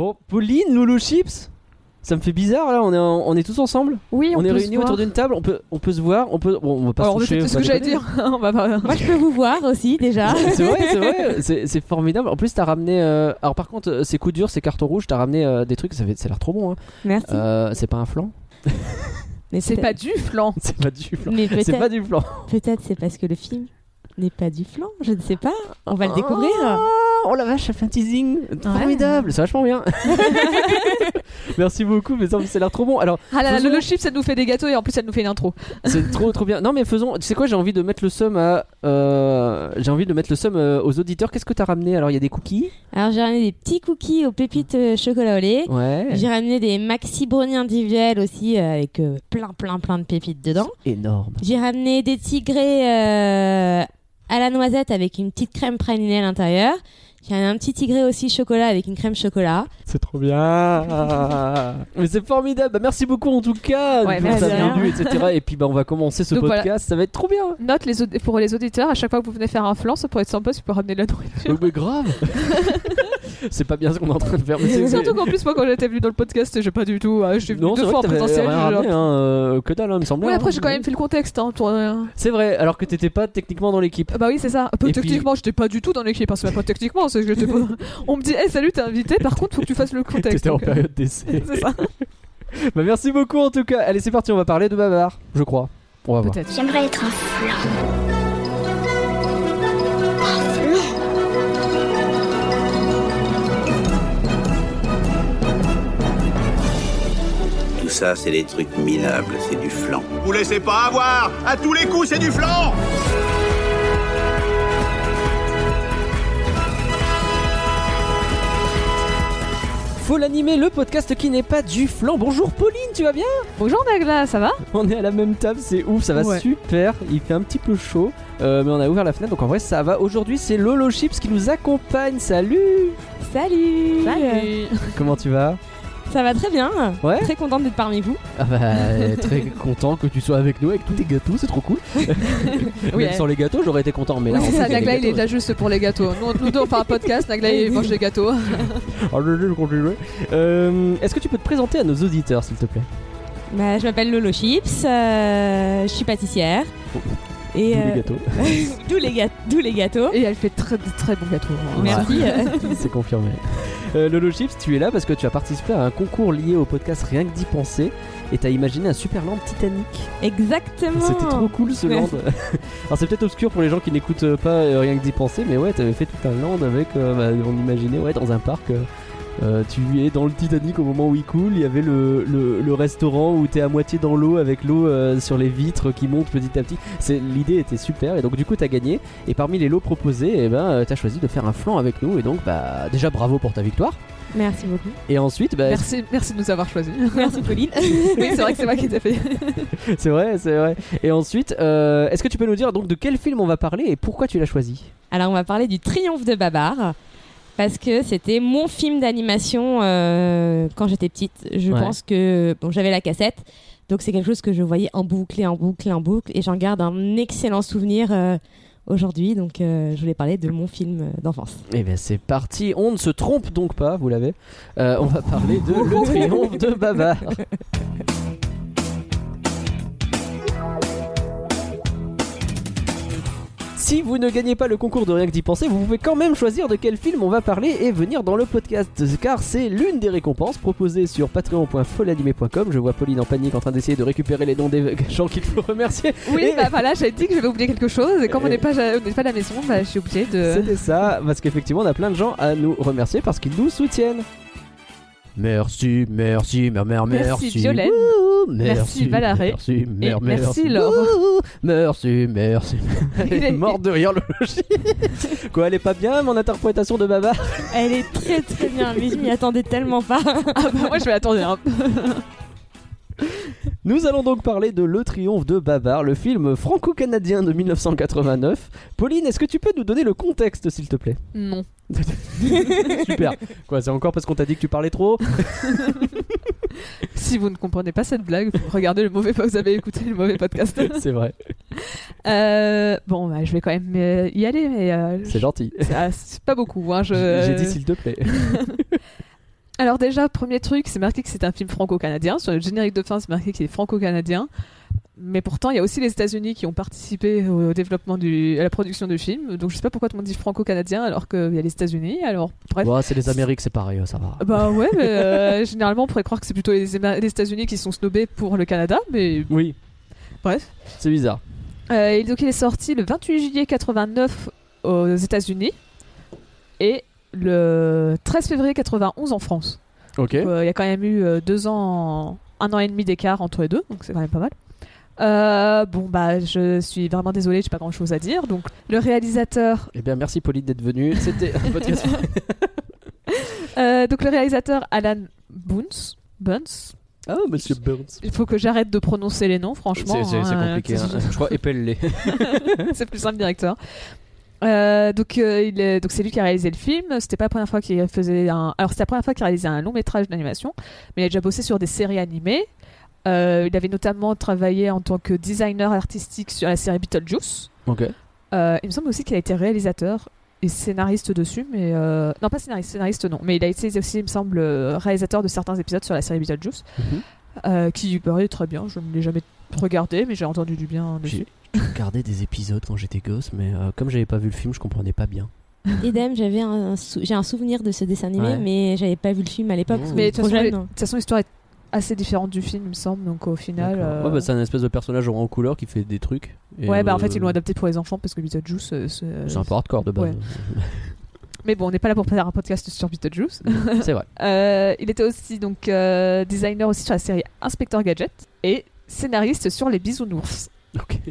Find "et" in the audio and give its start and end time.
34.68-34.76, 65.34-65.40, 157.54-157.74, 160.12-160.22, 168.32-168.38, 188.16-188.22, 189.28-189.34, 192.18-192.22, 195.08-195.18, 201.02-201.10, 203.88-203.96, 215.38-215.46, 215.86-215.92, 216.34-216.40, 237.80-237.90, 246.52-246.56, 248.22-248.28, 260.18-260.24, 322.12-322.24, 326.78-327.04, 332.78-332.88, 370.62-370.68, 396.80-396.88, 408.62-408.84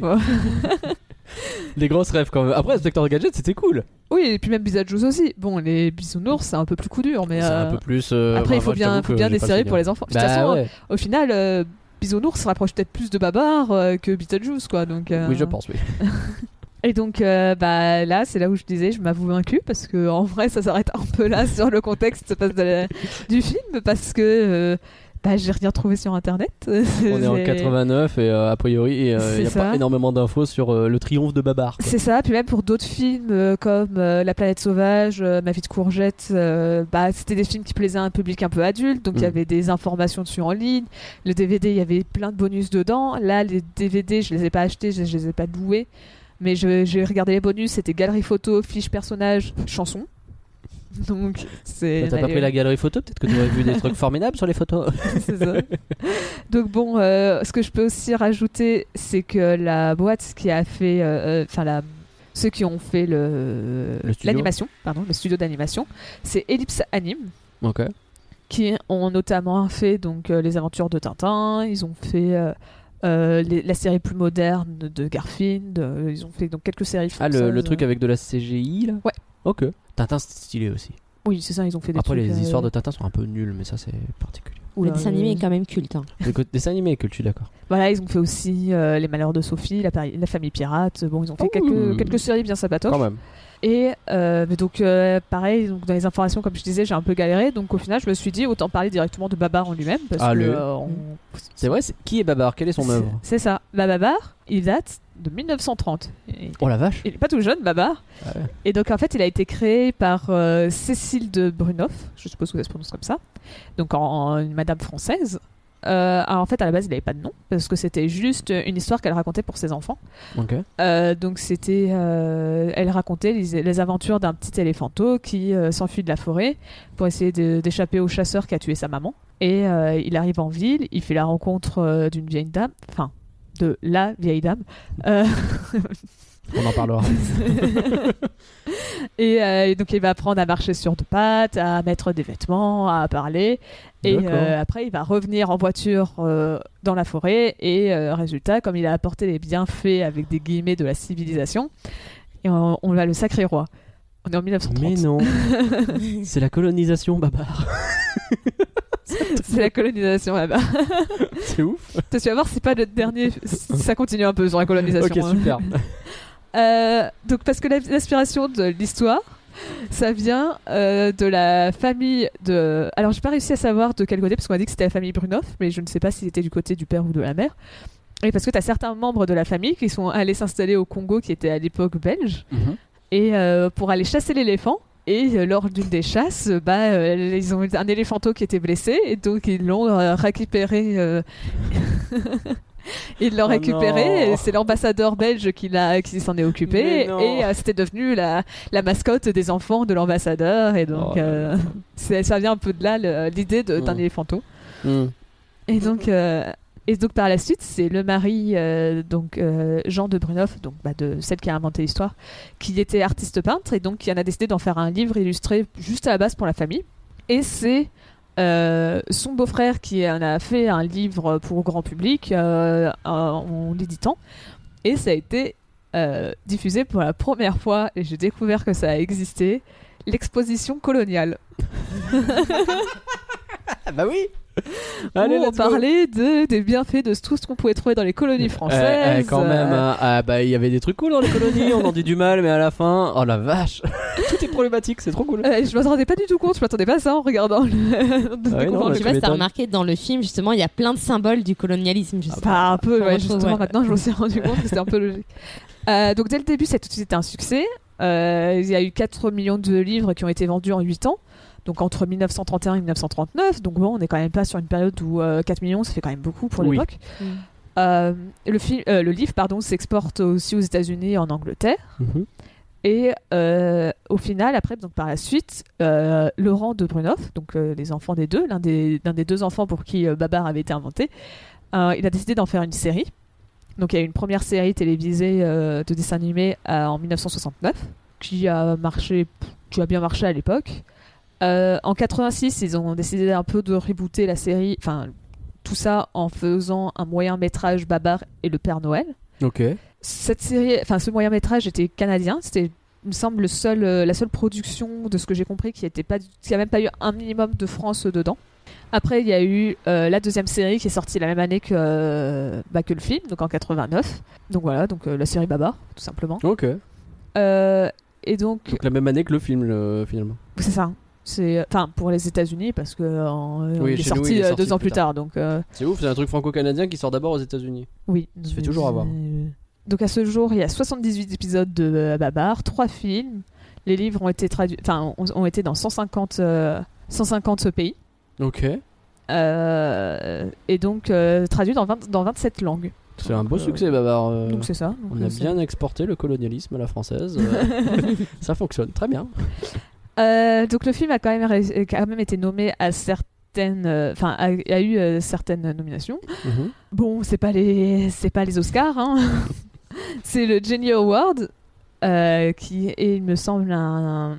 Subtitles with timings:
[1.76, 2.52] Des grosses rêves quand même.
[2.54, 3.84] Après, Inspector Gadget, c'était cool.
[4.10, 5.34] Oui, et puis même Beetlejuice aussi.
[5.38, 8.10] Bon, les bisounours, c'est un peu plus coup dur, mais C'est un euh, peu plus.
[8.12, 10.06] euh, après, il bah, faut je bien, faut bien des séries pour les enfants.
[10.08, 10.68] De toute Bah façon, ouais.
[10.88, 11.64] au final, euh,
[12.00, 14.86] Bisounours se rapproche peut-être plus de Babar euh, que Beetlejuice, quoi.
[14.86, 15.74] Donc, Oui, je pense, oui.
[16.82, 20.08] Et donc, euh, bah là, c'est là où je disais, je m'avoue vaincu parce que
[20.08, 22.86] en vrai, ça s'arrête un peu là sur le contexte la-
[23.28, 24.76] du film parce que euh,
[25.22, 26.50] bah, j'ai rien trouvé sur internet.
[26.68, 29.60] On est en C'est- 89 et euh, a priori, il n'y a ça.
[29.60, 31.76] pas énormément d'infos sur euh, le triomphe de Babar.
[31.80, 35.52] C'est ça, puis même pour d'autres films euh, comme euh, La planète sauvage, euh, Ma
[35.52, 38.64] vie de courgette, euh, bah, c'était des films qui plaisaient à un public un peu
[38.64, 39.28] adulte, donc il y Mm.
[39.28, 40.84] avait des informations dessus en ligne.
[41.26, 43.16] Le DVD, il y avait plein de bonus dedans.
[43.20, 45.86] Là, les DVD, je les ai pas achetés, je, je les ai pas loués.
[46.40, 50.06] Mais j'ai regardé les bonus, c'était galerie photo, fiche personnage, chanson.
[51.08, 52.02] Donc, c'est.
[52.02, 54.36] Bah, T'as pas pris la galerie photo Peut-être que tu aurais vu des trucs formidables
[54.36, 54.90] sur les photos.
[55.20, 55.54] C'est ça.
[56.50, 60.64] Donc bon, euh, ce que je peux aussi rajouter, c'est que la boîte qui a
[60.64, 61.82] fait, euh, euh, enfin la,
[62.34, 65.86] ceux qui ont fait le l'animation, pardon, le studio d'animation,
[66.24, 67.28] c'est Ellipse Anime
[67.62, 67.82] ok.
[68.48, 72.52] qui ont notamment fait donc euh, les aventures de Tintin, ils ont fait euh,
[73.04, 77.28] euh, les- la série plus moderne de Garfield, ils ont fait donc quelques séries Ah,
[77.28, 78.94] le, le truc avec de la CGI là?
[79.04, 79.12] Ouais.
[79.44, 79.64] Ok.
[80.06, 80.90] Tintin, c'est stylé aussi.
[81.26, 82.26] Oui, c'est ça, ils ont fait des Après, trucs.
[82.26, 84.56] les euh, histoires de Tintin sont un peu nulles, mais ça, c'est particulier.
[84.76, 85.94] oula, Le dessin animé est quand même culte.
[85.96, 86.02] hein.
[86.24, 87.50] Le dessin animé, je suis d'accord.
[87.68, 89.90] Voilà, ils ont fait aussi euh, Les Malheurs de Sophie, La,
[90.26, 91.04] Famille Pirate.
[91.04, 91.48] Bon, ils ont fait Oh.
[91.52, 92.90] quelques, quelques séries bien sympatoches.
[92.90, 93.16] Quand même.
[93.62, 97.02] Et euh, mais donc, euh, pareil, donc dans les informations, comme je disais, j'ai un
[97.02, 97.52] peu galéré.
[97.52, 100.00] Donc, au final, je me suis dit, autant parler directement de Babar en lui-même.
[100.08, 100.38] Parce Ah, que.
[100.38, 100.88] le- euh, on-
[101.54, 102.54] C'est vrai, c'est- qui est Babar?
[102.54, 103.18] Quelle est son œuvre?
[103.20, 103.60] C'est ça.
[103.74, 106.10] Bah, Babar, il date de 1930.
[106.28, 108.02] Et- Oh la vache Il est pas tout jeune, Babar.
[108.26, 108.42] Ah ouais.
[108.64, 112.52] Et donc, en fait, il a été créé par euh, Cécile de Brunoff, je suppose
[112.52, 113.18] que ça se prononce comme ça.
[113.78, 115.38] Donc, en, en- une madame française.
[115.86, 118.06] Euh, alors, en fait, à la base, il n'avait pas de nom, parce que c'était
[118.06, 119.96] juste une histoire qu'elle racontait pour ses enfants.
[120.78, 126.02] Euh, donc c'était, euh, elle racontait les, les aventures d'un petit éléphanto qui euh, s'enfuit
[126.02, 126.58] de la forêt
[126.96, 129.14] pour essayer d'échapper au chasseur qui a tué sa maman.
[129.40, 133.10] Et euh, il arrive en ville, il fait la rencontre euh, d'une vieille dame, enfin
[133.60, 134.62] de la vieille dame.
[135.06, 135.24] Euh,
[136.56, 137.02] On en parlera.
[139.18, 142.22] et, euh, et donc il va apprendre à marcher sur deux pattes, à mettre des
[142.22, 143.60] vêtements, à parler.
[144.02, 147.54] Et euh, après, il va revenir en voiture euh, dans la forêt.
[147.60, 151.70] Et résultat, comme il a apporté les bienfaits avec des guillemets de la civilisation,
[152.44, 153.66] et on, on va le sacré roi.
[154.26, 154.82] On est en 1930.
[154.82, 155.18] Mais non
[156.24, 157.66] C'est la colonisation, Babar
[159.44, 160.60] C'est la colonisation là-bas.
[161.40, 163.30] C'est ouf tu vas voir, c'est pas le dernier.
[163.44, 165.06] Ça continue un peu sur la colonisation.
[165.14, 165.36] Ok, hein.
[165.36, 165.58] super.
[166.56, 169.20] Euh, donc parce que l'inspiration de l'histoire,
[169.90, 172.90] ça vient euh, de la famille de.
[172.96, 174.82] Alors j'ai pas réussi à savoir de quel côté parce qu'on a dit que c'était
[174.82, 177.12] la famille Brunoff, mais je ne sais pas si c'était du côté du père ou
[177.12, 177.54] de la mère.
[178.24, 180.84] Et parce que tu as certains membres de la famille qui sont allés s'installer au
[180.84, 182.76] Congo, qui était à l'époque belge, Mhm.
[183.12, 184.78] et euh, pour aller chasser l'éléphant.
[185.10, 188.44] Et euh, lors d'une des chasses, euh, bah, euh, ils ont eu un éléphanto qui
[188.44, 190.96] était blessé et donc ils l'ont récupéré.
[193.20, 195.70] Ils l'ont Oh récupéré, c'est l'ambassadeur belge qui,
[196.02, 200.74] qui s'en est occupé, et euh, c'était devenu la, la mascotte des enfants de l'ambassadeur,
[200.76, 201.56] et donc Oh euh,
[201.96, 203.98] ça vient un peu de là l'idée d'un Mm.
[203.98, 204.42] éléphanto.
[204.84, 205.06] Hmm.
[205.68, 206.50] Et donc, euh,
[206.86, 210.74] et donc par la suite, c'est le mari, euh, donc euh, Jean de Brunoff, donc
[210.82, 212.14] bah, de celle qui a inventé l'histoire,
[212.58, 215.66] qui était artiste peintre et donc qui en a décidé d'en faire un livre illustré
[215.78, 216.84] juste à la base pour la famille.
[217.28, 217.90] Et c'est
[218.38, 224.16] euh, son beau-frère qui en a fait un livre pour grand public en, l'éditant.
[224.82, 225.54] Et ça a été
[226.46, 229.62] diffusé pour la première fois et j'ai découvert que ça a existé.
[230.06, 231.38] L'exposition coloniale.
[233.86, 234.28] Ah bah oui
[235.14, 235.56] où Allez, on let's go.
[235.56, 239.18] parlait de, des bienfaits de tout ce qu'on pouvait trouver dans les colonies Eh, françaises.
[239.20, 239.96] eh, quand même, euh, hein.
[240.00, 242.16] ah bah il y avait des trucs cool dans les colonies, on en dit du
[242.16, 243.82] mal, mais à la fin, oh la vache,
[244.28, 245.42] tout est problématique, c'est trop cool.
[245.44, 247.70] euh, je m'attendais pas du tout compte, je m'attendais pas à ça en regardant le.
[248.52, 250.52] Ah oui, non, bah, Je sais tu pas si t'as remarqué dans le film, justement,
[250.52, 252.20] il y a plein de symboles du colonialisme.
[252.22, 252.36] Sais pas.
[252.38, 253.58] Enfin, un peu, On ouais, justement, ouais.
[253.58, 255.26] maintenant je me suis rendu compte que c'était un peu logique.
[255.88, 257.64] Euh, donc dès le début, ça a tout de suite été un succès.
[258.02, 261.06] Euh, il y a eu 4 millions de livres qui ont été vendus en 8
[261.06, 261.18] ans.
[261.70, 263.62] Donc entre 1931 et 1939.
[263.62, 265.92] Donc bon, on est quand même pas sur une période où euh, 4 millions, ça
[265.92, 266.72] fait quand même beaucoup pour Oui.
[266.72, 266.98] l'époque.
[267.20, 267.24] Mm.
[267.78, 268.12] Euh,
[268.44, 271.78] le, film, euh, le livre pardon, s'exporte aussi aux États-Unis et en Angleterre.
[272.00, 272.26] Mhm.
[272.82, 277.72] Et euh, au final, après, donc par la suite, euh, Laurent de Brunoff, donc euh,
[277.76, 281.08] les enfants des deux, l'un des, deux enfants pour qui euh, Babar avait été inventé,
[281.76, 283.06] euh, il a décidé d'en faire une série.
[283.78, 286.98] Donc il y a eu une première série télévisée euh, de dessin animé euh, en
[286.98, 287.76] 1969
[288.18, 289.28] qui a marché,
[289.70, 290.82] qui a bien marché à l'époque.
[291.42, 295.06] Euh, en 86, ils ont décidé un peu de rebooter la série, enfin
[295.64, 299.06] tout ça en faisant un moyen métrage Babar et le Père Noël
[299.42, 299.62] Ok.
[300.00, 302.38] cette série, enfin ce moyen métrage était canadien.
[302.42, 302.64] C'était,
[303.04, 305.86] il me semble, le seul, euh, la seule production de ce que j'ai compris qui
[305.86, 308.36] était pas, qui a même pas eu un minimum de France dedans.
[308.92, 311.60] Après, il y a eu euh, la deuxième série qui est sortie la même année
[311.60, 314.22] que, euh, bah, que le film, donc en 89.
[314.50, 316.38] Donc voilà, donc euh, la série Babar, tout simplement.
[316.42, 316.66] Ok.
[318.22, 320.36] Et donc, Donc la même année que le film, le- finalement.
[320.58, 320.92] c'est ça.
[321.22, 324.38] C'est, enfin, pour les États-Unis, parce que euh, en- Oui, il, est nous, sorti, il
[324.38, 325.14] est euh, sorti deux ans plus tard.
[325.14, 327.86] Donc euh, C'est ouf, c'est un truc franco-canadien qui sort d'abord aux États-Unis.
[328.08, 328.28] Oui.
[328.42, 329.06] Ça fait toujours avoir.
[329.06, 329.46] Euh,
[329.86, 333.42] Donc à ce jour, il y a 78 épisodes de euh, Babar, 3 films.
[333.86, 337.94] Les livres ont été traduits, enfin, ont, ont été dans 150, euh, 150 pays.
[338.40, 338.66] Ok.
[339.30, 342.92] Euh, et donc euh, traduits dans, 20 dans 27 langues.
[343.18, 344.28] C'est un beau euh, succès, Babar.
[344.28, 344.88] euh, Donc c'est ça.
[344.88, 347.38] Donc, on euh, a bien exporté le colonialisme à la française.
[347.38, 349.28] euh, ça fonctionne très bien.
[350.20, 351.48] Euh, donc le film a quand même,
[351.86, 356.20] quand même été nommé à certaines, euh, enfin a, a eu euh, certaines nominations.
[356.44, 356.70] Mhm.
[356.92, 359.18] Bon, c'est pas les, c'est pas les Oscars, hein.
[360.22, 361.48] c'est le Genie Award
[362.04, 364.36] euh, qui est, il me semble, un-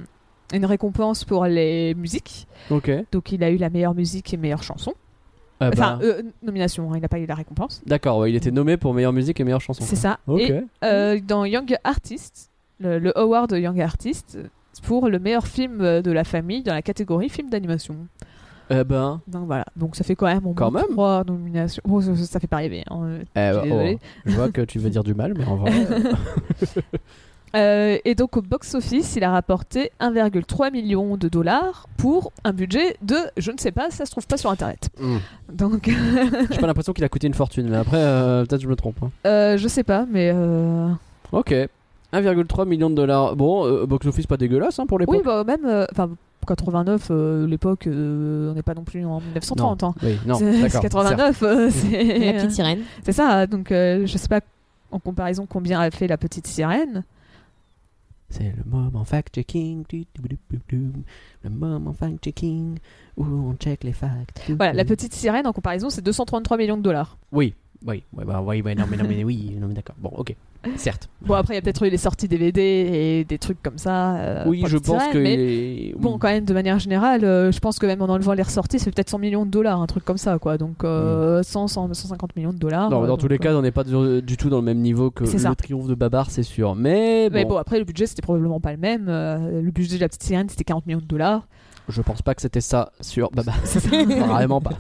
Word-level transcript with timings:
une 0.54 0.66
récompense 0.66 1.24
pour 1.24 1.46
les 1.46 1.94
musiques. 1.96 2.48
Ok. 2.70 2.92
Donc 3.12 3.32
il 3.32 3.44
a 3.44 3.50
eu 3.50 3.58
la 3.58 3.70
meilleure 3.70 3.96
musique 3.96 4.34
et 4.34 4.38
meilleure 4.38 4.64
chanson. 4.64 4.94
Ah 5.60 5.70
bah, 5.70 5.76
Enfin, 5.78 6.00
euh, 6.04 6.24
nomination, 6.44 6.92
hein, 6.92 6.98
il 6.98 7.02
n'a 7.02 7.08
pas 7.08 7.20
eu 7.20 7.26
la 7.26 7.36
récompense. 7.36 7.82
D'accord, 7.86 8.18
ouais, 8.20 8.32
il 8.32 8.36
était 8.36 8.52
nommé 8.52 8.78
pour 8.78 8.94
meilleure 8.94 9.14
musique 9.14 9.40
et 9.40 9.44
meilleure 9.44 9.62
chanson. 9.62 9.84
C'est 9.86 9.96
ça. 9.96 10.20
Ok. 10.28 10.42
Et 10.42 10.62
euh, 10.84 11.20
dans 11.26 11.46
Young 11.46 11.76
Artist, 11.84 12.50
le, 12.80 12.98
le 13.00 13.18
award 13.18 13.52
Young 13.52 13.80
Artist, 13.80 14.40
pour 14.84 15.10
le 15.10 15.20
meilleur 15.20 15.48
film 15.48 15.82
euh, 15.82 16.01
de 16.01 16.12
la 16.12 16.24
famille 16.24 16.63
dans 16.63 16.74
la 16.74 16.82
catégorie 16.82 17.30
film 17.30 17.50
d'animation. 17.50 17.96
Eh 18.70 18.84
ben. 18.86 19.20
Donc 19.28 19.48
voilà, 19.48 19.66
donc 19.75 19.96
ça 19.98 20.04
fait 20.06 20.16
quand 20.16 20.28
même 20.28 20.54
Quand 20.56 20.72
même. 20.72 20.86
trois 20.92 21.24
nominations. 21.25 21.82
Bon, 21.86 22.00
ça, 22.00 22.16
ça 22.16 22.40
fait 22.40 22.48
pas 22.48 22.58
rêver. 22.58 22.84
hein. 22.90 23.20
eh, 23.36 23.51
oh, 23.54 23.62
désolée. 23.63 24.00
je 24.25 24.36
vois 24.36 24.50
que 24.50 24.62
tu 24.62 24.80
veux 24.80 24.90
dire 24.90 25.04
du 25.04 25.13
mal, 25.13 25.34
mais 25.38 25.46
en 25.46 25.58
vrai. 25.58 25.72
euh, 25.92 26.13
Euh, 27.54 27.98
et 28.06 28.16
donc 28.16 28.38
au 28.38 28.42
box-office, 28.42 29.18
il 29.18 29.25
a 29.25 29.32
rapporté 29.32 29.92
1,3 30.00 30.72
million 30.72 31.18
de 31.18 31.28
dollars 31.28 31.90
pour 31.98 32.32
un 32.46 32.54
budget 32.54 32.96
de, 33.01 33.18
je 33.36 33.51
ne 33.51 33.58
sais 33.58 33.74
pas, 33.74 33.90
ça 33.92 34.06
se 34.06 34.12
trouve 34.12 34.25
pas 34.25 34.38
sur 34.38 34.50
internet. 34.51 34.88
hmm. 35.01 35.18
Donc 35.51 35.90
J'ai 36.50 36.58
pas 36.60 36.68
l'impression 36.68 36.94
qu'il 36.94 37.04
a 37.04 37.10
coûté 37.10 37.28
une 37.28 37.34
fortune, 37.34 37.68
mais 37.70 37.75
après, 37.75 37.98
euh, 38.00 38.46
peut-être 38.46 38.62
je 38.62 38.70
me 38.70 38.78
trompe. 38.78 38.96
hein. 39.04 39.10
euh, 39.25 39.58
je 39.58 39.68
sais 39.68 39.84
pas, 39.84 40.06
mais 40.10 40.34
Ok. 41.34 41.54
1,3 42.13 42.68
million 42.68 42.89
de 42.89 42.96
dollars. 42.96 43.36
Bon, 43.36 43.65
euh, 43.65 43.86
box 43.86 44.06
office 44.08 44.27
pas 44.27 44.38
dégueulasse 44.38 44.80
hein, 44.80 44.86
pour 44.86 45.00
l'époque. 45.00 45.15
oui, 45.18 45.22
bah, 45.24 45.44
même, 45.44 45.65
euh, 45.65 45.86
enfin 45.91 46.10
89, 46.48 47.08
euh, 47.12 47.46
l'époque, 47.48 47.88
euh, 47.88 48.51
on 48.51 48.56
n'est 48.56 48.63
pas 48.63 48.74
non 48.74 48.84
plus 48.84 49.06
en 49.06 49.20
1930. 49.22 49.84
hein. 49.84 49.94
Oui, 50.03 50.18
non, 50.25 50.36
C'est- 50.36 50.51
d'accord. 50.51 50.70
c'est 50.72 50.80
89, 50.82 51.44
euh, 51.44 51.70
c'est 51.70 52.03
la 52.20 52.34
petite 52.34 52.51
sirène. 52.51 52.80
c'est 53.03 53.12
ça. 53.13 53.46
Donc 53.48 53.72
euh, 53.72 54.06
je 54.06 54.18
sais 54.18 54.27
pas 54.27 54.41
en 54.91 55.00
comparaison 55.00 55.46
combien 55.48 55.80
a 55.80 55.89
fait 55.91 56.08
la 56.08 56.18
petite 56.18 56.48
sirène. 56.48 57.03
C'est 58.30 58.53
le 58.56 58.63
moment 58.65 59.03
fact-checking. 59.03 59.84
du- 59.89 60.00
du- 60.15 60.22
du- 60.30 60.38
du- 60.50 60.62
du- 60.70 60.91
Le 61.44 61.50
moment 61.50 61.94
fact-checking 61.94 62.77
où 63.18 63.25
on 63.25 63.53
check 63.56 63.84
les 63.84 63.91
facts. 63.91 64.41
Voilà, 64.56 64.72
la 64.74 64.86
petite 64.86 65.13
sirène 65.13 65.46
en 65.48 65.51
comparaison, 65.53 65.89
c'est 65.89 66.01
233 66.01 66.56
millions 66.58 66.77
de 66.77 66.82
dollars. 66.82 67.18
Oui, 67.34 67.53
oui, 67.88 68.04
ouais, 68.14 68.26
bah, 68.26 68.42
oui, 68.46 68.62
ouais, 68.62 68.76
non, 68.76 68.86
mais, 68.90 68.98
non, 68.98 69.06
mais 69.08 69.24
oui, 69.24 69.56
non, 69.60 69.68
mais 69.68 69.74
d'accord. 69.74 69.96
Bon, 70.00 70.10
ok. 70.16 70.36
Certes. 70.76 71.10
Bon, 71.22 71.34
après, 71.34 71.54
il 71.54 71.58
y 71.58 71.58
a 71.58 71.62
peut-être 71.64 71.84
eu 71.88 71.90
les 71.90 71.98
sorties 71.98 72.28
DVD 72.28 72.62
et 72.62 73.24
des 73.26 73.40
trucs 73.40 73.62
comme 73.64 73.80
ça. 73.80 74.16
euh, 74.18 74.44
oui, 74.48 74.64
je 74.68 74.78
pense 74.78 75.02
que. 75.12 75.18
mais- 75.18 75.36
les- 75.36 75.96
Bon, 75.98 76.20
quand 76.20 76.28
même, 76.28 76.46
de 76.46 76.54
manière 76.54 76.78
générale, 76.78 77.26
euh, 77.26 77.52
je 77.52 77.60
pense 77.60 77.80
que 77.80 77.88
même 77.88 78.00
en 78.04 78.10
enlevant 78.10 78.34
les 78.34 78.44
ressorties, 78.44 78.78
c'est 78.78 78.92
peut-être 78.92 79.10
100 79.10 79.18
millions 79.18 79.46
de 79.46 79.50
dollars, 79.50 79.82
un 79.82 79.88
truc 79.88 80.06
comme 80.06 80.18
ça, 80.20 80.38
quoi. 80.38 80.60
Donc, 80.60 80.84
euh, 80.84 81.42
100, 81.42 81.68
100, 81.68 81.92
150 81.94 82.36
millions 82.36 82.54
de 82.54 82.60
dollars. 82.60 82.92
Non, 82.92 83.04
euh, 83.04 83.08
dans 83.08 83.18
tous 83.18 83.28
les 83.28 83.40
cas, 83.40 83.56
on 83.56 83.64
n'est 83.64 83.72
pas 83.72 83.84
du, 83.84 84.22
du 84.22 84.38
tout 84.38 84.50
dans 84.50 84.60
le 84.60 84.66
même 84.66 84.80
niveau 84.82 85.10
que 85.10 85.24
le 85.24 85.56
triomphe 85.56 85.88
de 85.88 85.96
Babar, 85.96 86.30
c'est 86.30 86.44
sûr. 86.44 86.76
Mais 86.76 87.30
bon, 87.30 87.36
Mais 87.36 87.46
bon, 87.46 87.58
après, 87.58 87.80
le 87.80 87.86
budget, 87.86 88.06
c'était 88.06 88.22
probablement 88.22 88.60
pas 88.60 88.72
le 88.72 88.78
même. 88.78 89.06
Le 89.08 89.72
budget 89.72 89.96
de 89.96 90.02
la 90.02 90.08
petite 90.10 90.22
sirène, 90.24 90.48
c'était 90.50 90.64
40 90.64 90.86
millions 90.86 91.00
de 91.00 91.06
dollars. 91.06 91.48
je 91.90 92.02
pense 92.04 92.22
pas 92.22 92.36
que 92.36 92.42
c'était 92.44 92.62
ça 92.62 92.92
sur 93.02 93.32
Babar. 93.32 93.56
vraiment 93.66 94.62
pas. 94.62 94.74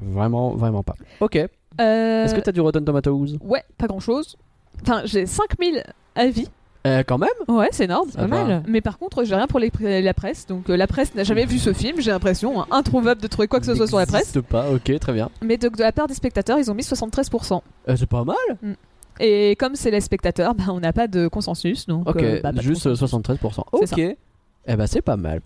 Vraiment, 0.00 0.50
vraiment 0.56 0.82
pas. 0.82 0.94
Ok. 1.20 1.38
Euh, 1.80 2.24
Est-ce 2.24 2.34
que 2.34 2.40
t'as 2.40 2.52
du 2.52 2.60
Rotten 2.60 2.84
Tomatoes 2.84 3.36
Ouais, 3.42 3.62
pas 3.78 3.86
grand 3.86 4.00
chose. 4.00 4.36
Enfin, 4.82 5.02
j'ai 5.04 5.26
5000 5.26 5.82
avis. 6.14 6.48
Euh, 6.86 7.02
Quand 7.06 7.18
même 7.18 7.28
Ouais, 7.48 7.68
c'est 7.70 7.84
énorme. 7.84 8.10
Pas 8.10 8.26
mal. 8.26 8.62
Mais 8.66 8.80
par 8.80 8.98
contre, 8.98 9.22
j'ai 9.24 9.34
rien 9.36 9.46
pour 9.46 9.60
les 9.60 9.70
pr- 9.70 10.02
la 10.02 10.14
presse. 10.14 10.46
Donc, 10.46 10.68
euh, 10.68 10.76
la 10.76 10.86
presse 10.88 11.14
n'a 11.14 11.22
jamais 11.22 11.44
vu 11.46 11.58
ce 11.58 11.72
film, 11.72 12.00
j'ai 12.00 12.10
l'impression. 12.10 12.60
hein, 12.60 12.66
introuvable 12.72 13.20
de 13.22 13.28
trouver 13.28 13.46
quoi 13.46 13.60
que 13.60 13.66
ce 13.66 13.74
soit 13.74 13.86
sur 13.86 13.98
la 13.98 14.06
presse. 14.06 14.34
N'existe 14.34 14.40
pas, 14.40 14.68
ok, 14.70 14.98
très 14.98 15.12
bien. 15.12 15.30
Mais 15.42 15.56
de, 15.58 15.68
de 15.68 15.78
la 15.80 15.92
part 15.92 16.08
des 16.08 16.14
spectateurs, 16.14 16.58
ils 16.58 16.70
ont 16.70 16.74
mis 16.74 16.82
73%. 16.82 17.60
Euh, 17.88 17.96
c'est 17.96 18.06
pas 18.06 18.24
mal. 18.24 18.36
Et 19.20 19.54
comme 19.56 19.76
c'est 19.76 19.90
les 19.92 20.00
spectateurs, 20.00 20.54
bah, 20.54 20.64
on 20.70 20.80
n'a 20.80 20.92
pas 20.92 21.06
de 21.06 21.28
consensus. 21.28 21.86
Donc, 21.86 22.08
Ok, 22.08 22.20
euh, 22.22 22.36
bah, 22.42 22.50
pas 22.50 22.52
de 22.52 22.62
juste 22.62 22.86
euh, 22.86 22.96
consensus. 22.96 23.20
73%. 23.28 23.64
C'est 23.86 23.92
Ok. 23.92 24.16
Eh 24.66 24.76
ben 24.76 24.86
c'est 24.86 25.02
pas 25.02 25.16
mal. 25.16 25.40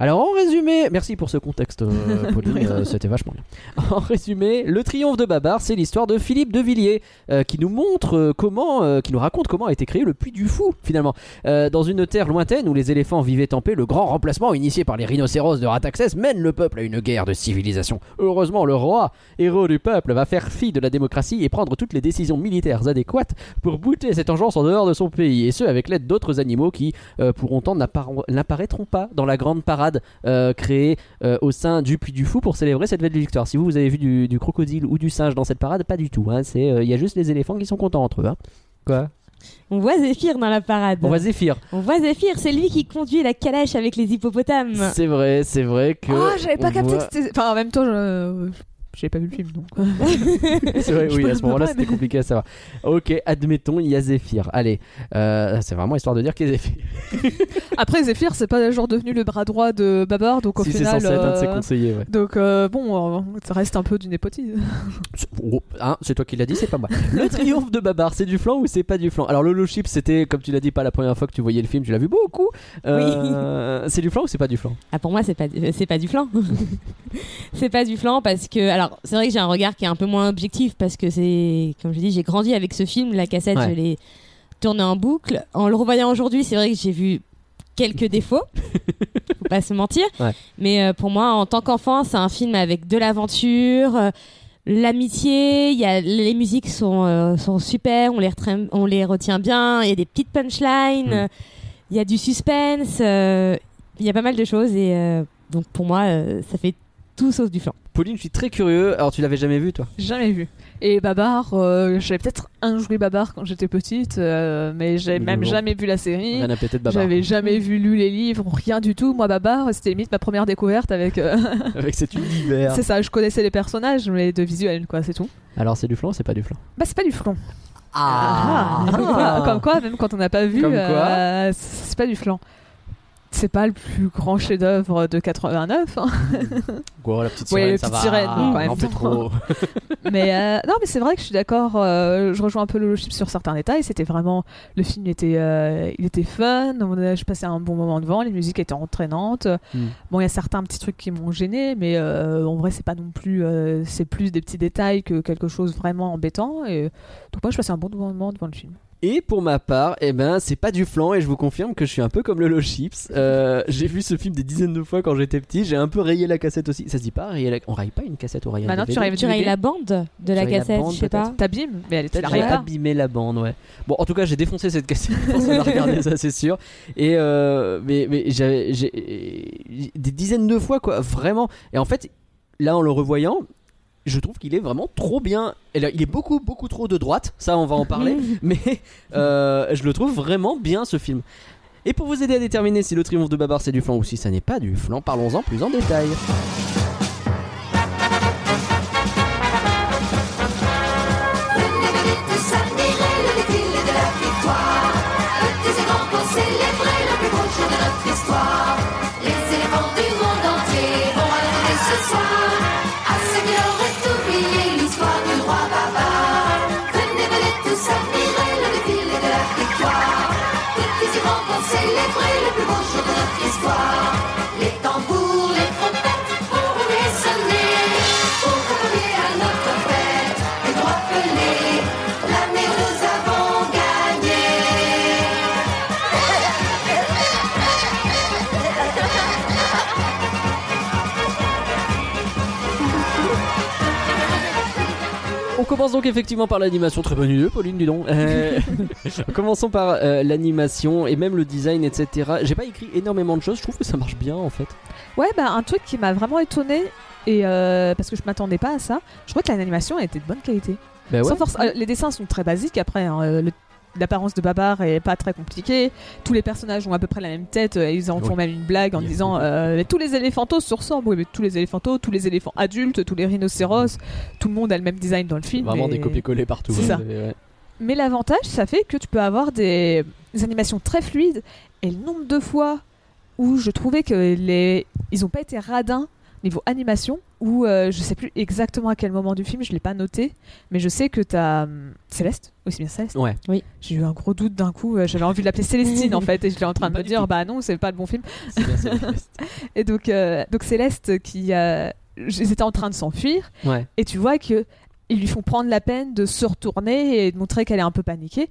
Alors 0.00 0.20
en 0.20 0.32
résumé, 0.32 0.88
merci 0.90 1.14
pour 1.14 1.30
ce 1.30 1.38
contexte, 1.38 1.82
euh, 1.82 2.32
Pauline, 2.32 2.66
euh, 2.68 2.84
c'était 2.84 3.06
vachement 3.06 3.34
bien. 3.34 3.84
En 3.90 4.00
résumé, 4.00 4.64
le 4.64 4.82
triomphe 4.82 5.16
de 5.16 5.24
Babar, 5.24 5.60
c'est 5.60 5.76
l'histoire 5.76 6.08
de 6.08 6.18
Philippe 6.18 6.52
de 6.52 6.58
Villiers 6.60 7.02
euh, 7.30 7.44
qui 7.44 7.58
nous 7.60 7.68
montre 7.68 8.32
comment, 8.36 9.00
qui 9.00 9.12
nous 9.12 9.18
raconte 9.20 9.46
comment 9.46 9.66
a 9.66 9.72
été 9.72 9.86
créé 9.86 10.02
le 10.02 10.12
Puy 10.14 10.32
du 10.32 10.46
Fou 10.48 10.74
finalement. 10.82 11.14
Dans 11.44 11.82
une 11.82 12.06
terre 12.06 12.28
lointaine 12.28 12.68
où 12.68 12.74
les 12.74 12.90
éléphants 12.90 13.20
vivaient 13.20 13.54
en 13.54 13.60
paix, 13.60 13.74
le 13.74 13.86
grand 13.86 14.06
remplacement 14.06 14.54
initié 14.54 14.84
par 14.84 14.96
les 14.96 15.04
rhinocéros 15.04 15.58
de 15.60 15.66
Rataxès 15.66 16.16
mène 16.16 16.38
le 16.40 16.52
peuple 16.52 16.80
à 16.80 16.82
une 16.82 17.00
guerre 17.00 17.24
de 17.24 17.32
civilisation. 17.32 18.00
Heureusement, 18.18 18.64
le 18.64 18.74
roi, 18.74 19.12
héros 19.38 19.68
du 19.68 19.78
peuple, 19.78 20.12
va 20.14 20.24
faire 20.24 20.48
fi 20.48 20.72
de 20.72 20.80
la 20.80 20.90
démocratie 20.90 21.44
et 21.44 21.48
prendre 21.48 21.76
toutes 21.76 21.92
les 21.92 22.00
décisions 22.00 22.36
militaires 22.36 22.88
adéquates 22.88 23.32
pour 23.62 23.78
bouter 23.78 24.12
cette 24.14 24.30
engeance 24.30 24.56
en 24.56 24.64
dehors 24.64 24.86
de 24.86 24.94
son 24.94 25.10
pays, 25.10 25.46
et 25.46 25.52
ce 25.52 25.64
avec 25.64 25.88
l'aide 25.88 26.06
d'autres 26.06 26.40
animaux 26.40 26.70
qui, 26.70 26.92
pour 27.36 27.52
autant, 27.52 27.76
n'appara- 27.76 28.24
n'apparaîtront 28.28 28.84
pas 28.86 29.08
dans 29.14 29.26
la 29.26 29.36
grande 29.36 29.62
parade 29.62 29.91
euh, 30.26 30.52
créée 30.52 30.96
euh, 31.24 31.36
au 31.42 31.50
sein 31.50 31.82
du 31.82 31.98
Puy 31.98 32.12
du 32.12 32.24
Fou 32.24 32.40
pour 32.40 32.56
célébrer 32.56 32.86
cette 32.86 33.00
belle 33.00 33.12
victoire. 33.12 33.46
Si 33.46 33.56
vous, 33.56 33.64
vous 33.64 33.76
avez 33.76 33.88
vu 33.88 33.98
du, 33.98 34.28
du 34.28 34.38
crocodile 34.38 34.86
ou 34.86 34.98
du 34.98 35.10
singe 35.10 35.34
dans 35.34 35.44
cette 35.44 35.58
parade, 35.58 35.84
pas 35.84 35.96
du 35.96 36.08
tout. 36.10 36.26
hein. 36.30 36.42
C'est, 36.42 36.70
euh, 36.70 36.82
Il 36.82 36.88
y 36.88 36.94
a 36.94 36.96
juste 36.96 37.16
les 37.16 37.30
éléphants 37.30 37.56
qui 37.58 37.66
sont 37.66 37.76
contents 37.76 38.02
entre 38.04 38.22
eux. 38.22 38.26
hein. 38.26 38.36
Quoi? 38.86 39.08
On 39.70 39.80
voit 39.80 39.98
Zéphyr 39.98 40.38
dans 40.38 40.48
la 40.48 40.60
parade. 40.60 41.00
On 41.02 41.08
voit 41.08 41.18
Zéphyr. 41.18 41.56
On 41.72 41.80
voit 41.80 41.98
Zéphyr, 41.98 42.34
c'est 42.36 42.52
lui 42.52 42.68
qui 42.68 42.84
conduit 42.84 43.24
la 43.24 43.34
calèche 43.34 43.74
avec 43.74 43.96
les 43.96 44.04
hippopotames. 44.12 44.74
C'est 44.94 45.06
vrai, 45.08 45.42
c'est 45.44 45.64
vrai 45.64 45.96
que. 46.00 46.12
Oh, 46.12 46.30
j'avais 46.40 46.56
pas 46.58 46.70
capté 46.70 46.94
voit- 46.94 47.04
que 47.06 47.12
c'était. 47.12 47.30
Enfin, 47.36 47.50
en 47.50 47.54
même 47.56 47.70
temps, 47.72 47.84
je. 47.84 48.50
J'avais 48.94 49.08
pas 49.08 49.18
vu 49.18 49.26
le 49.28 49.34
film 49.34 49.48
donc. 49.52 49.66
C'est 50.82 50.92
vrai, 50.92 51.08
oui, 51.12 51.30
à 51.30 51.34
ce 51.34 51.42
moment-là, 51.42 51.66
c'était 51.66 51.86
compliqué 51.86 52.18
à 52.18 52.22
savoir. 52.22 52.44
Ok, 52.84 53.12
admettons, 53.24 53.80
il 53.80 53.86
y 53.88 53.96
a 53.96 54.00
Zéphyr. 54.00 54.50
Allez, 54.52 54.80
euh, 55.14 55.58
c'est 55.62 55.74
vraiment 55.74 55.96
histoire 55.96 56.14
de 56.14 56.20
dire 56.22 56.34
qu'il 56.34 56.46
y 56.46 56.50
a 56.50 56.52
Zéphyr. 56.52 56.74
Après, 57.78 58.02
Zephyr, 58.02 58.34
c'est 58.34 58.46
pas 58.46 58.70
genre 58.70 58.88
devenu 58.88 59.12
le 59.14 59.24
bras 59.24 59.44
droit 59.46 59.72
de 59.72 60.04
Babar, 60.08 60.42
donc 60.42 60.60
au 60.60 60.64
si 60.64 60.72
c'est 60.72 60.78
final. 60.78 61.00
censé 61.00 61.14
être 61.14 61.24
un 61.24 61.32
de 61.32 61.36
ses 61.36 61.46
euh, 61.46 61.54
conseillers, 61.54 61.92
ouais. 61.94 62.04
Donc 62.08 62.36
euh, 62.36 62.68
bon, 62.68 63.18
euh, 63.18 63.20
ça 63.44 63.54
reste 63.54 63.76
un 63.76 63.82
peu 63.82 63.98
du 63.98 64.08
népotisme. 64.08 64.60
C'est 65.14 65.28
oh, 65.42 65.62
hein, 65.80 65.96
c'est 66.02 66.14
toi 66.14 66.24
qui 66.24 66.36
l'as 66.36 66.46
dit, 66.46 66.56
c'est 66.56 66.66
pas 66.70 66.78
moi. 66.78 66.88
Le 67.12 67.28
triomphe 67.28 67.70
de 67.70 67.80
Babar, 67.80 68.14
c'est 68.14 68.24
du 68.26 68.38
flan 68.38 68.58
ou 68.60 68.66
c'est 68.66 68.82
pas 68.82 68.98
du 68.98 69.10
flan 69.10 69.24
Alors, 69.26 69.42
Lolo 69.42 69.66
Chip, 69.66 69.86
c'était, 69.86 70.26
comme 70.26 70.40
tu 70.40 70.52
l'as 70.52 70.60
dit, 70.60 70.70
pas 70.70 70.82
la 70.82 70.90
première 70.90 71.16
fois 71.16 71.26
que 71.26 71.32
tu 71.32 71.40
voyais 71.42 71.60
le 71.62 71.68
film, 71.68 71.84
tu 71.84 71.92
l'as 71.92 71.98
vu 71.98 72.08
beaucoup. 72.08 72.48
Euh, 72.86 73.84
C'est 73.88 74.00
du 74.00 74.10
flan 74.10 74.22
ou 74.22 74.26
c'est 74.26 74.38
pas 74.38 74.48
du 74.48 74.56
flan 74.56 74.74
Ah 74.90 74.98
pour 74.98 75.10
moi 75.10 75.22
c'est 75.22 75.34
pas 75.34 75.48
du- 75.48 75.72
c'est 75.72 75.86
pas 75.86 75.98
du 75.98 76.08
flan. 76.08 76.28
c'est 77.52 77.68
pas 77.68 77.84
du 77.84 77.96
flan 77.96 78.22
parce 78.22 78.48
que 78.48 78.68
alors 78.70 78.81
c'est 79.04 79.14
vrai 79.16 79.26
que 79.28 79.32
j'ai 79.32 79.38
un 79.38 79.46
regard 79.46 79.74
qui 79.76 79.84
est 79.84 79.88
un 79.88 79.96
peu 79.96 80.06
moins 80.06 80.28
objectif 80.28 80.74
parce 80.74 80.96
que 80.96 81.10
c'est 81.10 81.74
comme 81.82 81.92
je 81.92 81.98
dis 82.00 82.10
j'ai 82.10 82.22
grandi 82.22 82.54
avec 82.54 82.74
ce 82.74 82.84
film 82.86 83.12
la 83.14 83.26
cassette 83.26 83.58
Ouais. 83.58 83.70
je 83.70 83.74
l'ai 83.74 83.98
tourné 84.60 84.82
en 84.82 84.96
boucle 84.96 85.44
en 85.54 85.68
le 85.68 85.74
revoyant 85.76 86.10
aujourd'hui 86.10 86.44
c'est 86.44 86.56
vrai 86.56 86.70
que 86.70 86.76
j'ai 86.76 86.92
vu 86.92 87.20
quelques 87.76 88.04
défauts 88.06 88.42
faut 89.38 89.48
pas 89.48 89.60
se 89.60 89.74
mentir 89.74 90.04
Ouais. 90.20 90.32
mais 90.58 90.82
euh, 90.82 90.92
pour 90.92 91.10
moi 91.10 91.32
en 91.32 91.46
tant 91.46 91.60
qu'enfant 91.60 92.04
c'est 92.04 92.16
un 92.16 92.28
film 92.28 92.54
avec 92.54 92.86
de 92.86 92.96
l'aventure 92.98 93.96
euh, 93.96 94.10
l'amitié 94.66 95.72
y 95.72 95.84
a 95.84 96.00
les 96.00 96.34
musiques 96.34 96.68
sont 96.68 97.04
euh, 97.04 97.36
sont 97.36 97.58
super 97.58 98.12
on 98.12 98.18
les 98.18 98.28
retient, 98.28 98.66
on 98.72 98.86
les 98.86 99.04
retient 99.04 99.38
bien 99.38 99.82
il 99.82 99.88
y 99.88 99.92
a 99.92 99.96
des 99.96 100.06
petites 100.06 100.30
punchlines 100.30 101.24
Mm. 101.24 101.28
il 101.90 101.96
y 101.96 102.00
a 102.00 102.04
du 102.04 102.16
suspense 102.18 103.00
il 103.00 104.06
y 104.06 104.10
a 104.10 104.12
pas 104.12 104.22
mal 104.22 104.36
de 104.36 104.44
choses 104.44 104.74
et 104.74 105.22
donc 105.50 105.64
pour 105.72 105.84
moi 105.84 106.04
ça 106.50 106.56
fait 106.58 106.74
tout 107.22 107.32
sauf 107.32 107.50
du 107.50 107.60
flan. 107.60 107.72
Pauline, 107.92 108.16
je 108.16 108.20
suis 108.20 108.30
très 108.30 108.50
curieux. 108.50 108.94
Alors, 108.94 109.12
tu 109.12 109.22
l'avais 109.22 109.36
jamais 109.36 109.58
vu, 109.60 109.72
toi? 109.72 109.86
Jamais 109.98 110.32
vu. 110.32 110.48
Et 110.80 110.98
Babar, 111.00 111.54
euh, 111.54 111.98
j'avais 112.00 112.18
peut-être 112.18 112.48
un 112.62 112.78
joué 112.78 112.98
Babar 112.98 113.32
quand 113.34 113.44
j'étais 113.44 113.68
petite, 113.68 114.18
euh, 114.18 114.72
mais 114.74 114.98
j'avais 114.98 115.20
Mais 115.20 115.26
même 115.36 115.40
bon. 115.40 115.46
jamais 115.46 115.74
vu 115.74 115.86
la 115.86 115.96
série. 115.96 116.36
Rien 116.36 116.50
à 116.50 116.56
péter 116.56 116.78
de 116.78 116.82
Babar. 116.82 117.00
J'avais 117.00 117.22
jamais 117.22 117.58
vu 117.58 117.78
lu 117.78 117.96
les 117.96 118.10
livres, 118.10 118.44
rien 118.52 118.80
du 118.80 118.94
tout. 118.96 119.14
Moi, 119.14 119.28
Babar, 119.28 119.68
c'était 119.72 119.90
limite 119.90 120.10
ma 120.10 120.18
première 120.18 120.46
découverte 120.46 120.90
avec. 120.90 121.16
euh, 121.18 121.36
Avec 121.76 121.94
cet 121.94 122.14
univers. 122.14 122.74
c'est 122.74 122.82
ça, 122.82 123.00
je 123.02 123.10
connaissais 123.10 123.42
les 123.44 123.50
personnages, 123.52 124.10
mais 124.10 124.32
de 124.32 124.42
visuel, 124.42 124.86
quoi, 124.88 125.02
c'est 125.04 125.14
tout. 125.14 125.28
Alors, 125.56 125.76
c'est 125.76 125.86
du 125.86 125.94
flan 125.94 126.08
ou 126.08 126.12
c'est 126.12 126.24
pas 126.24 126.34
du 126.34 126.42
flan? 126.42 126.56
Bah, 126.76 126.84
c'est 126.86 126.96
pas 126.96 127.04
du 127.04 127.12
flan. 127.12 127.36
Ah, 127.94 128.84
Comme, 128.90 129.04
quoi, 129.06 129.42
comme 129.44 129.60
quoi, 129.60 129.80
même 129.80 129.96
quand 129.96 130.14
on 130.14 130.16
n'a 130.16 130.30
pas 130.30 130.46
vu, 130.46 130.62
Comme 130.62 130.72
quoi 130.72 130.80
euh, 130.80 131.52
c'est 131.54 131.96
pas 131.96 132.06
du 132.06 132.16
flan. 132.16 132.40
C'est 133.34 133.48
pas 133.48 133.66
le 133.66 133.72
plus 133.72 134.08
grand 134.08 134.38
chef-d'œuvre 134.38 135.06
de 135.08 135.18
89, 135.18 135.98
hein. 135.98 136.06
La 137.06 137.28
petite 137.30 137.50
Ouais, 137.50 137.60
sirène, 137.62 137.70
la 137.72 137.78
ça 137.78 137.88
va. 137.88 137.98
sirène, 138.00 138.26
Ah, 138.28 138.34
quand 138.36 138.50
on 138.50 138.58
même. 138.58 138.70
en 138.70 138.76
fait 138.76 138.88
trop. 138.88 139.30
mais 140.12 140.34
euh, 140.34 140.58
non, 140.68 140.74
mais 140.80 140.86
c'est 140.86 141.00
vrai 141.00 141.14
que 141.14 141.20
je 141.20 141.26
suis 141.26 141.32
d'accord. 141.32 141.72
euh, 141.76 142.34
je 142.34 142.42
rejoins 142.42 142.62
un 142.62 142.66
peu 142.66 142.78
le 142.78 142.94
chip 142.94 143.12
sur 143.12 143.30
certains 143.30 143.54
détails. 143.54 143.82
C'était 143.82 144.04
vraiment 144.04 144.44
le 144.76 144.82
film 144.84 145.06
était, 145.06 145.34
euh, 145.38 145.90
il 145.98 146.04
était 146.04 146.22
fun. 146.22 146.74
Je 146.78 147.24
passais 147.24 147.46
un 147.46 147.58
bon 147.58 147.74
moment 147.74 148.00
devant. 148.00 148.22
Les 148.22 148.30
musiques 148.30 148.58
étaient 148.58 148.72
entraînantes. 148.74 149.46
Hmm. 149.74 149.86
Bon, 150.10 150.20
il 150.20 150.22
y 150.22 150.26
a 150.26 150.28
certains 150.28 150.62
petits 150.62 150.78
trucs 150.78 150.96
qui 150.96 151.10
m'ont 151.10 151.32
gêné, 151.32 151.74
mais 151.74 151.98
en 152.00 152.54
vrai, 152.56 152.70
c'est 152.70 152.84
pas 152.84 152.94
non 152.94 153.10
plus. 153.12 153.44
c'est 153.86 154.04
plus 154.04 154.30
des 154.30 154.40
petits 154.40 154.58
détails 154.58 155.02
que 155.02 155.20
quelque 155.20 155.48
chose 155.48 155.74
vraiment 155.76 156.12
embêtant. 156.12 156.64
Et 156.66 156.90
donc 157.32 157.42
moi, 157.42 157.50
je 157.50 157.56
passais 157.56 157.72
un 157.72 157.78
bon 157.78 157.88
moment 157.96 158.32
devant 158.32 158.46
le 158.46 158.52
film. 158.54 158.74
Et 159.04 159.20
pour 159.20 159.42
ma 159.42 159.58
part, 159.58 159.96
eh 160.00 160.12
ben, 160.12 160.38
c'est 160.38 160.54
pas 160.54 160.70
du 160.70 160.84
flan 160.84 161.12
et 161.12 161.20
je 161.20 161.26
vous 161.26 161.36
confirme 161.36 161.74
que 161.74 161.84
je 161.84 161.90
suis 161.90 162.02
un 162.02 162.08
peu 162.08 162.22
comme 162.22 162.38
Lolo 162.40 162.60
Chips. 162.60 163.08
Euh, 163.10 163.64
j'ai 163.66 163.88
vu 163.88 164.00
ce 164.00 164.16
film 164.16 164.32
des 164.32 164.44
dizaines 164.44 164.72
de 164.72 164.82
fois 164.84 165.02
quand 165.02 165.16
j'étais 165.16 165.40
petit. 165.40 165.64
J'ai 165.64 165.74
un 165.74 165.88
peu 165.88 166.00
rayé 166.00 166.28
la 166.28 166.38
cassette 166.38 166.68
aussi. 166.68 166.88
Ça 166.88 166.98
se 166.98 167.02
dit 167.02 167.10
pas 167.10 167.26
rayer 167.26 167.50
la... 167.50 167.58
On 167.66 167.72
raye 167.72 167.90
pas 167.90 168.02
une 168.04 168.16
cassette, 168.16 168.46
on 168.46 168.52
raye 168.52 168.64
un 168.64 168.68
Maintenant, 168.68 168.86
tu 168.86 168.96
rayes- 169.00 169.16
Tu 169.16 169.26
rayes 169.26 169.44
la 169.44 169.56
bande 169.56 170.06
de 170.20 170.32
la 170.32 170.46
cassette, 170.46 170.78
bande, 170.80 170.92
je 170.94 170.98
sais 171.00 171.08
pas. 171.08 171.34
T'abîmes, 171.36 171.82
mais 171.90 171.96
elle 171.96 172.06
était 172.06 172.20
j'ai 172.32 172.42
abîmé 172.42 172.94
la 172.94 173.08
bande, 173.08 173.38
ouais. 173.38 173.54
Bon, 173.88 173.96
en 173.98 174.04
tout 174.04 174.14
cas, 174.14 174.24
j'ai 174.24 174.36
défoncé 174.36 174.70
cette 174.70 174.86
cassette 174.86 175.16
regarder, 175.66 176.00
ça 176.02 176.16
c'est 176.16 176.30
sûr. 176.30 176.56
Et 176.96 177.16
euh, 177.16 177.80
mais 177.84 178.06
mais 178.08 178.24
j'avais 178.30 178.72
j'ai 178.72 179.90
des 179.96 180.10
dizaines 180.12 180.46
de 180.46 180.60
fois 180.60 180.78
quoi, 180.78 181.00
vraiment. 181.00 181.48
Et 181.72 181.78
en 181.78 181.84
fait, 181.84 182.08
là 182.60 182.76
en 182.76 182.82
le 182.82 182.92
revoyant, 182.92 183.38
je 184.06 184.18
trouve 184.20 184.38
qu'il 184.38 184.54
est 184.54 184.60
vraiment 184.60 184.88
trop 184.94 185.20
bien. 185.20 185.54
Il 185.74 185.84
est 185.84 186.06
beaucoup 186.06 186.40
beaucoup 186.40 186.68
trop 186.68 186.88
de 186.88 186.96
droite, 186.96 187.34
ça 187.38 187.56
on 187.56 187.66
va 187.66 187.76
en 187.76 187.86
parler. 187.86 188.16
mais 188.42 188.58
euh, 189.14 189.68
je 189.72 189.84
le 189.84 189.92
trouve 189.92 190.14
vraiment 190.14 190.56
bien 190.56 190.84
ce 190.84 190.98
film. 190.98 191.22
Et 191.84 191.92
pour 191.92 192.06
vous 192.06 192.22
aider 192.22 192.36
à 192.36 192.38
déterminer 192.38 192.82
si 192.82 192.94
le 192.94 193.02
triomphe 193.02 193.28
de 193.28 193.36
Babar 193.36 193.60
c'est 193.60 193.72
du 193.72 193.80
flan 193.80 193.96
ou 193.96 194.04
si 194.04 194.16
ça 194.16 194.30
n'est 194.30 194.40
pas 194.40 194.60
du 194.60 194.76
flan, 194.76 195.00
parlons-en 195.00 195.42
plus 195.42 195.62
en 195.62 195.70
détail. 195.70 196.08
On 245.58 245.64
commence 245.64 245.92
donc 245.92 246.06
effectivement 246.06 246.46
par 246.48 246.58
l'animation, 246.58 247.02
très 247.02 247.14
bonne 247.14 247.30
idée 247.30 247.48
Pauline, 247.50 247.76
dis 247.76 247.84
donc. 247.86 248.08
Euh, 248.08 248.58
commençons 249.34 249.68
par 249.68 249.90
euh, 250.02 250.22
l'animation 250.22 251.06
et 251.06 251.14
même 251.14 251.36
le 251.36 251.44
design, 251.44 251.84
etc. 251.84 252.32
J'ai 252.42 252.54
pas 252.54 252.64
écrit 252.64 252.88
énormément 252.94 253.36
de 253.36 253.42
choses, 253.42 253.58
je 253.58 253.62
trouve 253.62 253.76
que 253.76 253.84
ça 253.84 253.96
marche 253.96 254.16
bien 254.16 254.34
en 254.34 254.48
fait. 254.50 254.66
Ouais, 255.16 255.28
bah 255.36 255.50
un 255.50 255.62
truc 255.62 255.82
qui 255.84 255.98
m'a 255.98 256.12
vraiment 256.14 256.38
étonné 256.38 256.82
et 257.26 257.46
euh, 257.46 257.94
parce 257.94 258.08
que 258.10 258.16
je 258.16 258.22
m'attendais 258.24 258.58
pas 258.58 258.74
à 258.74 258.78
ça. 258.78 259.00
Je 259.26 259.32
crois 259.32 259.42
que 259.42 259.52
l'animation 259.52 259.98
était 259.98 260.18
de 260.20 260.24
bonne 260.26 260.40
qualité. 260.42 260.76
Bah 261.10 261.18
ouais. 261.18 261.24
Sans 261.24 261.36
force, 261.36 261.56
euh, 261.60 261.70
les 261.74 261.86
dessins 261.86 262.10
sont 262.10 262.24
très 262.24 262.44
basiques 262.44 262.78
après. 262.78 263.04
hein, 263.04 263.40
le- 263.42 263.52
L'apparence 264.00 264.32
de 264.34 264.40
Babar 264.40 264.80
est 264.82 265.00
pas 265.00 265.16
très 265.16 265.32
compliquée. 265.34 265.90
Tous 266.24 266.32
les 266.32 266.40
personnages 266.42 266.86
ont 266.88 266.92
à 266.94 266.98
peu 266.98 267.06
près 267.06 267.20
la 267.20 267.28
même 267.28 267.44
tête. 267.44 267.76
euh, 267.76 267.90
Ils 267.90 268.10
en 268.10 268.20
font 268.20 268.30
Oui. 268.30 268.36
même 268.36 268.50
une 268.50 268.62
blague 268.64 268.94
en 268.94 269.02
disant 269.02 269.38
euh, 269.38 269.76
mais 269.76 269.84
tous 269.84 269.98
les 269.98 270.14
éléphantos 270.14 270.60
se 270.60 270.72
ressemblent. 270.74 271.08
Oui, 271.08 271.16
mais 271.16 271.26
tous 271.30 271.42
les 271.42 271.58
éléphantos, 271.58 271.98
tous 271.98 272.10
les 272.10 272.26
éléphants 272.26 272.52
adultes, 272.56 273.04
tous 273.04 273.14
les 273.14 273.26
rhinocéros, 273.26 273.98
tout 274.38 274.48
le 274.48 274.54
monde 274.54 274.72
a 274.72 274.78
le 274.78 274.82
même 274.84 274.96
design 274.98 275.26
dans 275.26 275.36
le 275.36 275.42
film. 275.42 275.66
Vraiment 275.66 275.88
des 275.88 276.00
copier-coller 276.00 276.46
partout. 276.46 276.72
C'est 276.72 276.80
ouais, 276.82 276.86
ça. 276.88 276.96
ouais. 276.98 277.34
Mais 277.80 277.94
l'avantage, 277.94 278.44
ça 278.44 278.64
fait 278.64 278.84
que 278.88 278.96
tu 278.96 279.08
peux 279.08 279.20
avoir 279.20 279.52
des, 279.52 280.04
des 280.32 280.44
animations 280.44 280.78
très 280.78 281.02
fluides. 281.02 281.42
Et 281.82 281.90
le 281.90 281.96
nombre 281.98 282.24
de 282.26 282.38
fois 282.40 282.80
où 283.38 283.56
je 283.56 283.70
trouvais 283.70 284.02
que 284.02 284.14
les 284.14 284.86
ils 285.10 285.24
ont 285.24 285.28
pas 285.28 285.40
été 285.40 285.58
radins 285.58 286.06
niveau 286.44 286.62
animation, 286.66 287.18
où 287.40 287.64
euh, 287.64 287.90
je 287.90 288.00
sais 288.00 288.14
plus 288.14 288.32
exactement 288.36 288.88
à 288.88 288.96
quel 288.96 289.12
moment 289.12 289.34
du 289.34 289.44
film, 289.44 289.62
je 289.62 289.72
l'ai 289.72 289.80
pas 289.80 289.94
noté, 289.94 290.32
mais 290.70 290.78
je 290.80 290.88
sais 290.88 291.08
que 291.08 291.20
t'as 291.20 291.64
hum, 291.64 291.92
Céleste, 292.08 292.52
oui 292.66 292.72
c'est 292.72 292.78
bien 292.78 292.88
Céleste. 292.88 293.16
Ouais. 293.16 293.36
J'ai 293.80 293.94
eu 293.96 294.04
un 294.04 294.12
gros 294.12 294.34
doute 294.34 294.54
d'un 294.54 294.72
coup, 294.72 294.96
euh, 294.96 295.06
j'avais 295.06 295.24
envie 295.24 295.40
de 295.42 295.44
l'appeler 295.46 295.62
Célestine 295.64 296.14
en 296.14 296.20
fait, 296.22 296.44
et 296.44 296.50
j'étais 296.50 296.64
en 296.64 296.72
train 296.74 296.90
de 296.90 296.98
me 296.98 297.02
dire 297.02 297.20
tout. 297.20 297.26
bah 297.26 297.44
non 297.44 297.60
c'est 297.60 297.76
pas 297.78 297.90
le 297.90 297.96
bon 297.96 298.06
film. 298.06 298.22
Et 299.74 299.84
donc 299.84 300.08
euh, 300.08 300.44
donc 300.50 300.62
Céleste 300.64 301.18
qui, 301.20 301.52
euh, 301.52 301.90
ils 302.16 302.52
étaient 302.52 302.62
en 302.62 302.72
train 302.72 302.90
de 302.90 302.94
s'enfuir, 302.94 303.50
Ouais. 303.64 303.86
et 303.96 304.04
tu 304.04 304.18
vois 304.18 304.38
que 304.38 304.64
ils 305.08 305.18
lui 305.20 305.26
font 305.26 305.42
prendre 305.42 305.68
la 305.68 305.80
peine 305.80 306.14
de 306.14 306.24
se 306.24 306.46
retourner 306.46 307.26
et 307.26 307.32
de 307.32 307.38
montrer 307.38 307.64
qu'elle 307.66 307.78
est 307.80 307.82
un 307.82 307.90
peu 307.90 308.02
paniquée. 308.02 308.48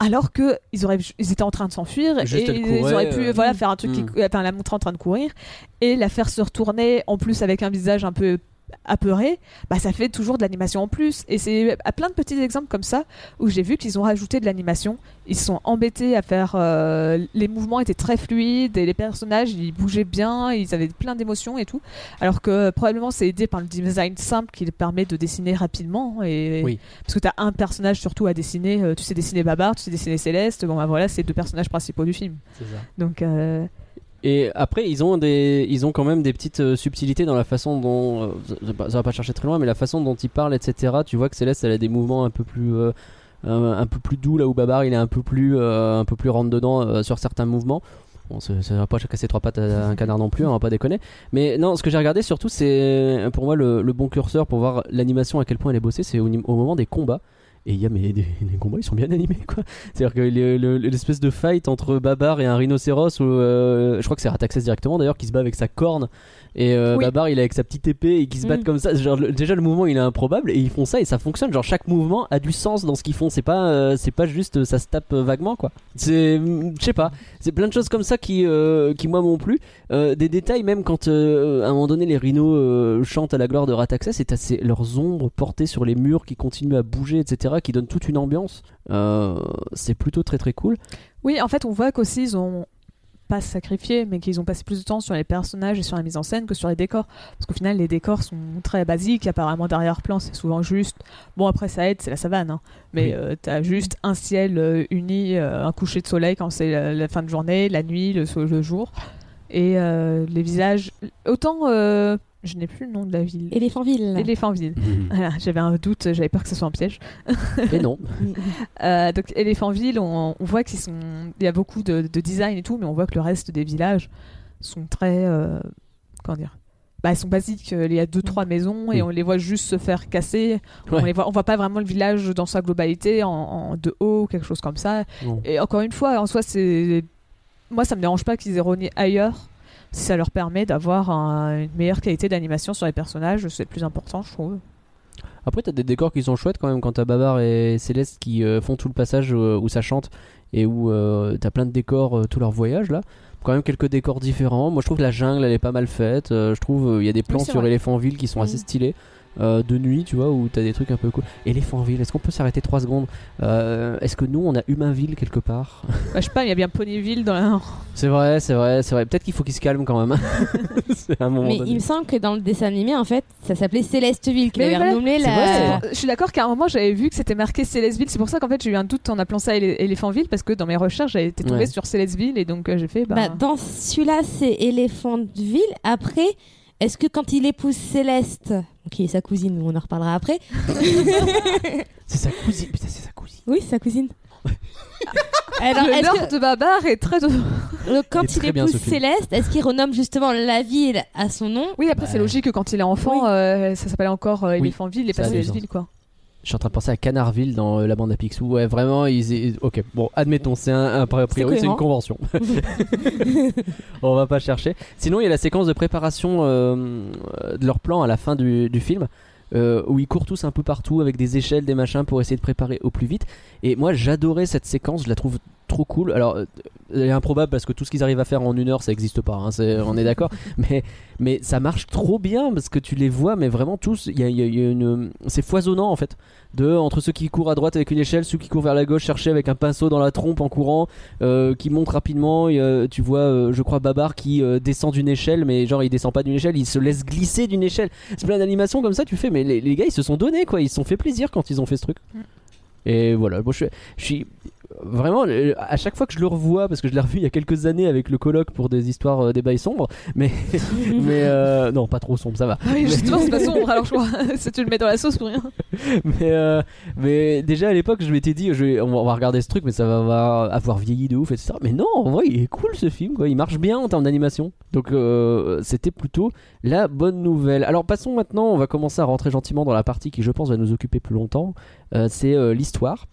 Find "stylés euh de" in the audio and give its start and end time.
158.58-159.78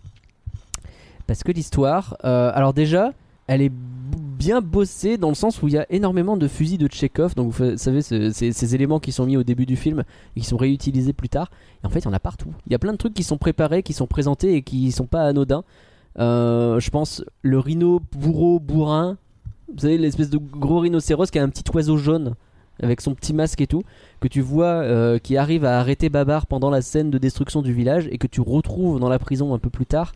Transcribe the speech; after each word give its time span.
Parce 1.27 1.43
que 1.43 1.51
l'histoire, 1.51 2.17
euh, 2.23 2.51
alors 2.53 2.73
déjà, 2.73 3.13
elle 3.47 3.61
est 3.61 3.71
bien 3.71 4.61
bossée 4.61 5.17
dans 5.17 5.29
le 5.29 5.35
sens 5.35 5.61
où 5.63 5.67
il 5.67 5.73
y 5.73 5.77
a 5.77 5.85
énormément 5.89 6.37
de 6.37 6.47
fusils 6.47 6.77
de 6.77 6.87
Chekhov. 6.91 7.35
Donc, 7.35 7.51
vous 7.51 7.77
savez, 7.77 8.01
ce- 8.01 8.31
ces, 8.31 8.51
ces 8.51 8.75
éléments 8.75 8.99
qui 8.99 9.11
sont 9.11 9.25
mis 9.25 9.37
au 9.37 9.43
début 9.43 9.65
du 9.65 9.75
film 9.75 10.03
et 10.35 10.41
qui 10.41 10.45
sont 10.45 10.57
réutilisés 10.57 11.13
plus 11.13 11.29
tard. 11.29 11.49
Et 11.83 11.87
en 11.87 11.89
fait, 11.89 11.99
il 11.99 12.05
y 12.05 12.07
en 12.07 12.13
a 12.13 12.19
partout. 12.19 12.49
Il 12.67 12.71
y 12.71 12.75
a 12.75 12.79
plein 12.79 12.91
de 12.91 12.97
trucs 12.97 13.13
qui 13.13 13.23
sont 13.23 13.37
préparés, 13.37 13.81
qui 13.81 13.93
sont 13.93 14.07
présentés 14.07 14.55
et 14.55 14.61
qui 14.61 14.91
sont 14.91 15.07
pas 15.07 15.23
anodins. 15.23 15.63
Euh, 16.19 16.79
je 16.79 16.89
pense 16.91 17.23
le 17.41 17.59
rhino 17.59 18.01
bourreau 18.15 18.59
bourrin. 18.59 19.17
Vous 19.73 19.79
savez, 19.79 19.97
l'espèce 19.97 20.29
de 20.29 20.37
gros 20.37 20.79
rhinocéros 20.79 21.31
qui 21.31 21.39
a 21.39 21.43
un 21.43 21.49
petit 21.49 21.63
oiseau 21.73 21.97
jaune 21.97 22.35
avec 22.83 22.99
son 22.99 23.15
petit 23.15 23.33
masque 23.33 23.61
et 23.61 23.67
tout, 23.67 23.83
que 24.19 24.27
tu 24.27 24.41
vois 24.41 24.65
euh, 24.65 25.17
qui 25.17 25.37
arrive 25.37 25.63
à 25.63 25.79
arrêter 25.79 26.09
Babar 26.09 26.45
pendant 26.45 26.69
la 26.69 26.81
scène 26.81 27.09
de 27.09 27.17
destruction 27.17 27.61
du 27.61 27.71
village 27.71 28.09
et 28.11 28.17
que 28.17 28.27
tu 28.27 28.41
retrouves 28.41 28.99
dans 28.99 29.07
la 29.07 29.17
prison 29.17 29.53
un 29.53 29.59
peu 29.59 29.69
plus 29.69 29.85
tard. 29.85 30.11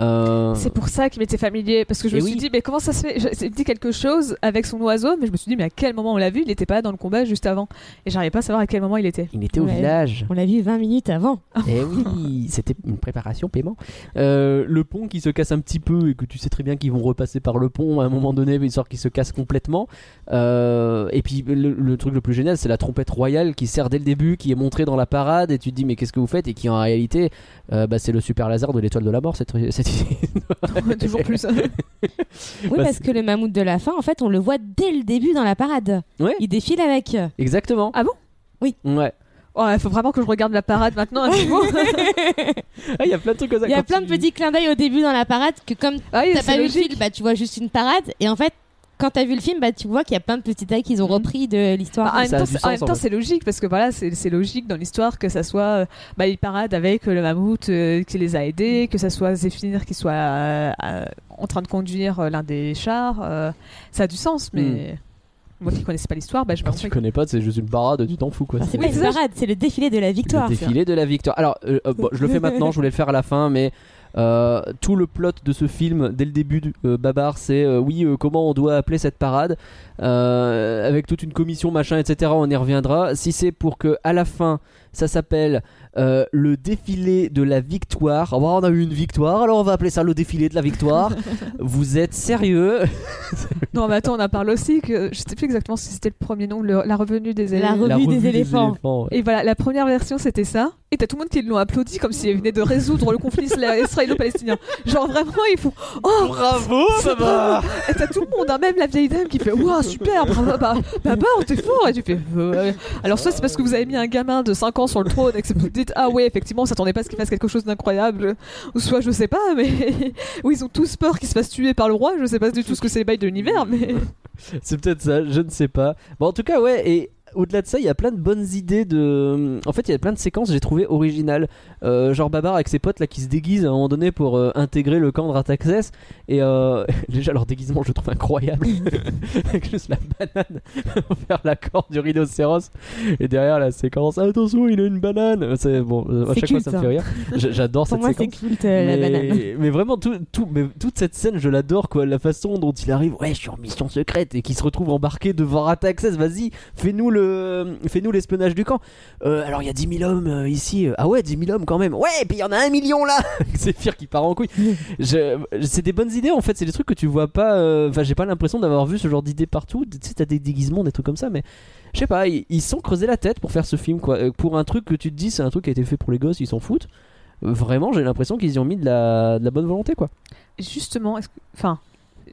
Euh, 0.00 0.54
C'est 0.54 0.72
pour 0.72 0.88
ça 0.88 1.08
qu'il 1.10 1.20
m'était 1.20 1.38
familier, 1.38 1.84
parce 1.84 2.02
que 2.02 2.08
je 2.08 2.16
Et 2.16 2.20
me 2.20 2.26
suis 2.26 2.36
dit, 2.36 2.50
mais 2.52 2.60
comment 2.60 2.78
ça 2.78 2.92
se 2.92 3.06
fait? 3.06 3.16
Il 3.42 3.50
dit 3.50 3.64
quelque 3.64 3.92
chose 3.92 4.36
avec 4.42 4.66
son 4.66 4.78
oiseau, 4.80 5.16
mais 5.20 5.26
je 5.26 5.32
me 5.32 5.36
suis 5.36 5.48
dit, 5.48 5.56
mais 5.56 5.64
à 5.64 5.70
quel 5.70 5.94
moment 5.94 6.12
on 6.12 6.16
l'a 6.16 6.30
vu? 6.30 6.42
Il 6.44 6.50
était 6.50 6.66
pas 6.66 6.74
là 6.74 6.82
dans 6.82 6.90
le 6.90 6.96
combat 6.96 7.24
juste 7.24 7.46
avant. 7.46 7.68
Et 8.04 8.10
j'arrivais 8.10 8.30
pas 8.30 8.40
à 8.40 8.42
savoir 8.42 8.60
à 8.62 8.66
quel 8.66 8.80
moment 8.82 8.96
il 8.98 9.06
était. 9.06 9.28
Il 9.32 9.42
était 9.44 9.60
au 9.60 9.64
Ouais. 9.64 9.74
village. 9.76 10.26
On 10.28 10.34
l'a 10.34 10.44
vu 10.46 10.60
20 10.60 10.78
minutes 10.78 11.08
avant. 11.10 11.40
Eh 11.68 11.82
oui, 11.82 12.46
c'était 12.50 12.74
une 12.86 12.98
préparation 12.98 13.48
paiement. 13.48 13.76
Euh, 14.16 14.64
le 14.68 14.84
pont 14.84 15.08
qui 15.08 15.20
se 15.20 15.30
casse 15.30 15.52
un 15.52 15.60
petit 15.60 15.80
peu 15.80 16.10
et 16.10 16.14
que 16.14 16.24
tu 16.24 16.38
sais 16.38 16.48
très 16.50 16.62
bien 16.62 16.76
qu'ils 16.76 16.92
vont 16.92 17.02
repasser 17.02 17.40
par 17.40 17.58
le 17.58 17.68
pont 17.68 18.00
à 18.00 18.04
un 18.04 18.08
moment 18.08 18.32
donné, 18.34 18.56
histoire 18.56 18.88
qu'il 18.88 18.98
se 18.98 19.08
casse 19.08 19.32
complètement. 19.32 19.88
Euh, 20.32 21.08
et 21.12 21.22
puis 21.22 21.42
le, 21.46 21.72
le 21.72 21.96
truc 21.96 22.12
le 22.14 22.20
plus 22.20 22.34
génial, 22.34 22.56
c'est 22.58 22.68
la 22.68 22.76
trompette 22.76 23.10
royale 23.10 23.54
qui 23.54 23.66
sert 23.66 23.88
dès 23.88 23.98
le 23.98 24.04
début, 24.04 24.36
qui 24.36 24.52
est 24.52 24.56
montrée 24.56 24.84
dans 24.84 24.96
la 24.96 25.06
parade 25.06 25.50
et 25.50 25.58
tu 25.58 25.70
te 25.70 25.74
dis 25.76 25.84
mais 25.84 25.96
qu'est-ce 25.96 26.12
que 26.12 26.20
vous 26.20 26.26
faites? 26.26 26.48
Et 26.48 26.54
qui 26.54 26.68
en 26.68 26.78
réalité, 26.80 27.30
euh, 27.72 27.86
bah, 27.86 27.98
c'est 27.98 28.12
le 28.12 28.20
super 28.20 28.48
laser 28.48 28.72
de 28.72 28.80
l'étoile 28.80 29.04
de 29.04 29.10
la 29.10 29.20
mort 29.20 29.36
cette, 29.36 29.52
cette 29.70 29.85
Toujours 31.00 31.22
plus. 31.22 31.44
Oui, 32.64 32.70
Bah, 32.76 32.84
parce 32.84 32.98
que 33.00 33.10
le 33.10 33.22
mammouth 33.22 33.52
de 33.52 33.62
la 33.62 33.78
fin, 33.78 33.92
en 33.96 34.02
fait, 34.02 34.22
on 34.22 34.28
le 34.28 34.38
voit 34.38 34.58
dès 34.58 34.92
le 34.92 35.02
début 35.02 35.32
dans 35.32 35.42
la 35.44 35.56
parade. 35.56 36.02
Ouais. 36.20 36.34
Il 36.40 36.48
défile 36.48 36.80
avec. 36.80 37.16
Exactement. 37.38 37.90
Ah 37.94 38.04
bon? 38.04 38.10
Oui. 38.60 38.74
Ouais. 38.84 39.12
Oh, 39.54 39.64
il 39.72 39.78
faut 39.80 39.88
vraiment 39.88 40.12
que 40.12 40.20
je 40.20 40.26
regarde 40.26 40.52
la 40.52 40.62
parade 40.62 40.94
maintenant. 40.96 41.30
Ah, 42.98 43.04
il 43.04 43.10
y 43.10 43.14
a 43.14 43.18
plein 43.18 43.32
de 43.32 43.38
trucs 43.38 43.50
comme 43.50 43.60
ça. 43.60 43.66
Il 43.66 43.70
y 43.70 43.74
a 43.74 43.82
plein 43.82 44.00
de 44.00 44.06
petits 44.06 44.30
clins 44.32 44.52
d'œil 44.52 44.68
au 44.68 44.74
début 44.74 45.00
dans 45.00 45.12
la 45.12 45.24
parade 45.24 45.54
que 45.66 45.74
comme 45.74 45.96
Ah 46.12 46.22
t'as 46.32 46.42
pas 46.42 46.52
vu 46.52 46.58
le 46.58 46.62
logique. 46.64 46.86
film, 46.88 46.98
bah 46.98 47.10
tu 47.10 47.22
vois 47.22 47.34
juste 47.34 47.56
une 47.56 47.70
parade 47.70 48.04
et 48.20 48.28
en 48.28 48.36
fait 48.36 48.52
quand 48.98 49.10
t'as 49.10 49.24
vu 49.24 49.34
le 49.34 49.40
film, 49.40 49.60
bah 49.60 49.72
tu 49.72 49.88
vois 49.88 50.04
qu'il 50.04 50.14
y 50.14 50.16
a 50.16 50.20
plein 50.20 50.36
de 50.38 50.42
petits 50.42 50.64
détails 50.64 50.82
qu'ils 50.82 51.02
ont 51.02 51.06
Mhm. 51.06 51.12
repris 51.12 51.48
de 51.48 51.56
Bah, 51.56 51.76
l'histoire. 51.76 52.14
en 52.14 52.18
même 52.20 52.30
temps, 52.30 52.46
c'est- 52.46 52.64
en 52.64 52.70
même 52.70 52.78
temps, 52.78 52.94
c'est 52.94 53.08
logique 53.10 53.44
parce 53.44 53.60
que 53.60 53.66
voilà, 53.66 53.92
c'est 53.92 54.30
logique 54.30 54.66
dans 54.66 54.76
l'histoire 54.76 55.18
que 55.18 55.28
ça 55.28 55.42
soit 55.42 55.62
euh, 55.62 55.86
bah, 56.16 56.26
il 56.26 56.38
parade 56.38 56.72
avec 56.74 57.06
euh, 57.06 57.14
le 57.14 57.22
mammouth 57.22 57.68
euh, 57.68 58.02
qui 58.04 58.16
les 58.18 58.36
a 58.36 58.44
aidés, 58.44 58.88
que 58.90 58.98
ça 58.98 59.10
soit 59.10 59.34
Zéphyr 59.34 59.84
qui 59.84 59.94
soit 59.94 60.12
euh, 60.12 60.72
euh, 60.84 61.04
en 61.36 61.46
train 61.46 61.62
de 61.62 61.68
conduire 61.68 62.30
l'un 62.30 62.42
des 62.42 62.74
chars. 62.74 63.20
euh, 63.22 63.52
ça 63.92 64.04
a 64.04 64.06
du 64.06 64.16
sens, 64.16 64.50
mais 64.54 64.96
moi 65.60 65.72
qui 65.72 65.82
connaissais 65.82 66.08
pas 66.08 66.14
l'histoire, 66.14 66.44
bah, 66.46 66.54
je 66.54 66.62
me 66.64 66.68
Quand 66.70 66.76
tu 66.76 66.88
connais 66.88 67.12
pas, 67.12 67.26
c'est 67.26 67.40
juste 67.40 67.58
une 67.58 67.68
parade, 67.68 68.06
tu 68.06 68.16
t'en 68.16 68.30
fous 68.30 68.44
quoi. 68.46 68.60
Enfin, 68.60 68.68
c'est 68.70 68.78
pas 68.78 68.86
une 68.88 69.00
parade, 69.00 69.30
c'est 69.34 69.46
le 69.46 69.56
défilé 69.56 69.90
de 69.90 69.98
la 69.98 70.12
victoire. 70.12 70.48
Le 70.48 70.56
défilé 70.56 70.84
de 70.84 70.94
la 70.94 71.04
victoire. 71.04 71.38
Alors, 71.38 71.58
bon, 71.96 72.08
je 72.12 72.20
le 72.22 72.28
fais 72.28 72.40
maintenant, 72.40 72.70
je 72.70 72.76
voulais 72.76 72.88
le 72.88 72.94
faire 72.94 73.08
à 73.10 73.12
la 73.12 73.22
fin, 73.22 73.50
mais 73.50 73.72
euh, 74.16 74.62
tout 74.80 74.96
le 74.96 75.06
plot 75.06 75.32
de 75.44 75.52
ce 75.52 75.66
film, 75.66 76.10
dès 76.12 76.24
le 76.24 76.30
début, 76.30 76.72
euh, 76.84 76.96
Babar, 76.96 77.36
c'est 77.36 77.64
euh, 77.64 77.78
oui, 77.78 78.04
euh, 78.04 78.16
comment 78.16 78.48
on 78.48 78.54
doit 78.54 78.76
appeler 78.76 78.98
cette 78.98 79.18
parade, 79.18 79.56
avec 79.98 81.06
toute 81.06 81.22
une 81.22 81.32
commission, 81.32 81.70
machin, 81.70 81.98
etc. 81.98 82.30
On 82.34 82.48
y 82.48 82.56
reviendra. 82.56 83.14
Si 83.14 83.32
c'est 83.32 83.52
pour 83.52 83.78
que 83.78 83.96
à 84.04 84.12
la 84.12 84.24
fin, 84.24 84.60
ça 84.92 85.08
s'appelle 85.08 85.62
euh, 85.98 86.24
le 86.32 86.56
défilé 86.56 87.28
de 87.30 87.42
la 87.42 87.60
victoire. 87.60 88.30
Ah, 88.34 88.38
bon, 88.38 88.48
on 88.58 88.62
a 88.62 88.68
eu 88.70 88.80
une 88.82 88.92
victoire, 88.92 89.42
alors 89.42 89.58
on 89.58 89.62
va 89.62 89.72
appeler 89.72 89.90
ça 89.90 90.02
le 90.02 90.14
défilé 90.14 90.48
de 90.48 90.54
la 90.54 90.60
victoire. 90.60 91.10
Vous 91.58 91.98
êtes 91.98 92.14
sérieux 92.14 92.80
Non, 93.74 93.88
mais 93.88 93.96
attends, 93.96 94.16
on 94.16 94.20
en 94.22 94.28
parle 94.28 94.50
aussi 94.50 94.80
que 94.80 95.10
je 95.12 95.18
sais 95.18 95.34
plus 95.36 95.44
exactement 95.46 95.76
si 95.76 95.88
c'était 95.92 96.08
le 96.10 96.24
premier 96.26 96.46
nom, 96.46 96.60
le- 96.62 96.82
la 96.86 96.96
revenue 96.96 97.34
des 97.34 97.46
La 97.48 97.56
élèves. 97.58 97.70
Revue 97.80 97.88
La 97.88 97.96
des 97.96 98.04
revue 98.06 98.28
éléphants. 98.28 98.76
ouais. 98.84 99.08
Et 99.18 99.22
voilà, 99.22 99.42
la 99.44 99.54
première 99.54 99.86
version 99.86 100.18
c'était 100.18 100.44
ça. 100.44 100.72
Et 100.92 100.96
t'as 100.96 101.06
tout 101.08 101.16
le 101.16 101.20
monde 101.22 101.28
qui 101.28 101.42
l'ont 101.42 101.56
applaudi 101.56 101.98
comme 101.98 102.12
s'ils 102.12 102.36
venaient 102.36 102.52
de 102.52 102.62
résoudre 102.62 103.10
le 103.10 103.18
conflit 103.18 103.46
israélo-palestinien. 103.84 104.56
Genre 104.86 105.08
vraiment, 105.08 105.32
ils 105.52 105.58
font 105.58 105.72
Oh 106.04 106.26
Bravo, 106.28 106.86
Babar 107.04 107.64
Et 107.88 107.94
t'as 107.94 108.06
tout 108.06 108.20
le 108.20 108.36
monde, 108.36 108.46
hein, 108.48 108.58
même 108.58 108.76
la 108.78 108.86
vieille 108.86 109.08
dame 109.08 109.26
qui 109.26 109.38
fait 109.40 109.50
Waouh, 109.52 109.82
super, 109.82 110.24
bravo, 110.26 110.52
bah, 110.58 110.74
bah, 111.04 111.16
bah, 111.16 111.26
t'es 111.44 111.56
fort. 111.56 111.88
Et 111.88 111.92
tu 111.92 112.02
fais. 112.02 112.18
Alors, 113.02 113.18
soit 113.18 113.32
c'est 113.32 113.40
parce 113.40 113.56
que 113.56 113.62
vous 113.62 113.74
avez 113.74 113.84
mis 113.84 113.96
un 113.96 114.06
gamin 114.06 114.42
de 114.44 114.54
5 114.54 114.78
ans 114.78 114.86
sur 114.86 115.02
le 115.02 115.10
trône 115.10 115.32
et 115.36 115.42
que 115.42 115.48
Ah 115.94 116.08
ouais, 116.08 116.26
effectivement, 116.26 116.62
on 116.62 116.66
s'attendait 116.66 116.92
pas 116.92 117.00
à 117.00 117.02
ce 117.02 117.08
qu'il 117.08 117.18
fasse 117.18 117.30
quelque 117.30 117.48
chose 117.48 117.64
d'incroyable. 117.64 118.36
Ou 118.74 118.80
soit, 118.80 119.00
je 119.00 119.10
sais 119.10 119.28
pas, 119.28 119.54
mais. 119.54 120.12
Ou 120.44 120.50
ils 120.50 120.64
ont 120.64 120.68
tous 120.68 120.96
peur 120.96 121.18
qu'il 121.18 121.28
se 121.28 121.34
fasse 121.34 121.48
tuer 121.48 121.74
par 121.74 121.88
le 121.88 121.94
roi. 121.94 122.14
Je 122.18 122.26
sais 122.26 122.38
pas 122.38 122.50
du 122.50 122.64
tout 122.64 122.74
ce 122.74 122.80
que 122.80 122.88
c'est 122.88 123.00
les 123.00 123.04
bails 123.04 123.18
de 123.18 123.26
l'univers, 123.26 123.66
mais. 123.66 123.94
C'est 124.62 124.80
peut-être 124.80 125.02
ça, 125.02 125.24
je 125.24 125.40
ne 125.40 125.50
sais 125.50 125.68
pas. 125.68 125.96
Bon, 126.18 126.26
en 126.26 126.32
tout 126.32 126.42
cas, 126.42 126.60
ouais, 126.60 126.88
et 126.88 127.10
au-delà 127.36 127.62
de 127.62 127.66
ça, 127.66 127.78
il 127.78 127.84
y 127.84 127.88
a 127.88 127.94
plein 127.94 128.10
de 128.10 128.16
bonnes 128.16 128.46
idées 128.54 128.84
de. 128.84 129.60
En 129.66 129.72
fait, 129.72 129.88
il 129.88 129.92
y 129.92 129.94
a 129.94 129.98
plein 129.98 130.12
de 130.12 130.18
séquences 130.18 130.48
que 130.48 130.54
j'ai 130.54 130.60
trouvé 130.60 130.86
originales. 130.86 131.48
Euh, 131.82 132.14
genre 132.14 132.30
Babar 132.30 132.54
avec 132.54 132.68
ses 132.68 132.78
potes 132.78 132.98
là 133.00 133.06
qui 133.06 133.20
se 133.20 133.28
déguisent 133.28 133.64
à 133.64 133.68
un 133.68 133.72
moment 133.72 133.88
donné 133.88 134.10
pour 134.12 134.36
euh, 134.36 134.50
intégrer 134.54 134.98
le 134.98 135.12
camp 135.12 135.26
de 135.28 135.32
Rataxès. 135.32 135.92
Et 136.28 136.42
euh, 136.42 136.84
déjà, 137.08 137.32
leur 137.32 137.46
déguisement, 137.46 137.82
je 137.82 137.88
le 137.88 137.94
trouve 137.94 138.10
incroyable. 138.10 138.66
avec 139.48 139.70
juste 139.70 139.88
la 139.88 139.98
banane 140.18 140.60
vers 141.28 141.40
la 141.44 141.56
corde 141.56 141.86
du 141.90 142.00
rhinocéros. 142.00 142.70
Et 143.20 143.28
derrière 143.28 143.58
la 143.58 143.70
séquence, 143.70 144.18
attention, 144.18 144.68
il 144.68 144.80
a 144.80 144.86
une 144.86 144.98
banane. 144.98 145.56
C'est 145.56 145.80
bon, 145.80 146.02
à 146.28 146.34
chaque 146.34 146.50
fois 146.50 146.60
ça 146.60 146.72
me 146.72 146.80
fait 146.80 146.86
rire. 146.88 147.04
J- 147.34 147.48
J'adore 147.52 147.86
cette 147.86 148.00
moi, 148.00 148.08
c'est 148.12 148.18
séquence. 148.24 148.40
culte 148.40 148.64
euh, 148.64 148.86
la 148.86 148.96
mais, 148.96 149.10
banane. 149.10 149.38
mais 149.58 149.70
vraiment 149.70 149.96
tout, 149.96 150.14
tout, 150.32 150.48
mais 150.50 150.64
toute 150.80 150.98
cette 150.98 151.14
scène 151.14 151.38
je 151.38 151.48
l'adore 151.48 151.88
quoi 151.88 152.06
la 152.06 152.18
façon 152.18 152.58
dont 152.58 152.72
il 152.72 152.90
arrive 152.90 153.14
ouais 153.20 153.28
je 153.30 153.40
suis 153.40 153.50
en 153.50 153.56
mission 153.56 153.88
secrète 153.88 154.34
et 154.34 154.42
qu'il 154.42 154.54
se 154.56 154.62
retrouve 154.62 154.90
embarqué 154.90 155.32
devant 155.32 155.62
Rataxès 155.62 156.16
vas-y 156.16 156.50
fais-nous 156.74 157.10
le 157.10 157.25
fais-nous 157.88 158.12
l'espionnage 158.12 158.54
du 158.54 158.64
camp. 158.64 158.80
Euh, 159.24 159.46
alors 159.46 159.62
il 159.62 159.66
y 159.66 159.68
a 159.68 159.72
10 159.72 159.98
000 159.98 160.10
hommes 160.10 160.26
euh, 160.26 160.48
ici. 160.48 160.88
Ah 160.98 161.08
ouais 161.08 161.22
10 161.22 161.38
000 161.46 161.50
hommes 161.50 161.64
quand 161.64 161.78
même. 161.78 161.94
Ouais 161.94 162.08
et 162.22 162.24
puis 162.24 162.38
il 162.38 162.40
y 162.40 162.44
en 162.44 162.52
a 162.52 162.58
un 162.58 162.70
million 162.70 163.04
là. 163.04 163.18
C'est 163.54 163.76
Fir 163.76 163.96
qui 163.96 164.06
part 164.06 164.24
en 164.24 164.34
couille. 164.34 164.48
C'est 165.00 165.82
des 165.82 165.92
bonnes 165.92 166.12
idées 166.12 166.30
en 166.30 166.40
fait. 166.40 166.56
C'est 166.56 166.64
des 166.64 166.72
trucs 166.72 166.86
que 166.86 166.94
tu 166.94 167.06
vois 167.06 167.28
pas 167.28 167.54
euh, 167.54 167.88
enfin 167.90 168.02
j'ai 168.02 168.14
pas 168.14 168.26
l'impression 168.26 168.58
d'avoir 168.58 168.86
vu 168.86 168.98
ce 168.98 169.08
genre 169.08 169.22
d'idées 169.22 169.46
partout. 169.46 169.84
Tu 169.84 169.98
sais 170.00 170.14
t'as 170.14 170.24
des 170.24 170.38
déguisements 170.38 170.84
des 170.84 170.92
trucs 170.92 171.06
comme 171.06 171.16
ça 171.16 171.30
mais 171.30 171.42
je 171.94 172.00
sais 172.00 172.06
pas 172.06 172.26
ils, 172.28 172.60
sont 172.60 172.80
creusés 172.80 173.06
la 173.06 173.16
tête 173.16 173.40
pour 173.40 173.52
faire 173.52 173.66
ce 173.66 173.76
film 173.76 174.00
quoi. 174.00 174.16
Euh, 174.16 174.30
pour 174.30 174.58
un 174.58 174.64
truc 174.64 174.84
que 174.84 174.94
tu 174.94 175.10
te 175.10 175.16
dis 175.16 175.30
c'est 175.30 175.42
un 175.42 175.50
truc 175.50 175.64
qui 175.64 175.70
a 175.70 175.72
été 175.72 175.84
fait 175.84 175.96
pour 175.96 176.12
les 176.12 176.18
gosses 176.18 176.40
ils 176.40 176.46
s'en 176.46 176.60
foutent. 176.60 176.88
Vraiment 177.42 177.92
j'ai 177.92 178.02
l'impression 178.02 178.36
qu'ils 178.38 178.54
y 178.54 178.58
ont 178.58 178.64
mis 178.64 178.76
de 178.76 178.84
la, 178.84 179.38
de 179.38 179.44
la 179.44 179.50
bonne 179.50 179.66
volonté 179.66 179.94
quoi. 179.94 180.08
justement, 180.58 181.18
enfin, 181.54 181.78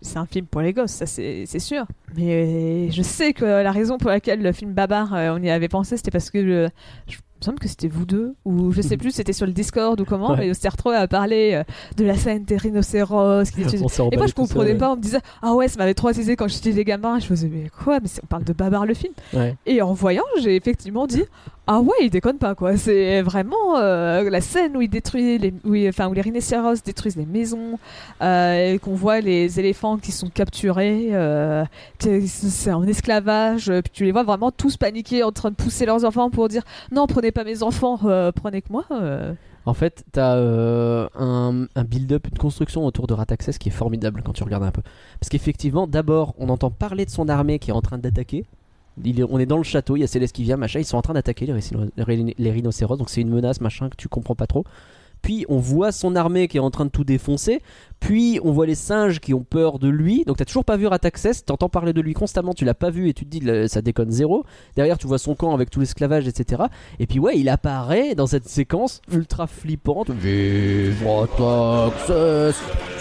c'est 0.04 0.18
un 0.18 0.26
film 0.26 0.46
pour 0.46 0.62
les 0.62 0.74
gosses, 0.74 0.92
ça 0.92 1.06
c'est 1.06 1.60
sûr. 1.60 1.86
Mais 2.16 2.92
je 2.92 3.02
sais 3.02 3.34
que 3.34 3.46
la 3.46 3.72
raison 3.72 3.98
pour 3.98 4.10
laquelle 4.10 4.42
le 4.42 4.52
film 4.52 4.74
Babar, 4.74 5.14
euh, 5.14 5.36
on 5.36 5.42
y 5.42 5.50
avait 5.50 5.70
pensé, 5.70 5.98
c'était 5.98 6.12
parce 6.12 6.30
que 6.30 6.70
je 7.08 7.18
me 7.44 7.46
semble 7.52 7.60
que 7.60 7.68
c'était 7.68 7.88
vous 7.88 8.06
deux, 8.06 8.34
ou 8.46 8.72
je 8.72 8.82
sais 8.82 8.98
plus, 9.04 9.12
c'était 9.12 9.34
sur 9.34 9.46
le 9.46 9.52
Discord 9.52 10.00
ou 10.00 10.06
comment, 10.06 10.32
Ouais. 10.32 10.48
mais 10.64 10.70
retrouvé 10.70 10.96
à 10.96 11.08
parler 11.08 11.52
euh, 11.54 11.64
de 11.98 12.06
la 12.06 12.16
scène 12.16 12.44
des 12.46 12.56
rhinocéros. 12.58 13.44
qui 13.52 13.62
étaient- 13.62 13.78
Et 14.12 14.18
moi 14.18 14.28
je 14.28 14.34
comprenais 14.34 14.76
pas, 14.76 14.92
on 14.92 14.96
me 14.96 15.02
disait 15.02 15.20
ah 15.42 15.54
ouais 15.54 15.68
ça 15.68 15.78
m'avait 15.78 15.94
traumatisé 15.94 16.36
quand 16.36 16.48
j'étais 16.48 16.72
des 16.74 16.84
gamins. 16.86 17.20
Je 17.20 17.26
faisais 17.26 17.50
mais 17.54 17.70
quoi 17.84 18.00
mais 18.00 18.08
on 18.24 18.28
parle 18.28 18.44
de 18.46 18.54
Babar 18.54 18.86
le 18.86 18.94
film. 18.94 19.14
Ouais. 19.34 19.56
Et 19.66 19.82
en 19.82 19.94
voyant 19.94 20.24
j'ai 20.42 20.56
effectivement 20.56 21.06
dit 21.06 21.24
ah 21.68 21.80
ouais 21.80 21.96
il 22.02 22.10
déconne 22.10 22.38
pas 22.38 22.56
quoi. 22.56 22.76
C'est 22.78 23.22
vraiment 23.22 23.78
euh, 23.78 24.30
la 24.30 24.42
scène 24.42 24.76
où 24.76 24.82
il 24.82 24.90
détruit 24.90 25.38
les, 25.38 25.54
où, 25.64 25.76
il- 25.76 25.88
enfin 25.90 26.08
où 26.08 26.14
les 26.14 26.22
rhinocéros 26.22 26.82
détruisent 26.84 27.16
les 27.18 27.26
maisons, 27.26 27.78
euh, 28.22 28.74
et 28.74 28.80
qu'on 28.80 28.96
voit 28.96 29.20
les 29.22 29.60
éléphants 29.60 29.98
qui 29.98 30.12
sont 30.12 30.28
capturés, 30.30 31.10
c'est 32.00 32.72
en 32.72 32.84
esclavage. 32.84 33.68
Puis 33.84 33.92
tu 33.94 34.04
les 34.06 34.12
vois 34.12 34.24
vraiment 34.24 34.52
tous 34.52 34.78
paniquer 34.78 35.24
en 35.24 35.32
train 35.32 35.50
de 35.52 35.56
pousser 35.56 35.86
leurs 35.86 36.04
enfants 36.06 36.30
pour 36.30 36.48
dire 36.50 36.64
non 36.92 37.08
prenez 37.08 37.32
pas 37.34 37.44
mes 37.44 37.64
enfants, 37.64 38.00
euh, 38.06 38.32
prenez 38.32 38.62
que 38.62 38.72
moi. 38.72 38.86
euh. 38.92 39.34
En 39.66 39.74
fait, 39.74 40.04
t'as 40.12 40.36
euh, 40.36 41.08
un, 41.16 41.84
build-up, 41.84 42.28
une 42.30 42.38
construction 42.38 42.86
autour 42.86 43.08
de 43.08 43.14
Rataxès 43.14 43.58
qui 43.58 43.70
est 43.70 43.72
formidable 43.72 44.22
quand 44.24 44.34
tu 44.34 44.44
regardes 44.44 44.64
un 44.64 44.72
peu. 44.72 44.82
Parce 45.20 45.30
qu'effectivement, 45.30 45.88
d'abord, 45.88 46.34
on 46.38 46.50
entend 46.50 46.70
parler 46.70 47.06
de 47.06 47.10
son 47.10 47.30
armée 47.30 47.60
qui 47.60 47.70
est 47.70 47.74
en 47.74 47.82
train 47.82 47.98
d'attaquer. 47.98 48.46
On 49.30 49.40
est 49.40 49.46
dans 49.46 49.58
le 49.58 49.64
château, 49.64 49.96
il 49.96 50.02
y 50.02 50.04
a 50.04 50.08
Céleste 50.08 50.36
qui 50.36 50.44
vient, 50.44 50.58
machin, 50.58 50.80
ils 50.80 50.86
sont 50.86 50.98
en 50.98 51.02
train 51.02 51.14
d'attaquer 51.14 51.48
les, 51.48 52.36
les 52.38 52.52
rhinocéros, 52.52 52.98
donc 52.98 53.10
c'est 53.10 53.22
une 53.22 53.30
menace, 53.30 53.60
machin, 53.60 53.90
que 53.90 53.96
tu 53.96 54.08
comprends 54.08 54.36
pas 54.36 54.46
trop. 54.46 54.66
Puis 55.24 55.46
on 55.50 55.58
voit 55.58 55.92
son 55.92 56.16
armée 56.16 56.48
qui 56.48 56.58
est 56.58 56.60
en 56.60 56.70
train 56.70 56.86
de 56.86 56.92
tout 56.92 57.04
défoncer, 57.04 57.62
puis 58.00 58.40
on 58.44 58.52
voit 58.52 58.66
les 58.68 58.76
singes 58.76 59.20
qui 59.20 59.34
ont 59.34 59.44
peur 59.44 59.80
de 59.80 59.88
lui. 59.90 60.24
Donc 60.26 60.38
t'as 60.38 60.46
toujours 60.46 60.66
pas 60.66 60.78
vu 60.78 60.86
Rataxès, 60.86 61.44
t'entends 61.46 61.70
parler 61.70 61.94
de 61.94 62.02
lui 62.02 62.14
constamment, 62.14 62.54
tu 62.54 62.66
l'as 62.66 62.74
pas 62.76 62.92
vu 62.92 63.10
et 63.10 63.14
tu 63.14 63.26
te 63.26 63.36
dis 63.36 63.70
ça 63.70 63.82
déconne 63.82 64.12
zéro. 64.12 64.44
Derrière 64.76 65.00
tu 65.00 65.08
vois 65.08 65.18
son 65.18 65.34
camp 65.34 65.54
avec 65.56 65.72
tout 65.72 65.80
l'esclavage, 65.80 66.28
etc. 66.28 66.64
Et 67.00 67.08
puis 67.08 67.18
ouais, 67.18 67.34
il 67.40 67.50
apparaît 67.50 68.14
dans 68.14 68.28
cette 68.28 68.48
séquence 68.48 69.02
ultra 69.12 69.48
flippante. 69.48 70.10
Vive 70.12 71.02
Rataxès 71.08 72.56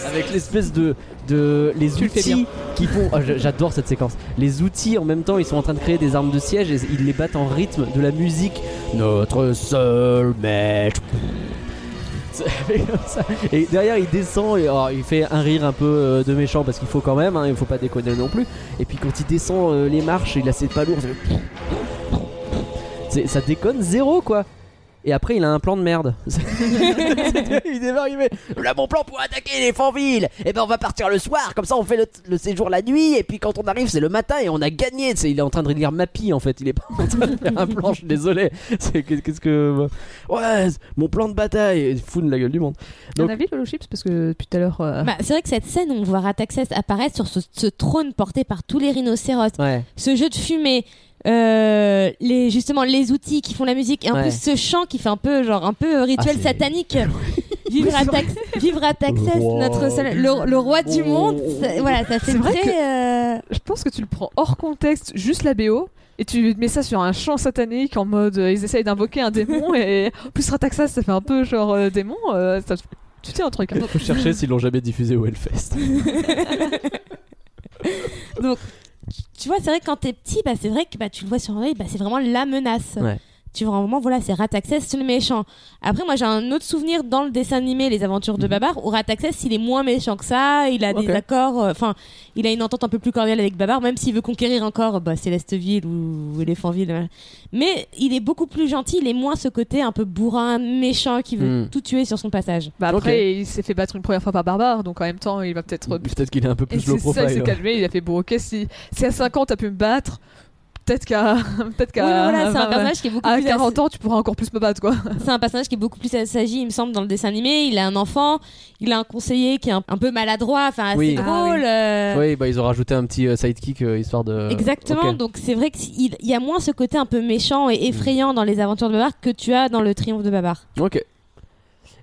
Avec 0.07 0.33
l'espèce 0.33 0.73
de, 0.73 0.95
de 1.29 1.73
les 1.77 1.91
Tu 1.91 2.05
outils 2.05 2.47
qui 2.77 2.87
font. 2.87 3.11
j'a- 3.21 3.37
J'adore 3.39 3.73
cette 3.73 3.89
séquence. 3.89 4.13
Les 4.39 4.63
outils 4.63 4.97
en 4.99 5.05
même 5.05 5.25
temps, 5.25 5.39
ils 5.39 5.45
sont 5.45 5.57
en 5.57 5.63
train 5.63 5.75
de 5.75 5.79
créer 5.81 5.99
des 5.99 6.15
armes 6.15 6.31
de 6.31 6.39
siège 6.39 6.71
et 6.71 6.79
ils 6.93 7.05
les 7.05 7.13
battent 7.13 7.35
en 7.37 7.47
rythme 7.47 7.87
de 7.95 8.01
la 8.01 8.13
musique. 8.13 8.63
Notre 8.95 9.53
seul 9.53 10.33
maître. 10.41 11.01
Et 13.53 13.67
derrière, 13.71 13.99
il 13.99 14.09
descend 14.09 14.59
et 14.59 14.69
il 14.93 15.03
fait 15.03 15.25
un 15.31 15.41
rire 15.41 15.65
un 15.65 15.73
peu 15.73 15.85
euh, 15.85 16.23
de 16.25 16.33
méchant 16.35 16.65
parce 16.65 16.79
qu'il 16.79 16.89
faut 16.89 17.01
quand 17.01 17.15
même, 17.15 17.37
hein, 17.37 17.47
il 17.47 17.55
faut 17.57 17.65
pas 17.65 17.79
déconner 17.79 18.15
non 18.15 18.29
plus. 18.29 18.47
Et 18.81 18.85
puis 18.85 18.97
quand 18.97 19.19
il 19.21 19.27
descend 19.27 19.73
euh, 19.73 19.89
les 19.89 20.03
marches, 20.03 20.37
il 20.37 20.49
a 20.49 20.53
ses 20.53 20.69
C'est- 23.11 23.27
Ça 23.27 23.41
déconne 23.41 23.83
zéro 23.83 24.21
quoi. 24.23 24.45
Et 25.05 25.13
après, 25.13 25.37
il 25.37 25.45
a 25.45 25.51
un 25.51 25.59
plan 25.61 25.77
de 25.77 25.83
merde. 25.83 26.15
il 26.27 27.81
démarre, 27.81 28.09
il 28.09 28.17
fait 28.19 28.31
Là, 28.63 28.75
mon 28.77 28.87
plan 28.87 29.03
pour 29.05 29.21
attaquer 29.21 29.61
les 29.61 29.73
Fanville. 29.73 30.29
Et 30.45 30.53
ben, 30.53 30.63
on 30.63 30.67
va 30.67 30.79
partir 30.79 31.09
le 31.09 31.19
soir. 31.19 31.55
Comme 31.55 31.65
ça, 31.65 31.77
on 31.77 31.83
fait 31.83 31.97
le, 31.97 32.07
le 32.29 32.39
séjour 32.39 32.71
la 32.71 32.83
nuit. 32.83 33.15
Et 33.17 33.23
puis, 33.23 33.39
quand 33.39 33.59
on 33.59 33.63
arrive, 33.63 33.89
c'est 33.89 34.01
le 34.01 34.09
matin 34.09 34.37
et 34.43 34.49
on 34.49 34.61
a 34.63 34.71
gagné. 34.71 35.15
Il 35.25 35.39
est 35.39 35.43
en 35.43 35.51
train 35.51 35.63
de 35.63 35.73
lire 35.73 35.93
Mappy 35.93 36.33
en 36.33 36.41
fait. 36.41 36.61
Il 36.61 36.69
est 36.69 36.73
pas 36.73 36.85
en 36.91 37.07
train 37.07 37.27
de 37.27 37.37
faire 37.37 37.53
un 37.57 37.67
plan. 37.67 37.93
Je 37.93 37.99
suis 37.99 38.07
désolé. 38.07 38.51
C'est 38.79 39.03
qu'est-ce 39.03 39.41
que. 39.41 39.89
Ouais, 40.29 40.69
mon 40.97 41.09
plan 41.09 41.29
de 41.29 41.35
bataille. 41.35 41.91
Il 41.93 42.01
fout 42.01 42.25
de 42.25 42.31
la 42.31 42.39
gueule 42.39 42.53
du 42.53 42.61
monde. 42.61 42.75
Donc- 43.17 43.31
avis, 43.31 43.47
Lolo 43.51 43.65
Chips 43.65 43.87
Parce 43.89 44.03
que 44.03 44.29
depuis 44.29 44.47
tout 44.47 44.57
à 44.57 44.61
l'heure. 44.61 44.81
euh, 44.81 45.03
Bah, 45.05 45.17
c'est 45.21 45.33
vrai 45.33 45.43
que 45.43 45.49
cette 45.49 45.67
scène 45.67 45.91
où 45.91 45.95
on 45.95 46.03
voit 46.05 46.21
Rataxès 46.21 46.71
apparaître 46.73 47.17
sur 47.17 47.27
ce, 47.27 47.41
ce 47.51 47.67
trône 47.67 48.13
porté 48.13 48.45
par 48.45 48.63
tous 48.63 48.79
les 48.79 48.91
rhinocéros, 48.91 49.49
Ouais. 49.59 49.83
ce 49.97 50.15
jeu 50.17 50.29
de 50.29 50.35
fumée, 50.35 50.85
euh, 51.27 52.11
les 52.21 52.51
justement 52.51 52.83
les 52.83 53.13
outils 53.13 53.41
qui 53.43 53.55
font 53.55 53.65
la 53.65 53.75
musique 53.75 54.05
et 54.05 54.11
en 54.11 54.15
Ouais. 54.17 54.23
plus 54.23 54.39
ce 54.41 54.57
chant 54.57 54.85
qui 54.89 54.99
fait 54.99 55.09
un 55.09 55.17
peu 55.17 55.43
genre 55.45 55.65
un 55.65 55.73
peu 55.73 56.03
rituel 56.03 56.37
Ah, 56.37 56.41
c'est- 56.43 56.49
satanique. 56.49 56.97
Vivre 57.73 57.91
Le 57.91 59.41
roi 59.41 59.59
notre 59.69 59.91
seul- 59.91 60.17
le, 60.17 60.47
le 60.51 60.59
roi 60.59 60.83
du 60.83 61.03
monde. 61.05 61.41
ça- 61.61 61.81
voilà, 61.81 62.05
ça 62.05 62.19
fait 62.19 62.33
C'est 62.33 62.39
vrai 62.39 62.53
très. 62.53 62.83
euh, 62.83 63.39
Je 63.51 63.59
pense 63.65 63.83
que 63.83 63.89
tu 63.89 64.01
le 64.03 64.07
prends 64.07 64.31
hors 64.37 64.57
contexte, 64.59 65.13
juste 65.15 65.43
la 65.43 65.55
BO, 65.55 65.89
et 66.19 66.25
tu 66.27 66.55
mets 66.59 66.69
ça 66.69 66.83
sur 66.83 67.01
un 67.01 67.13
chant 67.13 67.39
satanique 67.39 67.97
en 67.97 68.05
mode 68.05 68.37
euh, 68.37 68.53
ils 68.53 68.63
essayent 68.63 68.85
d'invoquer 68.85 69.23
un 69.23 69.31
démon, 69.31 69.73
et 69.75 70.13
en 70.27 70.31
plus 70.31 70.51
Rataxas 70.51 70.89
ça 70.89 71.03
fait 71.03 71.13
un 71.13 71.23
peu 71.23 71.45
genre 71.45 71.73
euh, 71.73 71.89
démon, 71.89 72.17
euh, 72.35 72.61
ça, 72.67 72.75
tu 73.23 73.33
tiens 73.33 73.47
un 73.47 73.51
truc. 73.51 73.73
hein. 73.73 73.77
Faut 73.89 73.99
chercher 73.99 74.35
s'ils 74.35 74.51
l'ont 74.51 74.59
jamais 74.59 74.81
diffusé 74.83 75.17
au 75.17 75.25
Hellfest. 75.25 75.77
Tu 79.39 79.49
vois, 79.49 79.59
c'est 79.59 79.71
vrai 79.71 79.81
que 79.81 79.87
quand 79.87 79.97
t'es 79.97 80.13
petit, 80.13 80.43
bah, 80.45 80.53
c'est 80.61 80.69
vrai 80.69 80.85
que 80.85 80.99
bah, 80.99 81.09
tu 81.11 81.25
le 81.25 81.29
vois 81.29 81.39
sur 81.39 81.55
l'œil, 81.55 81.75
bah, 81.75 81.85
c'est 81.89 81.99
vraiment 81.99 82.19
la 82.19 82.47
menace. 82.47 82.97
Tu 83.55 83.67
vois, 83.67 83.81
vraiment, 83.81 84.01
voilà, 84.01 84.21
c'est 84.23 84.33
Rataxès, 84.33 84.83
c'est 84.87 84.97
le 84.97 85.05
méchant. 85.05 85.45
Après, 85.83 86.05
moi, 86.07 86.17
j'ai 86.17 86.25
un 86.25 86.51
autre 86.53 86.65
souvenir 86.65 87.05
dans 87.05 87.23
le 87.23 87.31
dessin 87.31 87.59
animé 87.59 87.91
Les 87.91 88.03
Aventures 88.03 88.39
de 88.39 88.45
Mhm. 88.45 88.49
Babar, 88.51 88.83
où 88.85 88.89
Rataxès, 88.89 89.45
il 89.45 89.53
est 89.53 89.59
moins 89.59 89.83
méchant 89.83 90.17
que 90.17 90.25
ça, 90.25 90.71
il 90.71 90.83
a 90.85 90.95
des 90.95 91.11
accords, 91.11 91.63
euh, 91.63 91.71
enfin, 91.71 91.95
il 92.35 92.47
a 92.47 92.51
une 92.51 92.63
entente 92.63 92.83
un 92.85 92.89
peu 92.89 92.99
plus 92.99 93.13
cordiale 93.13 93.39
avec 93.41 93.55
Babar, 93.55 93.83
même 93.83 93.99
s'il 93.99 94.15
veut 94.15 94.23
conquérir 94.23 94.63
encore 94.63 95.03
bah, 95.03 95.17
Célesteville 95.17 95.85
ou 95.85 96.41
Éléphantville. 96.41 96.91
euh. 96.91 97.05
Mais 97.53 97.89
il 97.99 98.15
est 98.15 98.21
beaucoup 98.21 98.47
plus 98.47 98.69
gentil, 98.69 99.01
il 99.03 99.07
est 99.09 99.13
moins 99.13 99.37
ce 99.37 99.49
côté 99.49 99.83
un 99.83 99.93
peu 99.93 100.05
bourrin, 100.07 100.59
méchant, 100.59 101.21
qui 101.21 101.37
veut 101.37 101.47
Mhm. 101.65 101.69
tout 101.69 101.83
tuer 101.83 102.07
sur 102.07 102.19
son 102.19 102.31
passage. 102.31 102.71
Bah 102.81 102.89
après, 102.89 103.35
il 103.35 103.45
s'est 103.47 103.63
fait 103.63 103.75
battre 103.75 103.97
une 103.97 104.03
première 104.03 104.23
fois 104.23 104.33
par 104.33 104.45
Barbare, 104.45 104.83
donc 104.83 104.99
en 105.01 105.05
même 105.05 105.19
temps, 105.19 105.43
il 105.43 105.53
va 105.53 105.63
peut-être. 105.63 105.99
Peut-être 105.99 106.31
qu'il 106.31 106.43
est 106.47 106.49
un 106.49 106.57
peu 106.57 106.65
plus 106.65 106.87
low 106.87 106.97
c'est 106.97 107.13
ça, 107.13 107.21
il 107.21 107.25
profile. 107.27 107.35
s'est 107.39 107.43
calmé, 107.43 107.75
il 107.77 107.85
a 107.85 107.91
fait 107.91 108.01
bon, 108.01 108.21
ok, 108.21 108.35
si, 108.39 108.67
si 108.97 109.05
à 109.05 109.11
5 109.11 109.37
ans 109.37 109.45
t'as 109.45 109.57
pu 109.57 109.67
me 109.67 109.71
battre, 109.77 110.21
peut-être 110.85 111.05
qu'à 111.05 111.35
peut-être 111.77 111.93
qu'à 111.93 112.05
Oui, 112.05 112.11
voilà, 112.11 112.53
c'est 112.53 112.59
un 112.59 112.67
personnage 112.71 113.01
qui 113.01 113.09
est 113.09 113.11
beaucoup 113.11 113.29
à 113.29 113.35
plus 113.35 113.45
40 113.45 113.79
ans 113.79 113.89
tu 113.89 113.99
pourras 113.99 114.17
encore 114.17 114.37
plus 114.37 114.53
me 114.53 114.59
battre 114.59 114.81
quoi. 114.81 114.95
C'est 115.25 115.31
un 115.31 115.39
personnage 115.39 115.69
qui 115.69 115.75
est 115.75 115.79
beaucoup 115.79 115.99
plus 115.99 116.15
assagi, 116.15 116.61
il 116.61 116.67
me 116.67 116.71
semble, 116.71 116.93
dans 116.93 117.01
le 117.01 117.07
dessin 117.07 117.29
animé. 117.29 117.65
Il 117.65 117.79
a 117.79 117.87
un 117.87 117.97
enfant, 117.97 118.39
il 118.81 118.93
a 118.93 118.99
un 118.99 119.05
conseiller 119.05 119.59
qui 119.59 119.69
est 119.71 119.73
un, 119.73 119.83
un 119.89 119.97
peu 119.99 120.11
maladroit, 120.11 120.67
enfin 120.69 120.89
assez 120.91 120.99
Oui. 120.99 121.17
Ah 121.19 121.23
drôle. 121.23 121.63
euh, 121.65 122.19
Oui, 122.19 122.37
bah 122.37 122.49
ils 122.49 122.61
ont 122.61 122.65
rajouté 122.65 122.95
un 122.95 123.05
petit 123.07 123.27
euh, 123.27 123.37
sidekick 123.37 123.83
euh, 123.83 123.99
histoire 123.99 124.25
de. 124.25 124.49
Exactement, 124.51 125.13
donc 125.13 125.37
c'est 125.43 125.55
vrai 125.55 125.71
qu'il 125.71 126.15
il 126.21 126.29
y 126.29 126.35
a 126.35 126.41
moins 126.41 126.61
ce 126.61 126.71
côté 126.71 126.99
un 126.99 127.07
peu 127.07 127.21
méchant 127.23 127.71
et 127.71 127.75
effrayant 127.87 128.35
dans 128.35 128.45
les 128.45 128.61
aventures 128.61 128.89
de 128.89 128.95
Babar 128.95 129.21
que 129.21 129.31
tu 129.31 129.53
as 129.55 129.69
dans 129.69 129.81
le 129.81 129.95
triomphe 129.95 130.23
de 130.23 130.31
Babar. 130.31 130.65
Ok. 130.81 131.03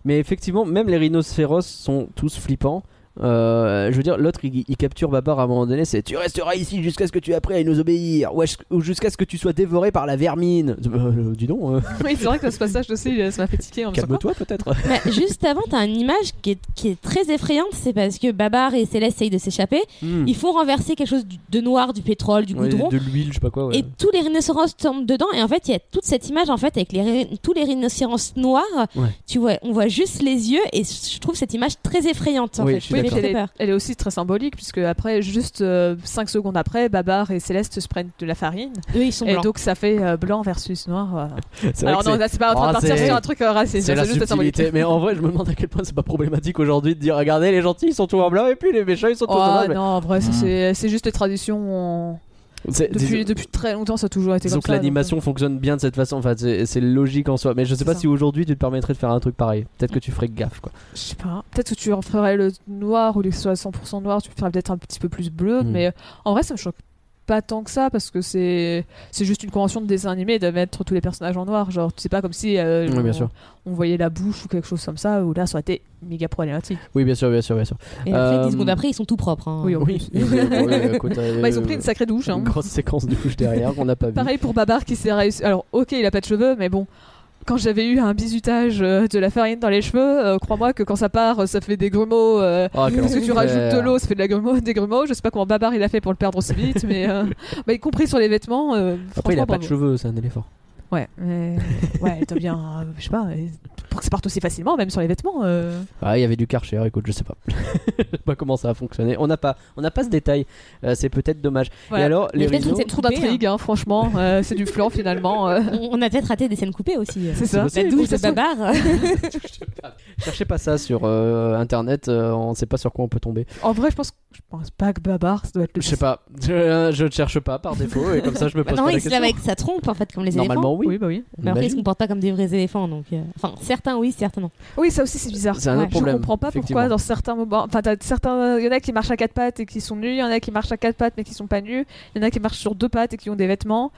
Mais 0.06 0.18
effectivement, 0.20 0.66
même 0.66 0.88
les 0.88 0.98
rhinocéros 0.98 1.66
sont 1.66 2.08
tous 2.16 2.38
flippants. 2.38 2.84
Euh, 3.22 3.92
je 3.92 3.98
veux 3.98 4.04
dire, 4.04 4.18
l'autre 4.18 4.40
il, 4.44 4.64
il 4.68 4.78
capture 4.78 5.10
Babar 5.10 5.40
à 5.40 5.44
un 5.44 5.48
moment 5.48 5.66
donné, 5.66 5.86
c'est 5.86 6.02
tu 6.04 6.16
resteras 6.18 6.56
ici 6.56 6.82
jusqu'à 6.84 7.06
ce 7.08 7.12
que 7.12 7.20
tu 7.20 7.34
appris 7.34 7.56
à 7.56 7.64
nous 7.64 7.80
obéir, 7.80 8.32
ou, 8.36 8.82
jusqu'à 8.82 9.10
ce 9.10 9.18
que 9.18 9.26
tu 9.26 9.38
sois 9.38 9.54
dévoré 9.54 9.92
par 9.92 10.06
la 10.06 10.16
vermine. 10.16 10.78
Euh, 10.86 10.98
euh, 10.98 11.36
dis 11.36 11.48
donc, 11.48 11.60
euh, 11.64 11.82
oui, 12.06 12.16
c'est 12.18 12.26
vrai 12.26 12.40
que 12.40 12.50
ce 12.50 12.58
passage 12.58 12.90
aussi, 12.90 13.22
euh, 13.22 13.32
ça 13.32 13.44
m'a 13.44 13.48
fait 13.48 13.58
tiquer 13.58 13.88
calme-toi 13.94 14.34
peut-être. 14.36 14.74
Juste 15.12 15.44
avant, 15.44 15.62
t'as 15.70 15.86
une 15.86 15.98
image 16.00 16.32
qui 16.42 16.52
est, 16.52 16.60
qui 16.76 16.90
est 16.90 17.02
très 17.02 17.30
effrayante, 17.32 17.68
c'est 17.74 17.94
parce 17.94 18.18
que 18.20 18.32
Babar 18.32 18.74
et 18.74 18.86
Céleste 18.86 19.18
essayent 19.18 19.30
de 19.30 19.38
s'échapper. 19.38 19.82
Hmm. 20.02 20.26
Il 20.28 20.36
faut 20.36 20.52
renverser 20.52 20.96
quelque 20.96 21.08
chose 21.10 21.26
de 21.50 21.60
noir, 21.62 21.94
du 21.94 22.02
pétrole, 22.02 22.46
du 22.46 22.54
Ouais, 22.56 22.70
goudron. 22.70 22.90
de 22.90 22.98
l'huile, 22.98 23.28
je 23.30 23.34
sais 23.36 23.40
pas 23.40 23.50
quoi. 23.50 23.68
ouais. 23.68 23.80
Et 23.80 23.86
tous 23.98 24.12
les 24.12 24.20
rhinocéros 24.22 24.76
tombent 24.78 25.06
dedans 25.06 25.28
et 25.36 25.42
en 25.42 25.48
fait 25.48 25.68
il 25.68 25.72
y 25.72 25.76
a 25.76 25.80
toute 25.80 26.04
cette 26.06 26.28
image 26.30 26.50
en 26.50 26.58
fait 26.58 26.76
avec 26.78 26.92
les 26.92 27.28
tous 27.42 27.54
les 27.54 27.64
rhinocéros 27.64 28.34
noirs. 28.36 28.64
Ouais. 28.96 29.08
Tu 29.28 29.40
vois, 29.40 29.54
on 29.62 29.72
voit 29.74 29.88
juste 29.88 30.22
les 30.22 30.52
yeux 30.52 30.62
et 30.74 30.84
je 30.84 31.20
trouve 31.20 31.36
cette 31.36 31.54
image 31.54 31.74
très 31.84 32.08
effrayante 32.08 32.60
en 32.60 32.66
Oui, 32.66 32.80
fait. 32.80 33.09
Elle, 33.18 33.26
est, 33.26 33.34
peur. 33.34 33.48
elle 33.60 33.70
est 33.70 33.74
aussi 33.74 33.96
très 33.96 34.12
symbolique 34.12 34.56
puisque 34.56 34.78
après 34.80 35.22
juste 35.22 35.64
5 36.04 36.30
secondes 36.30 36.58
après 36.58 36.90
Babar 36.90 37.30
et 37.32 37.40
Céleste 37.40 37.80
se 37.80 37.88
prennent 37.88 38.10
de 38.20 38.26
la 38.26 38.36
farine 38.36 38.72
Eux 38.96 39.04
ils 39.04 39.12
sont 39.14 39.26
et 39.26 39.34
blancs. 39.34 39.44
donc 39.44 39.58
ça 39.60 39.76
fait 39.76 40.02
euh, 40.02 40.18
blanc 40.18 40.42
versus 40.42 40.88
noir 40.88 41.30
euh. 41.64 41.70
Alors 41.86 42.04
non 42.04 42.12
c'est- 42.14 42.18
là 42.18 42.28
c'est 42.28 42.38
pas 42.40 42.52
en 42.52 42.56
train 42.56 42.68
de 42.70 42.74
partir 42.74 42.98
sur 42.98 43.16
un 43.16 43.22
truc 43.22 43.42
euh, 43.42 43.52
raciste 43.52 43.86
c'est 43.88 43.96
la 43.96 44.04
juste 44.04 44.26
symbolique. 44.26 44.56
subtilité. 44.56 44.72
Mais 44.78 44.84
en 44.84 45.00
vrai, 45.00 45.16
je 45.16 45.22
me 45.22 45.30
demande 45.32 45.50
à 45.50 45.54
quel 45.56 45.68
point 45.70 45.84
c'est 45.84 45.96
pas 45.96 46.04
problématique 46.04 46.60
aujourd'hui 46.60 46.96
de 46.96 47.00
dire 47.00 47.16
regardez, 47.16 47.52
les 47.52 47.62
gentils 47.62 47.88
ils 47.88 47.94
sont 47.96 48.08
tous 48.08 48.20
en 48.22 48.30
blanc 48.30 48.48
et 48.48 48.56
puis 48.56 48.72
les 48.72 48.84
méchants 48.86 49.08
ils 49.08 49.16
sont 49.16 49.26
tous 49.26 49.34
en 49.34 49.38
noir. 49.38 49.66
Mais- 49.68 49.76
non 49.76 49.82
en 49.82 50.00
vrai 50.00 50.20
Hmm. 50.20 50.32
c'est 50.34 50.74
c'est 50.74 50.90
juste 50.90 51.06
les 51.06 51.12
traditions 51.12 51.60
euh, 51.68 52.14
depuis, 52.68 53.26
depuis 53.26 53.48
très 53.48 53.74
longtemps 53.74 53.98
ça 53.98 54.08
a 54.08 54.10
toujours 54.10 54.36
été 54.36 54.48
Disons 54.48 54.58
comme 54.58 54.62
que 54.64 54.68
ça 54.68 54.74
l'animation 54.74 55.22
fonctionne 55.22 55.60
bien 55.60 55.76
de 55.76 55.82
cette 55.82 55.96
façon, 55.96 56.18
enfin 56.18 56.34
c'est 56.38 56.82
logique 56.82 57.30
en 57.30 57.38
soi, 57.38 57.54
mais 57.56 57.66
je 57.66 57.74
sais 57.76 57.86
pas 57.86 57.94
ça. 57.94 58.02
si 58.02 58.08
aujourd'hui 58.08 58.46
tu 58.46 58.54
te 58.54 58.60
permettrais 58.60 58.94
de 58.94 58.98
faire 58.98 59.12
un 59.12 59.20
truc 59.20 59.36
pareil. 59.36 59.66
Peut-être 59.78 59.94
que 59.94 60.00
tu 60.00 60.12
ferais 60.12 60.28
gaffe 60.28 60.60
quoi. 60.60 60.72
donc, 60.72 60.82
je 60.94 61.00
sais 61.00 61.16
pas 61.16 61.44
peut-être 61.52 61.70
que 61.70 61.76
tu 61.76 61.94
en 61.94 62.02
ferais 62.02 62.36
le 62.36 62.52
noir 62.68 63.16
ou 63.18 63.22
les 63.22 63.32
soit 63.32 63.54
100% 63.54 64.04
noir 64.04 64.22
tu 64.22 64.30
ferais 64.32 64.52
peut-être 64.52 64.72
un 64.72 64.78
petit 64.78 65.00
peu 65.00 65.10
plus 65.10 65.30
bleu 65.30 65.62
Hmm. 65.64 65.72
mais 65.72 65.88
euh, 65.88 65.92
en 66.26 66.34
vrai 66.34 66.44
ça 66.44 66.54
me 66.54 66.58
choque 66.60 66.76
pas 67.30 67.42
tant 67.44 67.62
que 67.64 67.70
ça 67.70 67.90
parce 67.92 68.10
que 68.10 68.22
c'est 68.22 68.86
c'est 69.12 69.24
juste 69.26 69.44
une 69.44 69.52
convention 69.52 69.82
de 69.82 69.86
dessin 69.86 70.10
animé 70.10 70.40
de 70.40 70.50
mettre 70.50 70.84
tous 70.84 70.94
les 70.96 71.02
personnages 71.02 71.38
en 71.38 71.46
noir 71.46 71.70
genre 71.70 71.92
c'est 71.96 72.10
pas 72.10 72.22
comme 72.24 72.34
si 72.34 72.58
euh, 72.58 72.88
Oui, 72.88 73.04
bien 73.04 73.12
on, 73.12 73.14
sûr. 73.14 73.30
on 73.68 73.72
voyait 73.74 73.98
la 73.98 74.10
bouche 74.10 74.46
ou 74.46 74.48
quelque 74.48 74.68
chose 74.68 74.84
comme 74.84 74.98
ça 74.98 75.24
où 75.24 75.34
là 75.34 75.46
ça 75.46 75.56
aurait 75.58 75.62
été 75.62 75.82
méga 76.08 76.28
problématique 76.28 76.80
Oui, 76.96 77.04
bien 77.04 77.14
sûr, 77.14 77.30
bien 77.30 77.42
sûr, 77.42 77.56
bien 77.56 77.66
sûr. 77.66 77.78
Et 78.08 78.14
après 78.14 78.38
Euh, 78.38 78.46
10 78.48 78.52
secondes 78.54 78.70
après 78.70 78.90
ils 78.90 78.94
sont 78.94 79.06
tout 79.06 79.16
propres. 79.16 79.48
hein. 79.48 79.62
oui, 79.64 79.76
en 79.76 79.82
Oui, 79.84 80.10
plus. 80.12 80.22
oui, 80.24 80.74
écoute, 80.96 81.18
euh, 81.20 81.42
Bah, 81.42 81.50
ils 81.50 81.60
ont 81.60 81.62
pris 81.62 81.76
une 81.76 81.82
sacrée 81.82 82.06
douche 82.08 82.30
hein. 82.30 82.38
une 82.38 82.44
grosse 82.46 82.66
séquence 82.66 83.06
de 83.06 83.14
douche 83.16 83.36
derrière 83.38 83.76
qu'on 83.76 83.86
n'a 83.86 83.96
pas 83.96 84.08
vu. 84.08 84.14
pareil 84.14 84.38
pour 84.40 84.54
Babar 84.56 84.84
qui 84.84 84.96
s'est 84.96 85.14
réussi 85.14 85.44
alors 85.44 85.66
ok 85.72 85.92
il 85.92 86.06
a 86.06 86.12
pas 86.12 86.22
de 86.22 86.26
cheveux 86.26 86.56
mais 86.58 86.70
bon 86.70 86.88
quand 87.46 87.58
j'avais 87.58 87.88
eu 87.88 88.00
un 88.00 88.14
bisutage 88.14 88.82
euh, 88.82 89.08
de 89.08 89.20
la 89.20 89.30
farine 89.30 89.60
dans 89.60 89.70
les 89.70 89.82
cheveux, 89.82 90.00
euh, 90.26 90.38
crois-moi 90.38 90.74
que 90.74 90.84
quand 90.84 90.96
ça 90.96 91.10
part, 91.10 91.40
euh, 91.40 91.46
ça 91.46 91.62
fait 91.62 91.78
des 91.78 91.90
grumeaux. 91.90 92.40
euh, 92.42 92.68
quel 92.74 93.00
parce 93.02 93.16
que 93.16 93.20
tu 93.26 93.32
rajoutes 93.32 93.74
de 93.76 93.80
l'eau, 93.80 93.98
ça 93.98 94.08
fait 94.08 94.14
de 94.16 94.20
la 94.20 94.28
grumeau, 94.28 94.60
des 94.60 94.74
grumeaux. 94.74 95.06
Je 95.08 95.14
sais 95.14 95.22
pas 95.22 95.32
comment 95.32 95.46
Babar 95.46 95.74
il 95.74 95.82
a 95.84 95.90
fait 95.90 96.02
pour 96.02 96.12
le 96.12 96.18
perdre 96.18 96.38
aussi 96.38 96.54
vite, 96.54 96.84
mais 96.88 97.10
euh, 97.10 97.24
bah, 97.68 97.74
y 97.74 97.80
compris 97.80 98.08
sur 98.08 98.20
les 98.20 98.28
vêtements. 98.28 98.74
Après, 99.16 99.34
il 99.34 99.40
a 99.40 99.46
pas 99.46 99.58
de 99.58 99.64
cheveux, 99.64 99.98
c'est 99.98 100.08
un 100.08 100.16
éléphant. 100.16 100.46
Ouais, 100.92 101.08
mais 101.18 101.56
ouais, 102.02 102.22
t'as 102.28 102.36
bien, 102.36 102.86
je 102.98 103.04
sais 103.04 103.10
pas, 103.12 103.28
pour 103.90 104.00
que 104.00 104.06
ça 104.06 104.10
parte 104.10 104.26
aussi 104.26 104.40
facilement, 104.40 104.78
même 104.78 104.90
sur 104.90 105.02
les 105.02 105.08
vêtements. 105.08 105.42
euh, 105.44 105.82
Ah, 106.02 106.18
il 106.18 106.22
y 106.22 106.24
avait 106.24 106.36
du 106.36 106.48
karcher, 106.48 106.82
écoute, 106.86 107.06
je 107.08 107.12
sais 107.12 107.24
pas. 107.24 107.36
je 107.48 107.54
sais 108.04 108.18
pas 108.26 108.36
comment 108.36 108.58
ça 108.58 108.70
a 108.70 108.74
fonctionné. 108.74 109.16
On 109.20 109.28
n'a 109.28 109.38
pas, 109.38 109.58
on 109.78 109.82
n'a 109.82 109.92
pas 109.92 110.04
ce 110.04 110.10
détail. 110.10 110.46
Euh, 110.84 110.94
c'est 110.96 111.10
peut-être 111.10 111.42
dommage. 111.42 111.68
voilà. 111.90 112.04
Et 112.04 112.06
alors, 112.06 112.30
les 112.34 112.48
peut-être 112.48 112.64
rhinos. 112.64 112.78
que 112.78 112.84
C'est 112.84 112.88
trop 112.90 113.02
d'intrigue, 113.02 113.46
hein, 113.46 113.58
franchement. 113.58 114.12
euh, 114.16 114.42
c'est 114.44 114.56
du 114.56 114.66
flan 114.66 114.90
finalement. 114.90 115.50
euh. 115.50 115.60
On 115.92 116.02
a 116.02 116.10
peut-être 116.10 116.28
raté 116.28 116.48
des 116.48 116.56
scènes 116.56 116.72
coupées 116.74 116.98
aussi. 116.98 117.30
C'est 117.36 117.46
ça. 117.46 117.58
La 117.60 117.64
de 117.66 117.70
se 117.70 118.16
trouve- 118.16 118.22
Babar. 118.22 118.74
Cherchez 120.24 120.46
pas 120.46 120.58
ça 120.58 120.78
sur 120.78 121.02
euh, 121.06 121.56
internet, 121.58 122.10
euh, 122.10 122.32
on 122.34 122.54
sait 122.54 122.66
pas 122.66 122.78
sur 122.78 122.92
quoi 122.92 123.06
on 123.06 123.08
peut 123.08 123.20
tomber. 123.20 123.46
En 123.64 123.72
vrai, 123.72 123.90
je 123.92 123.96
pense, 123.96 124.12
je 124.34 124.42
pense 124.50 124.70
pas 124.72 124.94
que 124.94 125.00
Babar, 125.02 125.46
ça 125.46 125.52
doit 125.56 125.64
être 125.64 125.76
le. 125.78 125.82
Je 125.82 125.88
sais 125.88 125.98
pas, 125.98 126.24
je, 126.42 126.92
je 126.94 127.06
ne 127.06 127.12
cherche 127.12 127.40
pas 127.40 127.58
par 127.60 127.76
défaut 127.76 128.14
et 128.14 128.22
comme 128.22 128.36
ça 128.36 128.48
je 128.50 128.58
me 128.58 128.64
pose 128.64 128.78
non, 128.78 128.84
pas 128.86 128.92
la 128.92 128.98
ils 128.98 129.02
se 129.02 129.10
lavent 129.10 129.24
avec 129.24 129.38
sa 129.40 129.56
trompe 129.56 129.88
en 129.88 129.94
fait 129.94 130.12
comme 130.14 130.24
les 130.26 130.36
éléphants. 130.38 130.54
Normalement, 130.54 130.76
oui. 130.76 130.88
Oui, 130.88 130.98
bah 130.98 131.08
oui. 131.08 131.24
Mais 131.42 131.52
après 131.52 131.68
ils 131.68 131.72
se 131.72 131.76
comportent 131.76 132.00
pas 132.00 132.08
comme 132.08 132.20
des 132.20 132.32
vrais 132.32 132.54
éléphants 132.54 132.88
donc. 132.88 133.06
Enfin 133.38 133.54
certains 133.80 133.98
oui, 133.98 134.12
certains 134.12 134.42
non. 134.42 134.52
Oui, 134.78 134.92
ça 134.92 135.04
aussi 135.04 135.18
c'est 135.18 135.30
bizarre. 135.30 135.56
C'est 135.58 135.70
un 135.70 135.80
Ouais, 135.80 135.88
Je 135.92 136.00
comprends 136.00 136.38
pas 136.38 136.52
pourquoi 136.52 136.88
dans 136.88 136.98
certains 136.98 137.36
moments. 137.36 137.64
Enfin, 137.64 137.82
t'as 137.82 137.96
certains. 138.02 138.60
Il 138.60 138.66
y 138.66 138.68
en 138.68 138.72
a 138.72 138.80
qui 138.80 138.92
marchent 138.92 139.12
à 139.12 139.18
quatre 139.18 139.34
pattes 139.34 139.60
et 139.60 139.66
qui 139.66 139.82
sont 139.82 139.96
nus. 139.96 140.10
Il 140.10 140.18
y 140.18 140.24
en 140.24 140.32
a 140.32 140.40
qui 140.40 140.52
marchent 140.52 140.72
à 140.72 140.78
quatre 140.78 140.98
pattes 140.98 141.14
mais 141.18 141.24
qui 141.24 141.34
sont 141.34 141.48
pas 141.48 141.62
nus. 141.62 141.86
Il 142.14 142.22
y 142.22 142.24
en 142.24 142.28
a 142.28 142.32
qui 142.32 142.40
marchent 142.40 142.60
sur 142.60 142.76
deux 142.76 142.90
pattes 142.90 143.14
et 143.14 143.18
qui 143.18 143.30
ont 143.30 143.36
des 143.36 143.48
vêtements. 143.48 143.92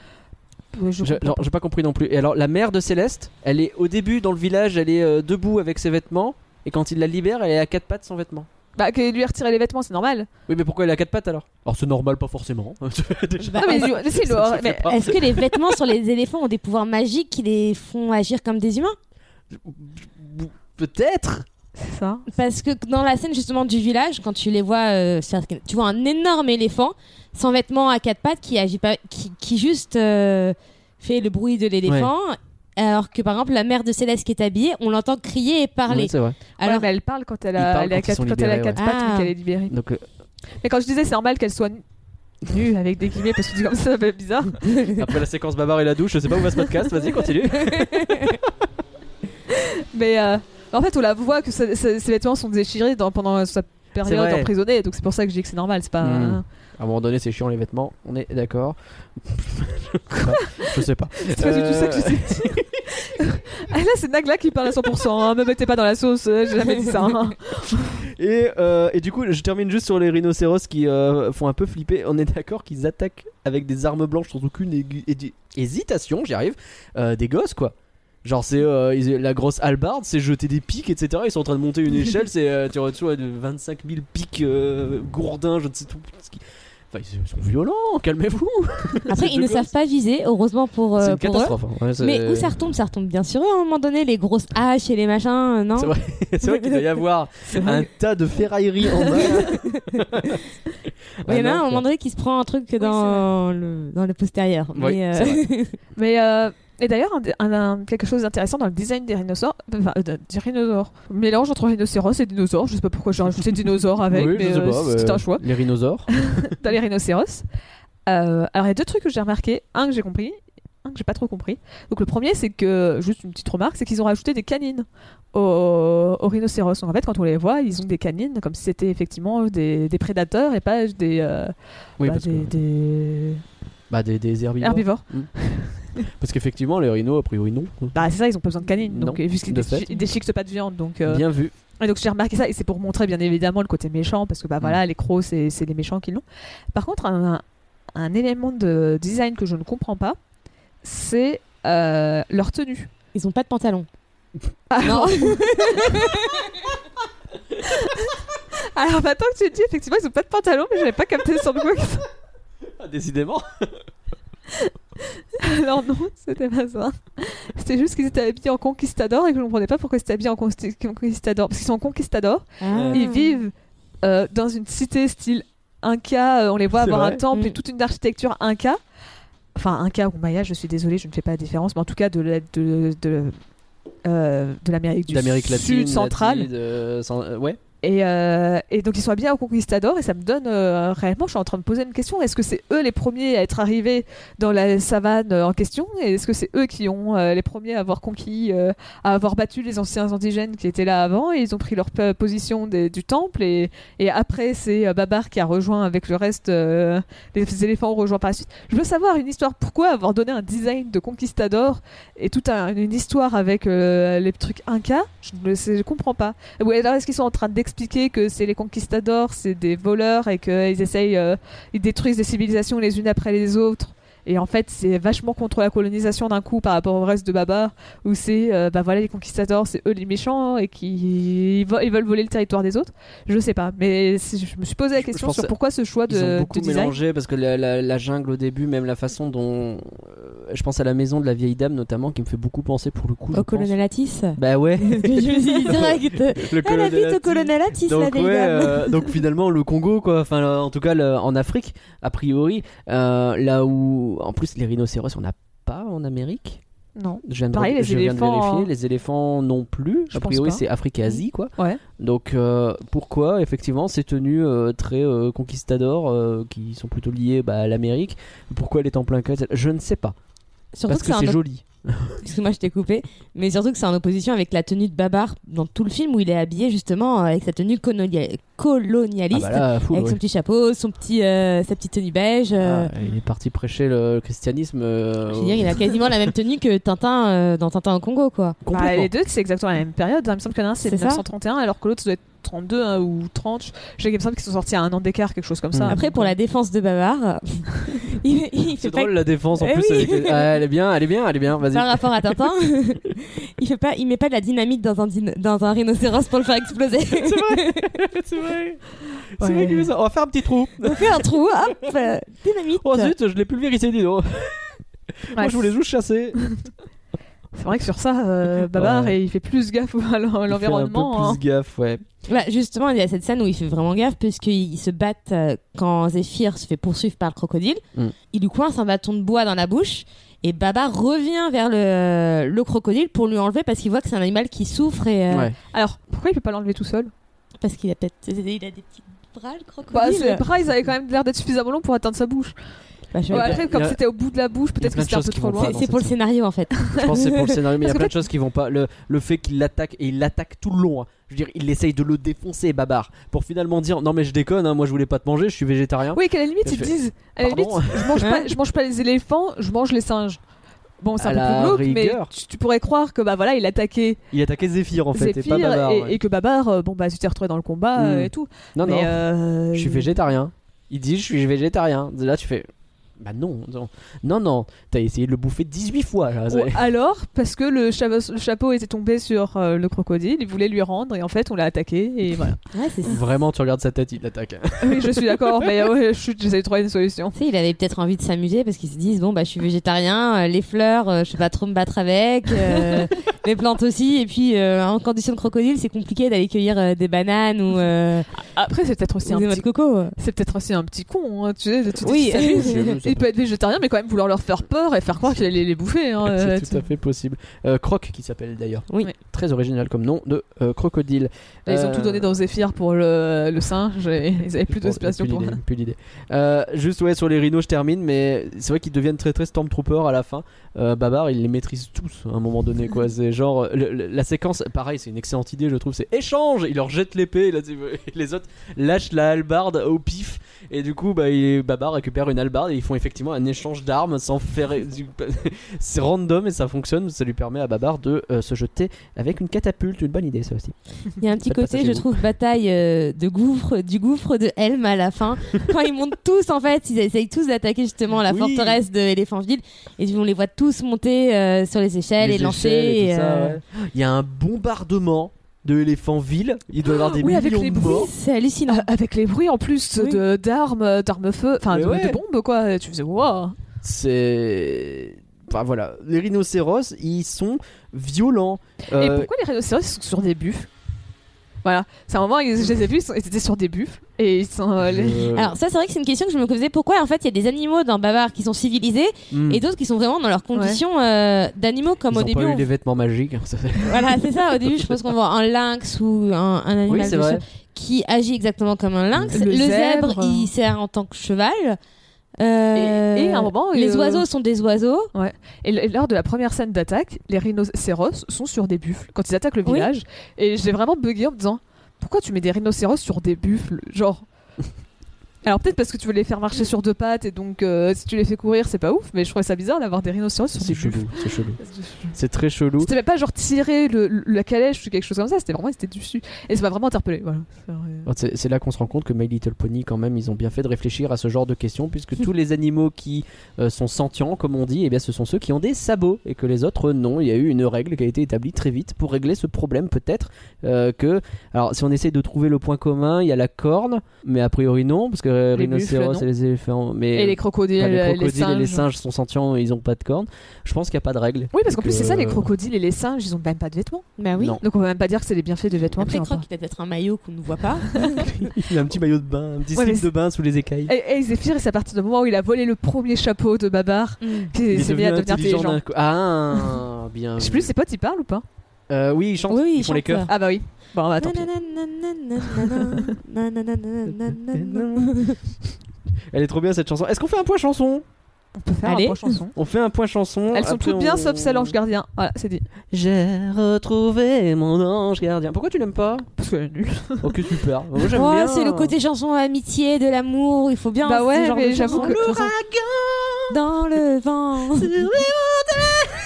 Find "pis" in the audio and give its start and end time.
561.31-561.39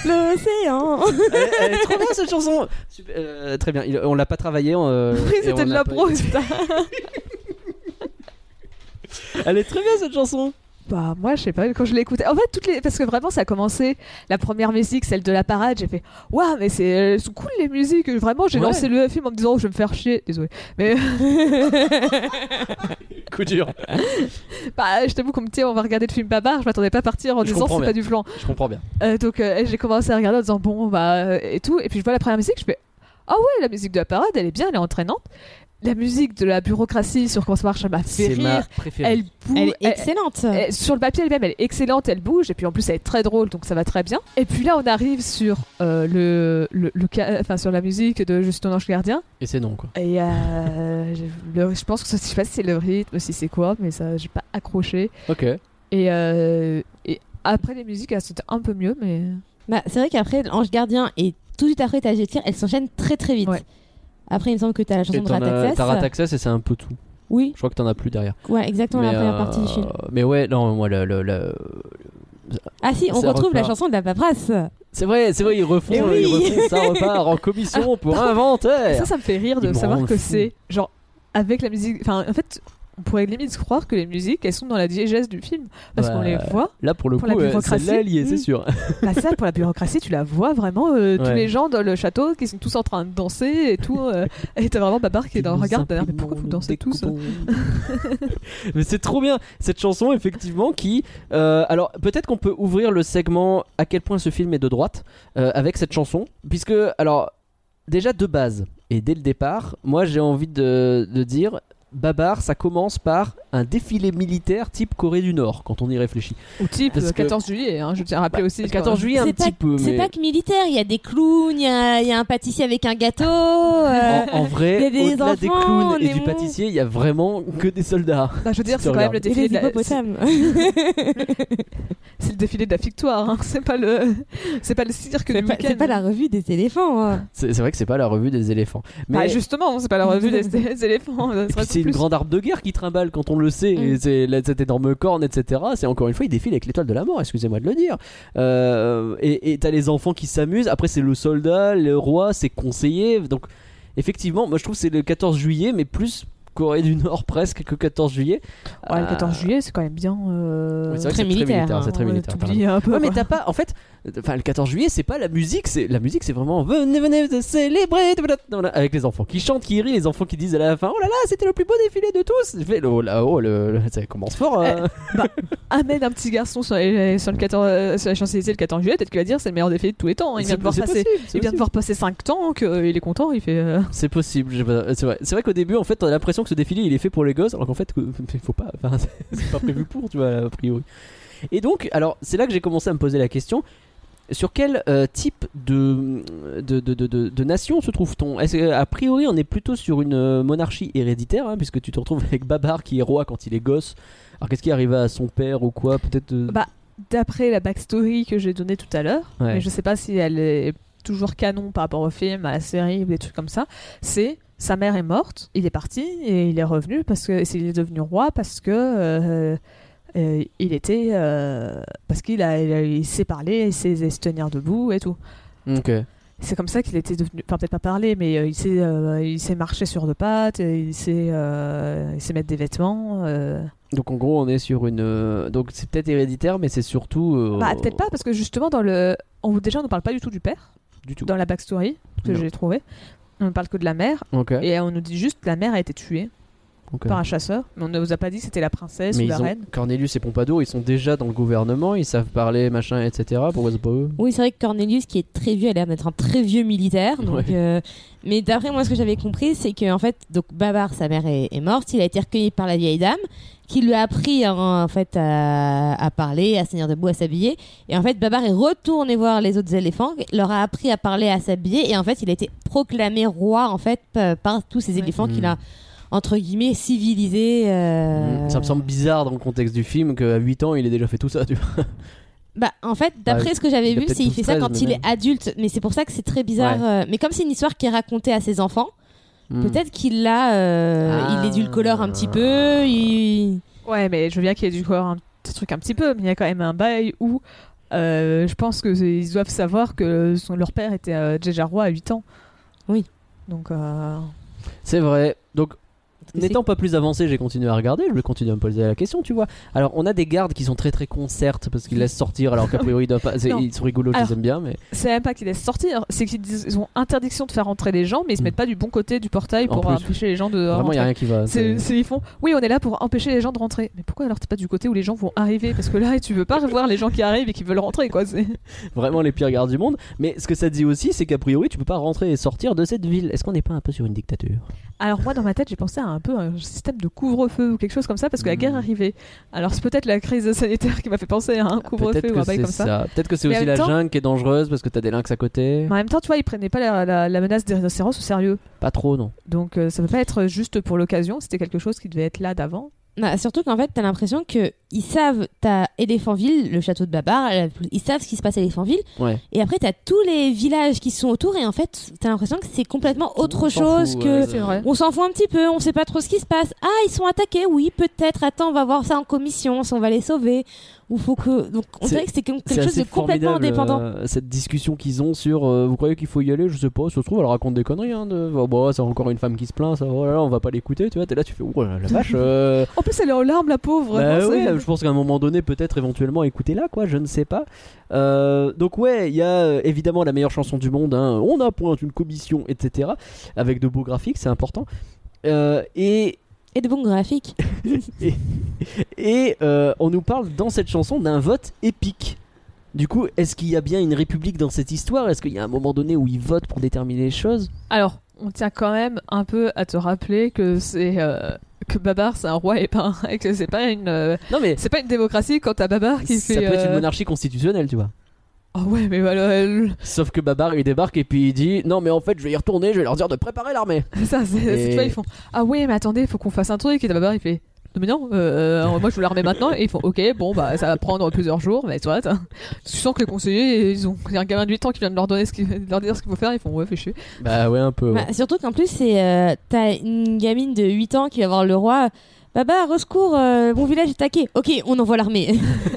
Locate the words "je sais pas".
11.34-11.66, 52.16-52.44, 209.60-209.94, 376.68-377.04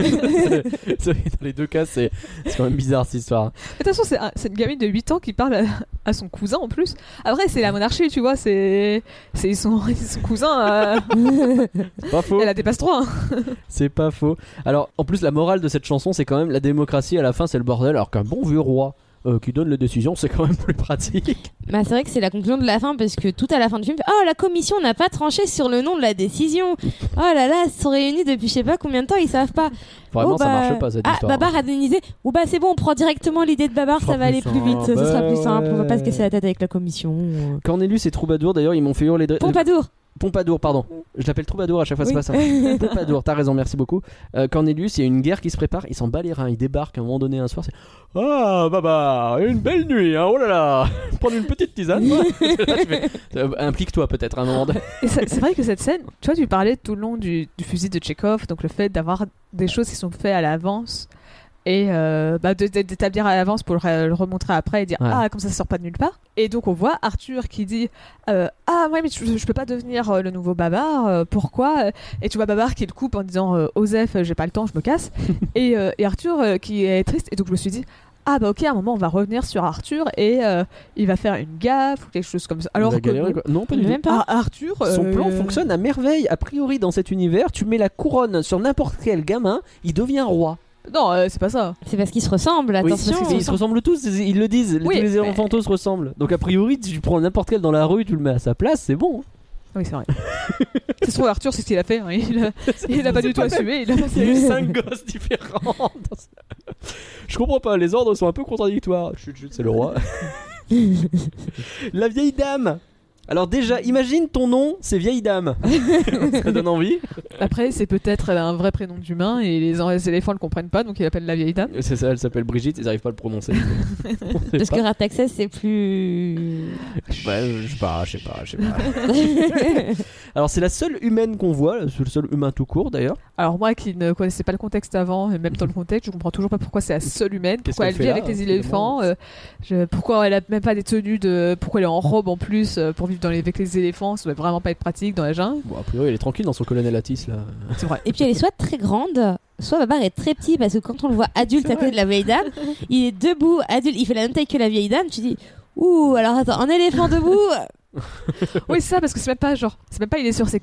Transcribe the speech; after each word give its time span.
C'est 1.00 1.14
vrai, 1.14 1.24
Dans 1.40 1.46
les 1.46 1.54
deux 1.54 1.68
cas, 1.68 1.86
c'est 1.86 2.12
c'est 2.46 2.58
quand 2.58 2.66
même 2.66 2.74
bizarre 2.74 3.06
cette 3.06 3.22
histoire. 3.22 3.46
De 3.46 3.52
toute 3.78 3.88
façon, 3.88 4.04
c'est, 4.06 4.18
un- 4.18 4.32
c'est 4.36 4.50
une 4.50 4.56
gamine 4.56 4.78
de 4.78 4.86
8 4.88 5.12
ans 5.14 5.20
qui 5.20 5.32
parle 5.32 5.54
à, 5.56 5.62
à 6.04 6.12
son 6.12 6.28
cousin 6.28 6.58
en 6.58 6.68
plus. 6.68 6.96
Après, 7.24 7.48
c'est 7.48 7.62
la 7.62 7.72
monarchie, 7.72 8.10
tu 8.10 8.20
vois, 8.20 8.36
c'est, 8.36 9.04
c'est 9.34 9.54
son, 9.54 9.80
son 9.96 10.20
cousin. 10.20 10.98
euh, 11.16 11.68
C'est 12.02 12.12
pas 12.12 12.22
faux. 12.22 12.42
elle 12.42 12.50
a 12.50 12.54
des 12.54 12.64
passe-droits. 12.64 13.04
hein. 13.04 13.38
C'est 13.70 13.90
pas 13.90 14.12
faux. 14.12 14.36
Alors, 14.66 14.90
en 14.98 15.06
plus, 15.06 15.22
la 15.22 15.32
morale 15.32 15.62
de 15.62 15.68
cette 15.70 15.86
chanson, 15.86 16.12
c'est 16.12 16.26
quand 16.26 16.38
même 16.38 16.52
la 16.52 16.60
démocratie 16.60 17.18
à 17.18 17.22
la 17.22 17.32
fin, 17.32 17.48
c'est 17.48 17.58
le 17.58 17.64
bordel. 17.64 17.92
Alors 17.92 18.12
qu'un 18.12 18.24
bon 18.26 18.44
vieux 18.46 18.60
roi 18.60 18.96
euh, 19.26 19.40
qui 19.40 19.52
donne 19.54 19.70
les 19.70 19.78
décisions, 19.78 20.16
c'est 20.16 20.30
quand 20.30 20.46
même 20.46 20.56
plus 20.56 20.74
pratique. 20.74 21.52
bah, 21.70 21.80
c'est 21.84 21.90
vrai 21.90 22.04
que 22.04 22.10
c'est 22.10 22.20
la 22.22 22.30
conclusion 22.30 22.58
de 22.58 22.66
la 22.66 22.80
fin 22.80 22.96
parce 22.96 23.16
que 23.16 23.30
tout 23.30 23.48
à 23.52 23.60
la 23.60 23.70
fin 23.70 23.80
du 23.80 23.86
film, 23.86 23.98
oh 24.08 24.26
la 24.26 24.34
commission 24.34 24.80
n'a 24.82 24.94
pas 24.94 25.10
tranché 25.10 25.46
sur 25.46 25.70
le 25.70 25.82
nom 25.82 25.96
de 25.96 26.02
la 26.02 26.14
décision. 26.14 26.76
Oh 27.18 27.20
là 27.20 27.48
là, 27.48 27.64
ils 27.66 27.72
se 27.72 27.82
sont 27.82 27.90
réunis 27.90 28.24
depuis 28.24 28.48
je 28.48 28.54
sais 28.54 28.64
pas 28.64 28.78
combien 28.78 29.02
de 29.04 29.08
temps, 29.08 29.18
ils 29.18 29.28
savent 29.28 29.52
pas. 29.54 29.70
Vraiment, 30.14 30.36
Oh, 30.36 30.38
ça 30.38 30.46
bah, 30.46 30.52
marche 30.52 30.80
pas 30.80 30.92
cette 30.92 31.06
ah, 31.08 31.14
histoire. 31.14 31.38
Babar 31.38 31.56
a 31.56 31.62
dénisé. 31.62 32.00
Ou 32.24 32.32
bah 32.32 32.42
c'est 32.46 32.60
bon, 32.60 32.70
on 32.72 32.76
prend 32.76 32.94
directement 32.94 33.44
l'idée 33.44 33.68
de 33.68 33.74
Babar, 33.74 34.02
ça 34.02 34.18
va 34.18 34.26
aller 34.26 34.42
plus 34.42 34.62
vite, 34.62 34.82
ce 34.86 34.96
sera 34.96 35.22
plus 35.24 35.42
simple. 35.42 35.70
On 35.72 35.78
va 35.78 35.86
pas 35.86 35.98
se 35.98 36.04
casser 36.04 36.22
la 36.22 36.30
tête 36.30 36.44
avec 36.44 36.62
la 36.62 36.68
commission. 36.68 37.16
Cornelius 37.64 38.06
et 38.06 38.12
Troubadour, 38.12 38.54
d'ailleurs, 38.54 38.74
ils 38.74 38.82
m'ont 38.82 38.94
fait 38.94 39.06
hurler 39.06 39.28
de. 39.28 39.36
Pompadour. 39.38 39.86
Pompadour, 40.20 40.60
pardon. 40.60 40.86
Je 41.18 41.26
l'appelle 41.26 41.46
Troubadour 41.46 41.82
à 41.82 41.86
chaque 41.86 41.98
fois, 41.98 42.06
Oui. 42.06 42.12
c'est 42.14 42.78
pas 42.78 42.80
ça. 42.80 42.88
Pompadour, 42.88 43.24
t'as 43.24 43.34
raison, 43.34 43.54
merci 43.54 43.76
beaucoup. 43.78 44.02
Euh, 44.36 44.48
Cornelius, 44.48 44.98
il 44.98 45.02
y 45.02 45.04
a 45.06 45.08
une 45.08 45.22
guerre 45.22 45.42
qui 45.42 45.50
se 45.50 45.58
prépare, 45.58 45.86
il 45.90 45.96
s'en 45.96 46.08
bat 46.08 46.22
les 46.22 46.34
reins, 46.34 46.50
il 46.50 46.58
débarque 46.58 46.98
à 46.98 47.02
un 47.02 47.04
moment 47.04 47.20
donné 47.20 47.40
un 47.40 47.48
soir, 47.48 47.66
c'est 47.66 47.74
Ah, 48.16 48.68
baba, 48.72 49.38
une 49.46 49.60
belle 49.60 49.86
nuit, 49.88 50.16
hein, 50.16 50.26
oh 50.30 50.38
là 50.38 50.48
là, 50.48 50.88
prendre 51.20 51.36
une 51.36 51.46
petite 51.46 51.74
tisane. 51.74 52.06
euh, 53.36 53.50
Implique-toi 53.58 54.08
peut-être 54.08 54.38
à 54.40 54.42
un 54.42 54.46
moment 54.46 54.66
donné. 54.66 54.80
C'est 55.08 55.28
c'est 55.30 55.40
vrai 55.40 55.54
que 55.54 55.64
cette 55.64 55.80
scène, 55.80 56.02
tu 56.22 56.28
vois, 56.28 56.36
tu 56.36 56.48
parlais 56.48 56.78
tout 56.78 56.96
le 56.96 57.02
long 57.02 57.18
du, 57.18 57.48
du 57.58 57.64
fusil 57.64 57.90
de 57.90 58.00
Tchekhov, 58.00 58.48
donc 58.48 58.64
le 58.64 58.70
fait 58.70 58.90
d'avoir 58.90 59.26
des 59.54 59.68
choses 59.68 59.90
qui 59.90 59.96
sont 59.96 60.12
faites 60.12 60.34
à 60.34 60.42
l'avance 60.42 61.08
et 61.66 61.88
euh, 61.90 62.38
bah, 62.42 62.54
d'établir 62.54 63.26
à 63.26 63.36
l'avance 63.36 63.64
pour 63.64 63.76
le, 63.76 63.82
re- 63.82 64.06
le 64.08 64.14
remontrer 64.14 64.54
après 64.54 64.84
et 64.84 64.86
dire 64.86 64.98
Ouais. 65.02 65.10
ah 65.12 65.30
comme 65.30 65.40
ça 65.40 65.50
ça 65.50 65.54
sort 65.54 65.68
pas 65.68 65.78
de 65.78 65.84
nulle 65.84 65.98
part. 65.98 66.20
Et 66.38 66.48
donc 66.50 66.68
on 66.68 66.74
voit 66.74 66.98
Arthur 67.02 67.48
qui 67.48 67.66
dit 67.66 67.90
euh, 68.30 68.48
ah 68.68 68.88
ouais 68.92 69.02
mais 69.02 69.10
je, 69.10 69.38
je 69.38 69.46
peux 69.46 69.54
pas 69.54 69.66
devenir 69.66 70.10
euh, 70.10 70.22
le 70.22 70.32
nouveau 70.32 70.56
Babar, 70.56 71.08
euh, 71.08 71.26
pourquoi 71.30 71.92
Et 72.22 72.30
tu 72.30 72.38
vois 72.38 72.46
Babar 72.46 72.76
qui 72.76 72.86
le 72.86 72.94
coupe 72.94 73.16
en 73.16 73.24
disant 73.24 73.56
Osef 73.76 74.16
j'ai 74.24 74.36
pas 74.36 74.46
le 74.46 74.52
temps 74.52 74.66
je 74.66 74.74
me 74.76 74.82
casse 74.82 75.12
et, 75.56 75.76
et 75.98 76.06
Arthur 76.06 76.60
qui 76.62 76.86
est 76.86 77.04
triste 77.04 77.28
et 77.32 77.36
donc 77.36 77.48
je 77.48 77.52
me 77.52 77.58
suis 77.58 77.72
dit 77.72 77.84
ah 78.26 78.38
bah 78.40 78.50
ok 78.52 78.64
à 78.64 78.72
un 78.72 78.74
moment 78.76 78.94
on 78.94 78.98
va 78.98 79.08
revenir 79.08 79.44
sur 79.44 79.64
Arthur 79.64 80.06
et 80.18 80.40
il 80.96 81.08
va 81.08 81.16
faire 81.16 81.36
une 81.36 81.58
gaffe 81.60 82.06
ou 82.08 82.10
quelque 82.12 82.24
chose 82.28 82.46
comme 82.48 82.62
ça. 82.62 82.70
Alors 82.74 82.94
que 82.94 83.00
galéré, 83.00 83.34
quoi. 83.34 83.42
Non, 83.48 83.66
pas 83.66 83.76
du 83.76 83.86
même 83.88 84.02
pas. 84.02 84.24
Arthur 84.28 84.76
Son 84.86 85.06
plan 85.12 85.30
fonctionne 85.32 85.72
à 85.72 85.78
merveille. 85.78 86.28
A 86.30 86.38
priori, 86.38 86.78
dans 86.80 86.92
cet 86.92 87.10
univers, 87.12 87.52
tu 87.52 87.66
mets 87.66 87.78
la 87.80 87.90
couronne 87.90 88.44
sur 88.44 88.60
n'importe 88.60 88.96
quel 89.04 89.26
gamin, 89.26 89.62
il 89.84 89.94
devient 89.94 90.22
roi. 90.22 90.58
Non, 90.94 91.12
euh, 91.12 91.28
c'est 91.30 91.40
pas 91.40 91.50
ça. 91.50 91.76
C'est 91.86 91.98
parce 91.98 92.12
qu'ils 92.12 92.22
se 92.22 92.30
ressemblent, 92.30 92.80
Oui, 92.84 92.92
attention. 92.92 93.14
parce 93.18 93.28
qu'ils 93.30 93.44
se 93.44 93.52
ressemblent 93.52 93.82
tous, 93.82 94.04
ils 94.06 94.38
le 94.38 94.48
disent. 94.48 94.76
Oui, 94.84 94.96
tous 94.98 95.02
les 95.02 95.02
mais- 95.22 95.62
se 95.62 95.70
ressemblent. 95.70 96.14
Donc 96.18 96.32
a 96.32 96.38
priori, 96.38 96.80
si 96.82 96.92
tu 96.94 97.00
prends 97.02 97.20
n'importe 97.20 97.50
quel 97.50 97.62
dans 97.62 97.72
la 97.72 97.86
rue, 97.86 98.06
tu 98.06 98.14
le 98.14 98.20
mets 98.22 98.32
à 98.32 98.40
sa 98.40 98.56
place, 98.56 98.82
c'est 98.82 98.96
bon. 98.96 99.24
Oui, 99.76 99.84
c'est 99.86 99.92
vrai. 99.92 100.06
c'est 101.04 101.12
trop 101.12 101.28
Arthur, 101.28 101.54
c'est 101.54 101.62
ce 101.62 101.68
qu'il 101.68 101.78
a 101.78 101.84
fait. 101.84 102.00
hein. 102.00 102.12
Il, 102.12 102.44
a, 102.44 102.52
il 102.90 103.08
a 103.08 103.14
pas 103.14 103.22
du 103.22 103.34
tout 103.34 103.42
assumé. 103.42 103.84
Il 103.84 103.92
a 103.92 103.96
Il 104.16 104.18
y 104.18 104.22
a 104.30 104.32
eu 104.32 104.36
5 104.48 104.72
gosses 104.72 105.06
différents. 105.06 105.62
dans 105.78 106.18
ce- 106.18 106.94
Je 107.28 107.38
comprends 107.38 107.60
pas, 107.60 107.78
les 107.78 107.94
ordres 107.94 108.16
sont 108.16 108.28
un 108.28 108.34
peu 108.34 108.44
contradictoires. 108.44 109.12
Chut, 109.16 109.36
chut, 109.38 109.54
c'est 109.54 109.62
le 109.64 109.70
roi. 109.70 109.94
la 111.94 112.08
vieille 112.08 112.32
dame 112.34 112.80
Alors 113.32 113.46
déjà, 113.46 113.80
imagine 113.82 114.28
ton 114.28 114.48
nom, 114.48 114.78
c'est 114.82 114.98
vieille 114.98 115.22
dame. 115.22 115.56
ça 116.44 116.52
donne 116.52 116.68
envie. 116.68 116.98
Après, 117.40 117.72
c'est 117.72 117.86
peut-être 117.86 118.30
elle 118.30 118.40
a 118.40 118.46
un 118.46 118.56
vrai 118.56 118.72
prénom 118.72 118.96
d'humain 118.96 119.40
et 119.40 119.60
les, 119.60 119.74
les 119.74 120.10
éléphants 120.10 120.32
le 120.32 120.40
comprennent 120.40 120.70
pas, 120.70 120.84
donc 120.84 121.00
il 121.00 121.06
appelle 121.06 121.28
la 121.28 121.36
vieille 121.36 121.54
dame. 121.54 121.70
C'est 121.80 121.96
ça, 121.96 122.10
elle 122.10 122.18
s'appelle 122.18 122.44
Brigitte, 122.44 122.80
ils 122.80 122.86
n'arrivent 122.86 123.02
pas 123.02 123.10
à 123.10 123.12
le 123.12 123.16
prononcer. 123.16 123.54
Parce 124.52 124.70
pas. 124.72 124.78
que 124.78 124.82
Rataxès, 124.82 125.32
c'est 125.32 125.48
plus. 125.48 126.70
Ouais, 127.28 127.54
je 127.62 127.68
sais 127.68 127.80
pas, 127.80 128.04
je 128.04 128.18
sais 128.18 128.24
pas, 128.24 128.40
je 128.46 128.52
sais 128.52 128.58
pas. 128.58 130.04
Alors 130.36 130.50
c'est 130.50 130.62
la 130.62 130.70
seule 130.70 130.98
humaine 131.02 131.38
qu'on 131.38 131.52
voit, 131.52 131.82
le 131.82 131.90
seul 132.08 132.28
humain 132.32 132.52
tout 132.52 132.66
court 132.66 132.90
d'ailleurs. 132.90 133.18
Alors 133.40 133.58
moi 133.58 133.74
qui 133.74 133.96
ne 133.96 134.12
connaissais 134.12 134.44
pas 134.44 134.52
le 134.52 134.58
contexte 134.58 134.96
avant, 134.96 135.32
et 135.32 135.40
même 135.40 135.56
dans 135.56 135.66
le 135.66 135.72
contexte, 135.72 136.08
je 136.08 136.12
comprends 136.12 136.30
toujours 136.30 136.50
pas 136.50 136.58
pourquoi 136.58 136.82
c'est 136.82 136.92
la 136.92 137.00
seule 137.00 137.34
humaine, 137.34 137.62
pourquoi 137.64 137.88
elle 137.88 137.94
vit 137.96 138.04
là, 138.04 138.12
avec 138.12 138.28
les 138.28 138.34
finalement 138.34 138.54
éléphants, 138.54 139.02
euh, 139.02 139.14
je- 139.64 139.86
pourquoi 139.86 140.28
elle 140.28 140.34
a 140.34 140.42
même 140.50 140.60
pas 140.62 140.76
des 140.76 140.84
tenues 140.84 141.20
de, 141.20 141.56
pourquoi 141.58 141.80
elle 141.80 141.86
est 141.86 141.88
en 141.88 142.02
robe 142.02 142.28
en 142.28 142.36
plus 142.36 142.78
euh, 142.78 142.92
pour 142.92 143.08
vivre 143.08 143.22
dans 143.22 143.30
les, 143.30 143.40
avec 143.40 143.58
les 143.58 143.78
éléphants, 143.78 144.18
ça 144.18 144.26
doit 144.26 144.34
vraiment 144.34 144.60
pas 144.60 144.72
être 144.72 144.80
pratique 144.80 145.16
dans 145.16 145.24
la 145.24 145.32
jungle. 145.32 145.62
Bon, 145.64 145.78
a 145.78 145.84
priori, 145.84 146.10
elle 146.10 146.16
est 146.16 146.18
tranquille 146.18 146.44
dans 146.46 146.52
son 146.52 146.66
colonel 146.66 146.94
Atis 146.98 147.28
là. 147.30 147.36
C'est 147.78 147.86
vrai. 147.86 148.02
Et 148.06 148.12
puis 148.12 148.26
elle 148.26 148.32
est 148.32 148.34
soit 148.34 148.52
très 148.58 148.78
grande, 148.78 149.38
soit 149.58 149.80
Babar 149.80 150.02
est 150.02 150.10
très 150.14 150.34
petit 150.34 150.58
parce 150.58 150.74
que 150.74 150.80
quand 150.80 151.06
on 151.06 151.08
le 151.08 151.16
voit 151.16 151.28
adulte 151.34 151.70
à 151.70 151.76
côté 151.78 151.92
de 151.92 151.96
la 151.96 152.04
vieille 152.04 152.26
dame, 152.26 152.48
il 152.90 153.06
est 153.06 153.12
debout, 153.14 153.62
adulte, 153.70 153.96
il 153.98 154.06
fait 154.06 154.16
la 154.16 154.24
même 154.24 154.34
taille 154.34 154.48
que 154.48 154.58
la 154.58 154.68
vieille 154.68 154.90
dame. 154.90 155.08
Tu 155.10 155.22
dis, 155.22 155.38
ouh, 155.78 156.16
alors 156.18 156.36
attends, 156.36 156.60
un 156.60 156.68
éléphant 156.68 157.08
debout 157.08 157.40
Oui, 158.68 158.82
c'est 158.82 158.96
ça, 158.96 159.00
parce 159.02 159.14
que 159.14 159.20
c'est 159.20 159.32
même 159.32 159.38
pas 159.38 159.56
genre, 159.56 159.78
c'est 159.90 160.02
même 160.02 160.10
pas 160.10 160.20
il 160.20 160.28
est 160.28 160.34
sur 160.34 160.50
ses 160.50 160.60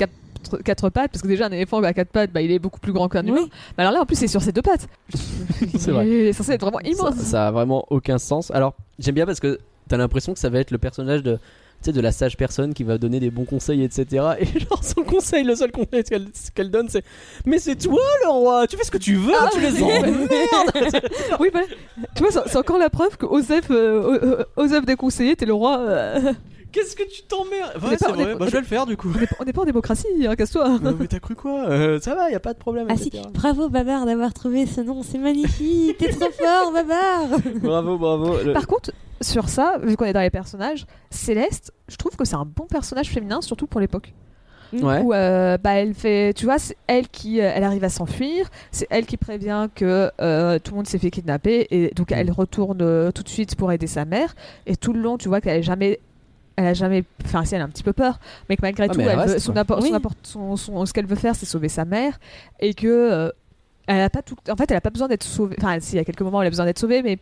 quatre, 0.48 0.62
quatre 0.62 0.88
pattes, 0.90 1.12
parce 1.12 1.22
que 1.22 1.28
déjà 1.28 1.46
un 1.46 1.52
éléphant 1.52 1.82
à 1.82 1.92
quatre 1.92 2.10
pattes, 2.10 2.32
bah, 2.32 2.40
il 2.42 2.50
est 2.50 2.58
beaucoup 2.58 2.80
plus 2.80 2.92
grand 2.92 3.08
qu'un 3.08 3.22
Oui. 3.24 3.30
humain. 3.30 3.46
Mais 3.76 3.84
alors 3.84 3.92
là, 3.94 4.02
en 4.02 4.06
plus, 4.06 4.20
il 4.20 4.24
est 4.24 4.28
sur 4.28 4.42
ses 4.42 4.52
deux 4.52 4.62
pattes. 4.62 4.88
C'est 5.78 5.90
vrai. 5.90 6.06
Il 6.06 6.12
est 6.14 6.32
censé 6.32 6.52
être 6.52 6.62
vraiment 6.62 6.80
immense. 6.80 7.14
ça 7.16 7.48
a 7.48 7.50
vraiment 7.50 7.84
aucun 7.90 8.18
sens. 8.18 8.50
Alors, 8.52 8.74
j'aime 8.98 9.14
bien 9.14 9.26
parce 9.26 9.40
que 9.40 9.58
t'as 9.88 9.96
l'impression 9.96 10.32
que 10.32 10.38
ça 10.38 10.48
va 10.48 10.58
être 10.60 10.70
le 10.70 10.78
personnage 10.78 11.22
de. 11.22 11.38
De 11.84 12.00
la 12.00 12.10
sage 12.10 12.36
personne 12.36 12.74
qui 12.74 12.82
va 12.82 12.98
donner 12.98 13.20
des 13.20 13.30
bons 13.30 13.44
conseils, 13.44 13.84
etc. 13.84 14.24
Et 14.40 14.46
genre, 14.60 14.82
son 14.82 15.02
conseil, 15.04 15.44
le 15.44 15.54
seul 15.54 15.70
conseil 15.70 16.02
qu'elle 16.52 16.70
donne, 16.70 16.88
c'est 16.88 17.04
Mais 17.44 17.58
c'est 17.60 17.76
toi 17.76 18.00
le 18.24 18.30
roi, 18.30 18.66
tu 18.66 18.76
fais 18.76 18.82
ce 18.82 18.90
que 18.90 18.98
tu 18.98 19.14
veux, 19.14 19.32
Ah, 19.38 19.50
tu 19.52 19.60
les 19.60 19.70
oui. 19.74 19.82
emmerdes 19.82 20.16
oui, 21.38 21.50
bah, 21.54 21.60
tu 22.16 22.22
vois, 22.24 22.32
c'est 22.32 22.40
c'est 22.48 22.56
encore 22.56 22.78
la 22.78 22.90
preuve 22.90 23.16
que 23.18 23.26
Osef, 23.26 23.70
euh, 23.70 24.18
euh, 24.40 24.44
Osef 24.56 24.84
déconseillé, 24.84 25.36
t'es 25.36 25.46
le 25.46 25.52
roi. 25.52 25.78
euh, 25.78 26.32
Qu'est-ce 26.76 26.94
que 26.94 27.02
tu 27.08 27.22
t'emmerdes 27.22 27.82
Ouais, 27.82 27.96
c'est 27.98 28.06
on 28.10 28.14
est 28.14 28.22
vrai, 28.22 28.32
pas- 28.34 28.38
bah, 28.40 28.46
je 28.46 28.52
vais 28.52 28.60
le 28.60 28.66
faire 28.66 28.84
du 28.86 28.96
coup. 28.96 29.10
on 29.40 29.44
n'est 29.44 29.52
pas 29.52 29.62
en 29.62 29.64
démocratie, 29.64 30.06
hein, 30.28 30.36
casse-toi. 30.36 30.78
Euh, 30.84 30.92
mais 31.00 31.06
t'as 31.06 31.18
cru 31.20 31.34
quoi? 31.34 31.68
Euh, 31.70 31.98
Ça 32.00 32.14
va, 32.14 32.30
y 32.30 32.34
a 32.34 32.40
pas 32.40 32.52
de 32.52 32.58
problème, 32.58 32.86
Ah 32.90 32.96
si, 32.96 33.10
bravo 33.32 33.68
Babar 33.70 34.04
d'avoir 34.04 34.34
trouvé 34.34 34.66
ce 34.66 34.82
nom, 34.82 35.02
c'est 35.02 35.18
magnifique, 35.18 35.96
t'es 35.98 36.10
trop 36.10 36.30
fort 36.38 36.72
Babar 36.72 37.38
Bravo, 37.62 37.96
bravo. 37.98 38.36
Le- 38.44 38.52
Par 38.52 38.66
contre, 38.66 38.90
sur 39.22 39.48
ça, 39.48 39.78
vu 39.82 39.96
qu'on 39.96 40.04
est 40.04 40.12
dans 40.12 40.20
les 40.20 40.28
personnages, 40.30 40.84
Céleste, 41.10 41.72
je 41.88 41.96
trouve 41.96 42.14
que 42.16 42.24
c'est 42.26 42.36
un 42.36 42.44
bon 42.44 42.66
personnage 42.66 43.08
féminin, 43.08 43.40
surtout 43.40 43.66
pour 43.66 43.80
l'époque. 43.80 44.12
Ouais. 44.72 45.00
Où 45.00 45.14
euh, 45.14 45.56
bah, 45.58 45.74
elle 45.74 45.94
fait, 45.94 46.32
tu 46.34 46.44
vois, 46.44 46.58
c'est 46.58 46.76
elle 46.88 47.06
qui, 47.08 47.40
euh, 47.40 47.50
elle 47.54 47.62
arrive 47.62 47.84
à 47.84 47.88
s'enfuir, 47.88 48.50
c'est 48.72 48.88
elle 48.90 49.06
qui 49.06 49.16
prévient 49.16 49.68
que 49.72 50.10
euh, 50.20 50.58
tout 50.58 50.72
le 50.72 50.76
monde 50.78 50.88
s'est 50.88 50.98
fait 50.98 51.12
kidnapper 51.12 51.68
et 51.70 51.92
donc 51.94 52.10
elle 52.10 52.32
retourne 52.32 52.82
euh, 52.82 53.12
tout 53.12 53.22
de 53.22 53.28
suite 53.28 53.54
pour 53.54 53.70
aider 53.70 53.86
sa 53.86 54.04
mère. 54.04 54.34
Et 54.66 54.76
tout 54.76 54.92
le 54.92 55.00
long, 55.00 55.18
tu 55.18 55.28
vois 55.28 55.40
qu'elle 55.40 55.60
est 55.60 55.62
jamais, 55.62 56.00
elle 56.56 56.66
a 56.66 56.74
jamais, 56.74 57.04
enfin 57.24 57.44
si 57.44 57.54
elle 57.54 57.60
a 57.60 57.64
un 57.64 57.68
petit 57.68 57.82
peu 57.82 57.92
peur, 57.92 58.18
mais 58.48 58.56
que 58.56 58.62
malgré 58.62 58.84
Ah, 58.84 58.88
tout, 58.88 58.98
mais 58.98 59.04
elle 59.04 59.10
elle 59.10 59.16
veut- 59.26 59.32
reste, 59.34 59.38
son 59.46 59.52
quoi. 59.52 59.60
apport- 59.62 59.80
Oui. 59.82 59.88
son 59.90 59.94
apport- 59.94 60.12
son- 60.22 60.56
son- 60.56 60.86
ce 60.86 60.92
qu'elle 60.92 61.06
veut 61.06 61.16
faire, 61.16 61.34
c'est 61.34 61.46
sauver 61.46 61.68
sa 61.68 61.84
mère 61.84 62.18
et 62.60 62.74
que 62.74 62.86
euh, 62.86 63.30
elle 63.86 64.00
a 64.00 64.10
pas 64.10 64.22
tout, 64.22 64.36
en 64.50 64.56
fait, 64.56 64.70
elle 64.70 64.76
a 64.76 64.80
pas 64.80 64.90
besoin 64.90 65.08
d'être 65.08 65.22
sauvée. 65.24 65.56
Enfin, 65.58 65.78
si, 65.80 65.94
il 65.94 65.96
y 65.96 66.00
a 66.00 66.04
quelques 66.04 66.22
moments, 66.22 66.38
où 66.38 66.40
elle 66.42 66.46
a 66.48 66.50
besoin 66.50 66.64
d'être 66.64 66.78
sauvée, 66.78 67.02
mais 67.02 67.18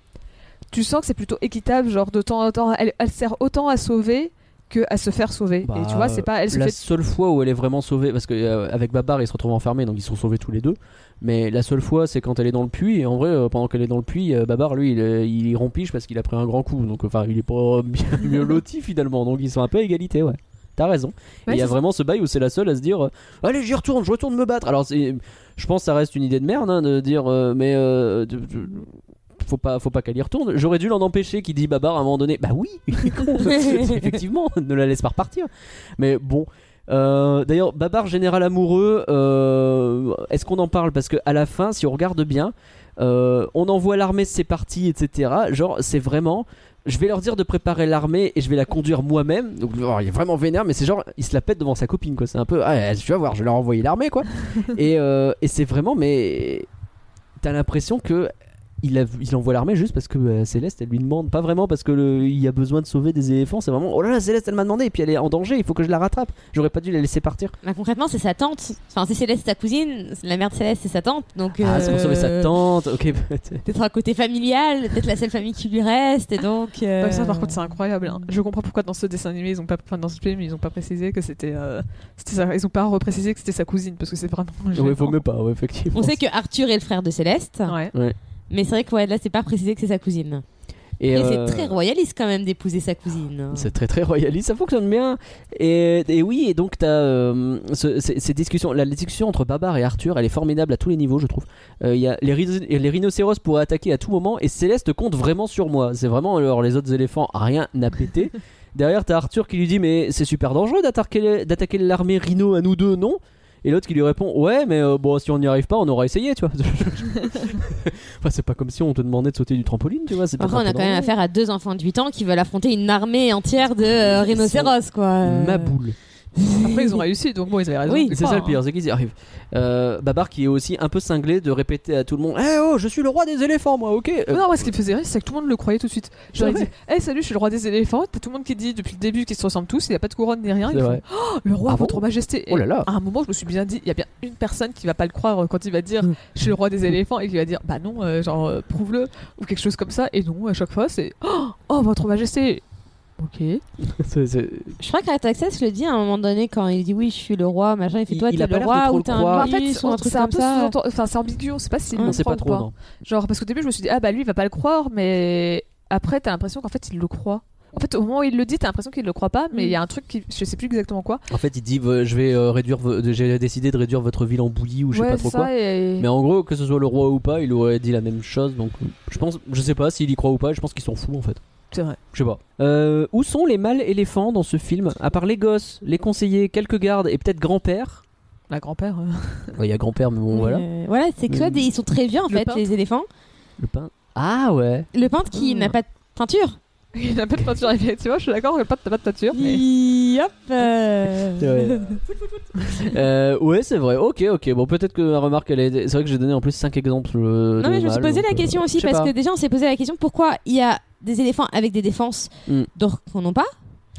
tu 0.70 0.82
sens 0.82 1.00
que 1.00 1.06
c'est 1.06 1.14
plutôt 1.14 1.36
équitable, 1.42 1.88
genre 1.90 2.10
de 2.10 2.22
temps 2.22 2.42
en 2.44 2.50
temps, 2.52 2.72
elle, 2.74 2.92
elle 2.98 3.10
sert 3.10 3.36
autant 3.40 3.68
à 3.68 3.76
sauver 3.76 4.32
que 4.74 4.84
à 4.90 4.96
se 4.96 5.10
faire 5.10 5.32
sauver. 5.32 5.62
et 5.62 5.66
Bah, 5.66 5.82
tu 5.88 5.94
vois, 5.94 6.08
c'est 6.08 6.22
pas, 6.22 6.42
elle 6.42 6.50
se 6.50 6.58
la 6.58 6.66
fait 6.66 6.70
seule 6.70 7.02
fois 7.02 7.30
où 7.30 7.42
elle 7.42 7.48
est 7.48 7.52
vraiment 7.54 7.80
sauvée, 7.80 8.12
parce 8.12 8.26
qu'avec 8.26 8.92
Babar 8.92 9.20
ils 9.22 9.26
se 9.26 9.32
retrouvent 9.32 9.52
enfermés, 9.52 9.84
donc 9.84 9.96
ils 9.98 10.02
sont 10.02 10.16
sauvés 10.16 10.38
tous 10.38 10.50
les 10.50 10.60
deux. 10.60 10.74
Mais 11.22 11.50
la 11.50 11.62
seule 11.62 11.80
fois, 11.80 12.06
c'est 12.06 12.20
quand 12.20 12.38
elle 12.38 12.46
est 12.46 12.52
dans 12.52 12.62
le 12.64 12.68
puits. 12.68 13.00
Et 13.00 13.06
en 13.06 13.16
vrai, 13.16 13.30
euh, 13.30 13.48
pendant 13.48 13.68
qu'elle 13.68 13.82
est 13.82 13.86
dans 13.86 13.96
le 13.96 14.02
puits, 14.02 14.34
euh, 14.34 14.44
Babar 14.46 14.74
lui, 14.74 14.92
il, 14.92 15.00
euh, 15.00 15.24
il 15.24 15.46
y 15.48 15.54
rompiche 15.56 15.92
parce 15.92 16.06
qu'il 16.06 16.18
a 16.18 16.22
pris 16.22 16.36
un 16.36 16.44
grand 16.44 16.62
coup. 16.62 16.84
Donc, 16.84 17.04
enfin, 17.04 17.24
il 17.28 17.38
est 17.38 17.42
pas 17.42 17.80
bien 17.84 18.04
mieux 18.22 18.42
loti 18.44 18.80
finalement. 18.82 19.24
Donc, 19.24 19.38
ils 19.40 19.50
sont 19.50 19.62
un 19.62 19.68
peu 19.68 19.78
à 19.78 19.82
égalité, 19.82 20.22
ouais. 20.22 20.34
T'as 20.76 20.88
raison. 20.88 21.12
Et 21.46 21.52
il 21.52 21.56
y 21.56 21.62
a 21.62 21.66
vraiment 21.66 21.92
ce 21.92 22.02
bail 22.02 22.20
où 22.20 22.26
c'est 22.26 22.40
la 22.40 22.50
seule 22.50 22.68
à 22.68 22.74
se 22.74 22.80
dire 22.80 23.00
euh, 23.04 23.08
Allez, 23.44 23.62
j'y 23.62 23.74
retourne, 23.74 24.04
je 24.04 24.10
retourne 24.10 24.34
me 24.34 24.44
battre. 24.44 24.66
Alors, 24.66 24.84
c'est- 24.84 25.14
je 25.56 25.66
pense 25.66 25.82
que 25.82 25.84
ça 25.84 25.94
reste 25.94 26.16
une 26.16 26.24
idée 26.24 26.40
de 26.40 26.44
merde 26.44 26.68
hein, 26.68 26.82
de 26.82 26.98
dire 26.98 27.28
euh, 27.28 27.54
Mais 27.54 27.74
euh, 27.76 28.26
faut 29.54 29.58
pas, 29.58 29.78
faut 29.78 29.90
pas 29.90 30.02
qu'elle 30.02 30.16
y 30.16 30.22
retourne. 30.22 30.56
J'aurais 30.56 30.78
dû 30.78 30.88
l'en 30.88 31.00
empêcher, 31.00 31.42
qui 31.42 31.54
dit 31.54 31.66
Babar 31.66 31.96
à 31.96 32.00
un 32.00 32.02
moment 32.02 32.18
donné 32.18 32.38
Bah 32.38 32.50
oui, 32.52 32.68
effectivement, 32.88 34.48
ne 34.56 34.74
la 34.74 34.86
laisse 34.86 35.02
pas 35.02 35.08
repartir. 35.08 35.46
Mais 35.98 36.18
bon. 36.18 36.46
Euh, 36.90 37.46
D'ailleurs, 37.46 37.72
Babar 37.72 38.06
général 38.06 38.42
amoureux, 38.42 39.04
euh, 39.08 40.14
est-ce 40.28 40.44
qu'on 40.44 40.58
en 40.58 40.68
parle? 40.68 40.92
Parce 40.92 41.08
que 41.08 41.16
à 41.24 41.32
la 41.32 41.46
fin, 41.46 41.72
si 41.72 41.86
on 41.86 41.92
regarde 41.92 42.22
bien, 42.24 42.52
euh, 43.00 43.46
on 43.54 43.68
envoie 43.68 43.96
l'armée, 43.96 44.26
c'est 44.26 44.44
parti, 44.44 44.88
etc. 44.88 45.32
Genre, 45.50 45.78
c'est 45.80 45.98
vraiment. 45.98 46.46
Je 46.84 46.98
vais 46.98 47.06
leur 47.06 47.20
dire 47.22 47.36
de 47.36 47.42
préparer 47.42 47.86
l'armée 47.86 48.32
et 48.36 48.42
je 48.42 48.50
vais 48.50 48.56
la 48.56 48.66
conduire 48.66 49.02
moi-même. 49.02 49.54
Donc, 49.54 49.70
alors, 49.78 50.02
il 50.02 50.08
est 50.08 50.10
vraiment 50.10 50.36
vénère, 50.36 50.66
mais 50.66 50.74
c'est 50.74 50.84
genre, 50.84 51.02
il 51.16 51.24
se 51.24 51.32
la 51.32 51.40
pète 51.40 51.58
devant 51.58 51.74
sa 51.74 51.86
copine, 51.86 52.16
quoi. 52.16 52.26
C'est 52.26 52.36
un 52.36 52.44
peu, 52.44 52.62
ah, 52.62 52.94
tu 52.94 53.10
vas 53.10 53.16
voir, 53.16 53.34
je 53.34 53.38
vais 53.38 53.46
leur 53.46 53.54
envoyer 53.54 53.80
l'armée, 53.80 54.10
quoi. 54.10 54.24
et 54.76 54.96
et 54.96 55.48
c'est 55.48 55.64
vraiment, 55.64 55.94
mais 55.94 56.66
t'as 57.40 57.52
l'impression 57.52 57.98
que 57.98 58.28
il, 58.84 58.98
a, 58.98 59.04
il 59.20 59.34
envoie 59.34 59.52
l'armée 59.52 59.74
juste 59.76 59.92
parce 59.94 60.06
que 60.08 60.18
euh, 60.18 60.44
Céleste, 60.44 60.80
elle 60.82 60.88
lui 60.88 60.98
demande, 60.98 61.30
pas 61.30 61.40
vraiment 61.40 61.66
parce 61.66 61.82
que 61.82 61.90
le- 61.92 62.26
il 62.26 62.38
y 62.38 62.46
a 62.46 62.52
besoin 62.52 62.80
de 62.82 62.86
sauver 62.86 63.12
des 63.12 63.32
éléphants. 63.32 63.60
C'est 63.60 63.70
vraiment, 63.70 63.92
oh 63.94 64.02
là 64.02 64.10
là, 64.10 64.20
Céleste, 64.20 64.46
elle 64.48 64.54
m'a 64.54 64.62
demandé 64.64 64.84
et 64.84 64.90
puis 64.90 65.02
elle 65.02 65.10
est 65.10 65.18
en 65.18 65.28
danger. 65.28 65.56
Il 65.58 65.64
faut 65.64 65.74
que 65.74 65.82
je 65.82 65.88
la 65.88 65.98
rattrape. 65.98 66.30
J'aurais 66.52 66.70
pas 66.70 66.80
dû 66.80 66.92
la 66.92 67.00
laisser 67.00 67.20
partir. 67.20 67.50
Bah, 67.64 67.74
concrètement, 67.74 68.06
c'est 68.08 68.18
sa 68.18 68.34
tante. 68.34 68.72
Enfin, 68.90 69.04
c'est 69.06 69.14
Céleste, 69.14 69.46
sa 69.46 69.54
cousine. 69.54 70.14
La 70.22 70.36
mère 70.36 70.50
de 70.50 70.54
Céleste, 70.54 70.82
c'est 70.82 70.88
sa 70.88 71.02
tante. 71.02 71.24
Donc, 71.36 71.60
Ah, 71.64 71.80
c'est 71.80 71.90
pour 71.90 72.00
sauver 72.00 72.14
sa 72.14 72.26
euh, 72.28 72.42
tante. 72.42 72.86
Ok. 72.88 73.12
Peut-être 73.64 73.82
un 73.82 73.88
côté 73.88 74.14
familial, 74.14 74.88
peut-être 74.90 75.06
la 75.06 75.16
seule 75.16 75.30
famille 75.30 75.52
qui 75.52 75.68
lui 75.68 75.82
reste. 75.82 76.30
Et 76.32 76.38
donc. 76.38 76.82
euh, 76.82 77.04
Ouais, 77.04 77.12
ça 77.12 77.24
par 77.24 77.40
contre 77.40 77.52
c'est 77.52 77.60
incroyable. 77.60 78.08
hein. 78.08 78.20
Je 78.28 78.40
comprends 78.40 78.62
pourquoi 78.62 78.82
dans 78.82 78.94
ce 78.94 79.06
dessin 79.06 79.30
animé 79.30 79.50
ils 79.50 79.60
ont 79.60 79.66
pas, 79.66 79.76
enfin 79.84 79.98
dans 79.98 80.08
ce 80.08 80.20
film 80.20 80.40
ils 80.40 80.54
ont 80.54 80.58
pas 80.58 80.70
précisé 80.70 81.12
que 81.12 81.20
c'était, 81.20 81.52
euh, 81.54 81.82
ils 82.54 82.66
ont 82.66 82.70
pas 82.70 82.84
reprécisé 82.84 83.32
que 83.34 83.40
c'était 83.40 83.52
sa 83.52 83.64
cousine 83.64 83.94
parce 83.96 84.10
que 84.10 84.16
c'est 84.16 84.30
vraiment. 84.30 84.50
Ouais, 84.66 84.94
faut 84.94 85.08
même 85.08 85.20
pas, 85.22 85.42
ouais, 85.42 85.52
effectivement. 85.52 86.00
On 86.00 86.02
sait 86.02 86.16
que 86.16 86.26
Arthur 86.32 86.68
est 86.68 86.74
le 86.74 86.80
frère 86.80 87.02
de 87.02 87.10
Céleste. 87.10 87.62
Ouais. 87.94 88.14
Mais 88.50 88.64
c'est 88.64 88.70
vrai 88.70 88.84
que 88.84 88.94
ouais, 88.94 89.06
là, 89.06 89.16
c'est 89.20 89.30
pas 89.30 89.42
précisé 89.42 89.74
que 89.74 89.80
c'est 89.80 89.88
sa 89.88 89.98
cousine. 89.98 90.42
Et, 91.00 91.08
Et, 91.10 91.16
euh, 91.16 91.46
c'est 91.46 91.52
très 91.52 91.66
royaliste 91.66 92.14
quand 92.16 92.26
même 92.28 92.44
d'épouser 92.44 92.78
sa 92.78 92.94
cousine. 92.94 93.50
C'est 93.56 93.72
très 93.72 93.88
très 93.88 94.04
royaliste, 94.04 94.46
ça 94.46 94.54
fonctionne 94.54 94.88
bien. 94.88 95.18
Et, 95.58 96.04
et 96.06 96.22
oui, 96.22 96.46
et 96.48 96.54
donc 96.54 96.78
t'as 96.78 96.86
euh, 96.86 97.58
ce- 97.72 97.98
ces, 97.98 98.20
ces 98.20 98.32
discussions, 98.32 98.72
la 98.72 98.84
discussion 98.84 99.26
entre 99.28 99.44
Babar 99.44 99.76
et 99.76 99.82
Arthur, 99.82 100.16
elle 100.18 100.24
est 100.24 100.28
formidable 100.28 100.72
à 100.72 100.76
tous 100.76 100.90
les 100.90 100.96
niveaux, 100.96 101.18
je 101.18 101.26
trouve. 101.26 101.46
Euh, 101.82 101.96
y 101.96 102.06
a 102.06 102.16
les, 102.22 102.34
les 102.36 102.90
rhinocéros 102.90 103.40
pourraient 103.40 103.62
attaquer 103.62 103.92
à 103.92 103.98
tout 103.98 104.12
moment, 104.12 104.38
et 104.38 104.46
Céleste 104.46 104.92
compte 104.92 105.16
vraiment 105.16 105.48
sur 105.48 105.68
moi. 105.68 105.94
C'est 105.94 106.06
vraiment 106.08 106.36
alors 106.36 106.62
les 106.62 106.76
autres 106.76 106.92
éléphants, 106.92 107.28
rien 107.34 107.66
n'a 107.74 107.90
pété. 107.90 108.30
Derrière, 108.76 109.04
t'as 109.04 109.16
Arthur 109.16 109.48
qui 109.48 109.56
lui 109.56 109.66
dit 109.66 109.80
mais 109.80 110.12
c'est 110.12 110.24
super 110.24 110.54
dangereux 110.54 110.80
d'attaquer 110.82 111.78
l'armée 111.78 112.18
rhino 112.18 112.54
à 112.54 112.60
nous 112.60 112.76
deux, 112.76 112.94
non? 112.94 113.18
Et 113.64 113.70
l'autre 113.70 113.86
qui 113.86 113.94
lui 113.94 114.02
répond 114.02 114.32
ouais 114.38 114.66
mais 114.66 114.80
euh, 114.80 114.98
bon 114.98 115.18
si 115.18 115.30
on 115.30 115.38
n'y 115.38 115.46
arrive 115.46 115.66
pas 115.66 115.76
on 115.76 115.88
aura 115.88 116.04
essayé 116.04 116.34
tu 116.34 116.44
vois. 116.44 116.50
Enfin 118.18 118.30
c'est 118.30 118.42
pas 118.42 118.54
comme 118.54 118.70
si 118.70 118.82
on 118.82 118.94
te 118.94 119.02
demandait 119.02 119.30
de 119.30 119.36
sauter 119.36 119.56
du 119.56 119.64
trampoline 119.64 120.02
tu 120.06 120.14
vois 120.14 120.26
Après, 120.38 120.56
on 120.56 120.58
a 120.58 120.72
quand 120.72 120.78
même 120.78 120.98
affaire 120.98 121.18
à 121.18 121.28
deux 121.28 121.50
enfants 121.50 121.74
de 121.74 121.82
8 121.82 121.98
ans 121.98 122.10
qui 122.10 122.24
veulent 122.24 122.38
affronter 122.38 122.72
une 122.72 122.88
armée 122.90 123.32
entière 123.32 123.74
de 123.74 123.84
euh, 123.84 124.22
rhinocéros, 124.22 124.90
quoi. 124.92 125.26
Ma 125.26 125.58
boule 125.58 125.92
Après 126.64 126.84
ils 126.84 126.94
ont 126.94 126.98
réussi 126.98 127.32
donc 127.32 127.48
bon 127.48 127.60
ils 127.60 127.68
avaient 127.68 127.78
raison. 127.78 127.92
Oui. 127.92 128.08
C'est 128.12 128.26
ça 128.26 128.32
le 128.32 128.38
hein. 128.38 128.44
pire, 128.46 128.62
c'est 128.64 128.72
qu'ils 128.72 128.84
y 128.86 128.90
arrivent. 128.90 129.12
Euh, 129.54 130.00
Babar 130.00 130.28
qui 130.28 130.44
est 130.44 130.46
aussi 130.48 130.76
un 130.80 130.88
peu 130.88 130.98
cinglé 131.00 131.40
de 131.40 131.50
répéter 131.50 131.96
à 131.96 132.04
tout 132.04 132.16
le 132.16 132.22
monde 132.22 132.36
Eh 132.40 132.58
oh, 132.60 132.76
je 132.78 132.88
suis 132.88 133.02
le 133.02 133.08
roi 133.08 133.24
des 133.24 133.42
éléphants, 133.42 133.78
moi, 133.78 133.92
ok 133.92 134.10
Euh, 134.28 134.32
Non, 134.34 134.46
moi, 134.46 134.56
ce 134.56 134.64
qui 134.64 134.70
me 134.70 134.74
faisait 134.76 134.94
rire, 134.96 135.04
c'est 135.06 135.20
que 135.20 135.24
tout 135.24 135.34
le 135.34 135.40
monde 135.40 135.48
le 135.48 135.56
croyait 135.56 135.78
tout 135.78 135.86
de 135.86 135.92
suite. 135.92 136.10
Genre, 136.32 136.48
il 136.48 136.54
dit 136.56 136.64
Hey, 136.88 137.00
salut, 137.00 137.20
je 137.20 137.26
suis 137.26 137.34
le 137.34 137.38
roi 137.38 137.50
des 137.50 137.68
éléphants. 137.68 138.04
T'as 138.10 138.18
tout 138.18 138.30
le 138.30 138.34
monde 138.34 138.44
qui 138.44 138.56
dit 138.56 138.74
depuis 138.74 138.94
le 138.94 138.98
début 138.98 139.24
qu'ils 139.24 139.36
se 139.36 139.42
ressemblent 139.44 139.68
tous, 139.68 139.86
il 139.88 139.92
n'y 139.92 139.96
a 139.96 140.00
pas 140.00 140.08
de 140.08 140.14
couronne 140.14 140.42
ni 140.42 140.52
rien. 140.52 140.70
Ils 140.72 140.80
font. 140.80 141.00
Oh, 141.12 141.38
le 141.44 141.54
roi, 141.54 141.70
Ah 141.72 141.76
bon 141.76 141.84
votre 141.84 142.00
majesté. 142.00 142.44
Oh 142.50 142.56
là 142.56 142.66
là. 142.66 142.84
Et 142.88 142.90
À 142.90 142.94
un 142.94 143.00
moment, 143.00 143.22
je 143.22 143.28
me 143.28 143.32
suis 143.32 143.46
bien 143.46 143.64
dit 143.64 143.80
il 143.84 143.88
y 143.88 143.90
a 143.90 143.94
bien 143.94 144.06
une 144.22 144.34
personne 144.34 144.72
qui 144.72 144.86
va 144.86 144.94
pas 144.94 145.06
le 145.06 145.12
croire 145.12 145.46
quand 145.48 145.64
il 145.64 145.70
va 145.72 145.82
dire 145.82 146.02
Mm. 146.02 146.14
Je 146.34 146.40
suis 146.40 146.48
le 146.48 146.54
roi 146.54 146.70
des 146.70 146.84
éléphants 146.84 147.20
et 147.20 147.28
qui 147.28 147.36
va 147.36 147.44
dire 147.44 147.60
Bah 147.64 147.78
non, 147.78 148.02
euh, 148.02 148.22
genre, 148.22 148.46
euh, 148.46 148.60
prouve-le. 148.68 149.06
Ou 149.40 149.44
quelque 149.44 149.60
chose 149.60 149.76
comme 149.76 149.90
ça. 149.90 150.08
Et 150.12 150.22
non, 150.24 150.48
à 150.48 150.52
chaque 150.52 150.72
fois, 150.72 150.88
c'est 150.88 151.12
Oh, 151.24 151.48
oh, 151.68 151.82
votre 151.82 152.06
majesté. 152.08 152.62
Ok. 153.22 153.42
C'est- 154.04 154.26
c'est- 154.26 154.50
Je 154.80 154.88
crois 154.88 155.00
qu'Artaxès 155.02 155.60
le 155.60 155.70
dit 155.70 155.84
à 155.84 155.92
un 155.92 155.96
moment 155.98 156.18
donné 156.18 156.48
quand 156.48 156.66
il 156.68 156.82
dit 156.84 156.92
oui, 156.94 157.10
je 157.10 157.14
suis 157.14 157.36
le 157.36 157.46
roi, 157.46 157.76
machin. 157.76 158.00
Il 158.00 158.06
fait 158.06 158.14
Il- 158.14 158.18
toi, 158.18 158.30
il 158.30 158.36
t'es 158.38 158.42
a 158.42 158.48
pas 158.48 158.54
le 158.58 158.64
l'air 158.64 158.68
de 158.68 158.72
roi 158.74 158.84
trop 158.86 158.94
ou 158.94 158.98
le 158.98 159.02
t'es 159.04 159.12
croire. 159.12 159.40
un 159.40 159.44
en 159.44 159.46
fait, 159.46 159.82
ou 159.84 159.88
un 159.88 159.96
truc 159.96 160.12
c'est 160.12 160.18
un 160.18 160.22
comme 160.22 160.30
peu 160.30 160.38
ça. 160.40 160.58
sous-entendu- 160.60 160.88
Enfin, 160.88 161.06
c'est 161.06 161.18
ambigu, 161.18 161.50
on 161.52 161.58
sait 161.58 161.68
pas 161.68 161.78
s'il 161.78 162.00
On 162.00 162.12
sait 162.12 162.22
croit 162.24 162.36
pas 162.36 162.42
ou 162.42 162.46
trop, 162.46 162.54
pas. 162.56 162.60
non. 162.60 162.72
Genre, 163.04 163.26
parce 163.26 163.38
qu'au 163.38 163.44
début, 163.46 163.60
je 163.62 163.66
me 163.66 163.70
suis 163.70 163.82
dit 163.82 163.88
Ah 163.88 164.00
bah 164.00 164.10
lui, 164.10 164.20
il 164.22 164.26
va 164.26 164.34
pas 164.34 164.42
le 164.44 164.50
croire, 164.50 164.88
mais 164.92 165.62
après, 165.90 166.20
t'as 166.20 166.32
l'impression 166.32 166.60
qu'en 166.60 166.68
fait, 166.68 166.88
il 166.92 166.98
le 166.98 167.06
croit. 167.06 167.42
En 167.76 167.80
fait, 167.80 167.94
au 167.96 168.02
moment 168.02 168.20
où 168.20 168.22
il 168.22 168.36
le 168.36 168.44
dit, 168.46 168.56
t'as 168.58 168.68
l'impression 168.68 168.90
qu'il 168.92 169.04
le 169.04 169.12
croit 169.12 169.30
pas, 169.30 169.48
mais 169.52 169.64
il 169.64 169.68
Mm. 169.68 169.72
y 169.72 169.74
a 169.76 169.82
un 169.82 169.86
truc 169.88 170.06
qui, 170.06 170.22
je 170.32 170.44
sais 170.44 170.56
plus 170.56 170.66
exactement 170.66 171.02
quoi. 171.02 171.18
En 171.32 171.38
fait, 171.38 171.56
il 171.56 171.62
dit 171.62 171.80
euh, 171.84 172.04
Je 172.04 172.14
vais 172.16 172.32
euh, 172.32 172.50
réduire, 172.52 172.78
vo- 172.78 173.00
j'ai 173.12 173.36
décidé 173.38 173.70
de 173.72 173.76
réduire 173.78 174.00
votre 174.00 174.26
ville 174.26 174.40
en 174.40 174.48
bouillie 174.48 174.84
ou 174.84 174.92
je 174.92 174.98
sais 174.98 175.04
ouais, 175.04 175.10
pas 175.12 175.16
trop 175.18 175.30
ça, 175.30 175.38
quoi. 175.38 175.52
et- 175.52 175.98
Mais 176.00 176.08
en 176.08 176.20
gros, 176.22 176.42
que 176.44 176.54
ce 176.56 176.66
soit 176.66 176.78
le 176.80 176.86
roi 176.86 177.10
ou 177.10 177.18
pas, 177.20 177.40
il 177.42 177.52
aurait 177.52 177.78
dit 177.80 177.90
la 177.92 178.00
même 178.00 178.22
chose. 178.22 178.54
Donc, 178.56 178.70
je 179.10 179.18
pense, 179.18 179.38
je 179.52 179.60
sais 179.60 179.74
pas 179.74 179.90
s'il 179.90 180.10
y 180.10 180.14
croit 180.16 180.30
ou 180.30 180.38
pas, 180.38 180.52
je 180.52 180.60
pense 180.60 180.72
qu'il 180.74 180.84
s'en 180.84 180.94
fout 180.96 181.16
en 181.16 181.22
fait. 181.22 181.36
C'est 181.74 181.82
vrai. 181.82 181.96
Je 182.12 182.18
sais 182.18 182.24
pas. 182.24 182.38
Euh, 182.60 183.06
où 183.12 183.22
sont 183.22 183.46
les 183.46 183.58
mâles 183.58 183.80
éléphants 183.80 184.32
dans 184.32 184.42
ce 184.44 184.56
film? 184.56 184.92
À 185.00 185.10
part 185.10 185.26
les 185.26 185.36
gosses, 185.36 185.80
les 185.82 185.98
conseillers, 185.98 186.48
quelques 186.48 186.78
gardes 186.78 187.08
et 187.08 187.18
peut-être 187.18 187.40
grand-père? 187.40 188.04
La 188.50 188.60
grand-père. 188.60 188.96
euh. 189.00 189.58
Ouais, 189.58 189.66
Il 189.66 189.70
y 189.70 189.72
a 189.72 189.78
grand-père, 189.78 190.10
mais 190.10 190.20
bon, 190.20 190.36
voilà. 190.36 190.58
Euh, 190.58 190.84
voilà, 190.86 191.06
c'est 191.16 191.28
que 191.28 191.36
soit 191.36 191.50
des- 191.50 191.62
ils 191.62 191.72
sont 191.72 191.82
très 191.82 192.06
vieux 192.06 192.20
en 192.20 192.28
Le 192.28 192.36
fait, 192.38 192.44
peintre. 192.44 192.58
les 192.58 192.72
éléphants. 192.72 193.02
Le 193.60 193.66
pain. 193.66 193.90
Ah 194.14 194.52
ouais. 194.52 194.84
Le 194.94 195.08
peintre 195.08 195.30
qui 195.30 195.54
Mm. 195.54 195.58
n'a 195.58 195.68
pas 195.70 195.82
de 195.82 195.86
peinture. 196.14 196.60
Il 197.02 197.14
n'a 197.16 197.26
pas 197.26 197.36
de 197.36 197.42
peinture, 197.42 197.70
effectivement, 197.70 198.18
je 198.18 198.22
suis 198.24 198.32
d'accord, 198.32 198.56
peintre 198.56 198.82
n'a 198.84 198.90
pas 198.90 198.96
de 198.98 199.02
peinture. 199.02 199.32
mais- 199.36 200.20
Hop. 200.22 200.30
euh, 200.50 201.78
Euh, 202.96 203.38
ouais, 203.40 203.62
c'est 203.62 203.78
vrai. 203.78 203.96
Ok, 203.96 204.22
ok. 204.30 204.52
Bon, 204.54 204.66
peut-être 204.66 204.92
que 204.92 205.02
ma 205.02 205.18
remarque, 205.18 205.50
elle 205.50 205.60
est. 205.60 205.88
C'est 205.88 205.94
vrai 205.96 206.04
que 206.04 206.10
j'ai 206.10 206.18
donné 206.18 206.32
en 206.34 206.40
plus 206.40 206.52
5 206.54 206.76
exemples. 206.76 207.10
euh, 207.16 207.60
Non 207.62 207.68
mais 207.70 207.80
je 207.80 207.86
me 207.86 207.90
suis 207.90 208.00
posé 208.00 208.20
donc, 208.22 208.30
la 208.30 208.34
euh, 208.34 208.36
question 208.36 208.62
aussi 208.62 208.80
parce 208.80 208.98
pas. 208.98 209.04
que 209.04 209.10
déjà 209.10 209.32
on 209.32 209.36
s'est 209.36 209.48
posé 209.48 209.64
la 209.66 209.76
question 209.76 209.96
pourquoi 209.98 210.36
il 210.46 210.54
y 210.54 210.60
a 210.62 210.78
des 211.02 211.20
éléphants 211.20 211.46
avec 211.52 211.72
des 211.72 211.82
défenses 211.82 212.30
Mm. 212.48 212.62
d'autres 212.76 213.02
qu'on 213.12 213.22
n'ont 213.22 213.32
pas. 213.32 213.44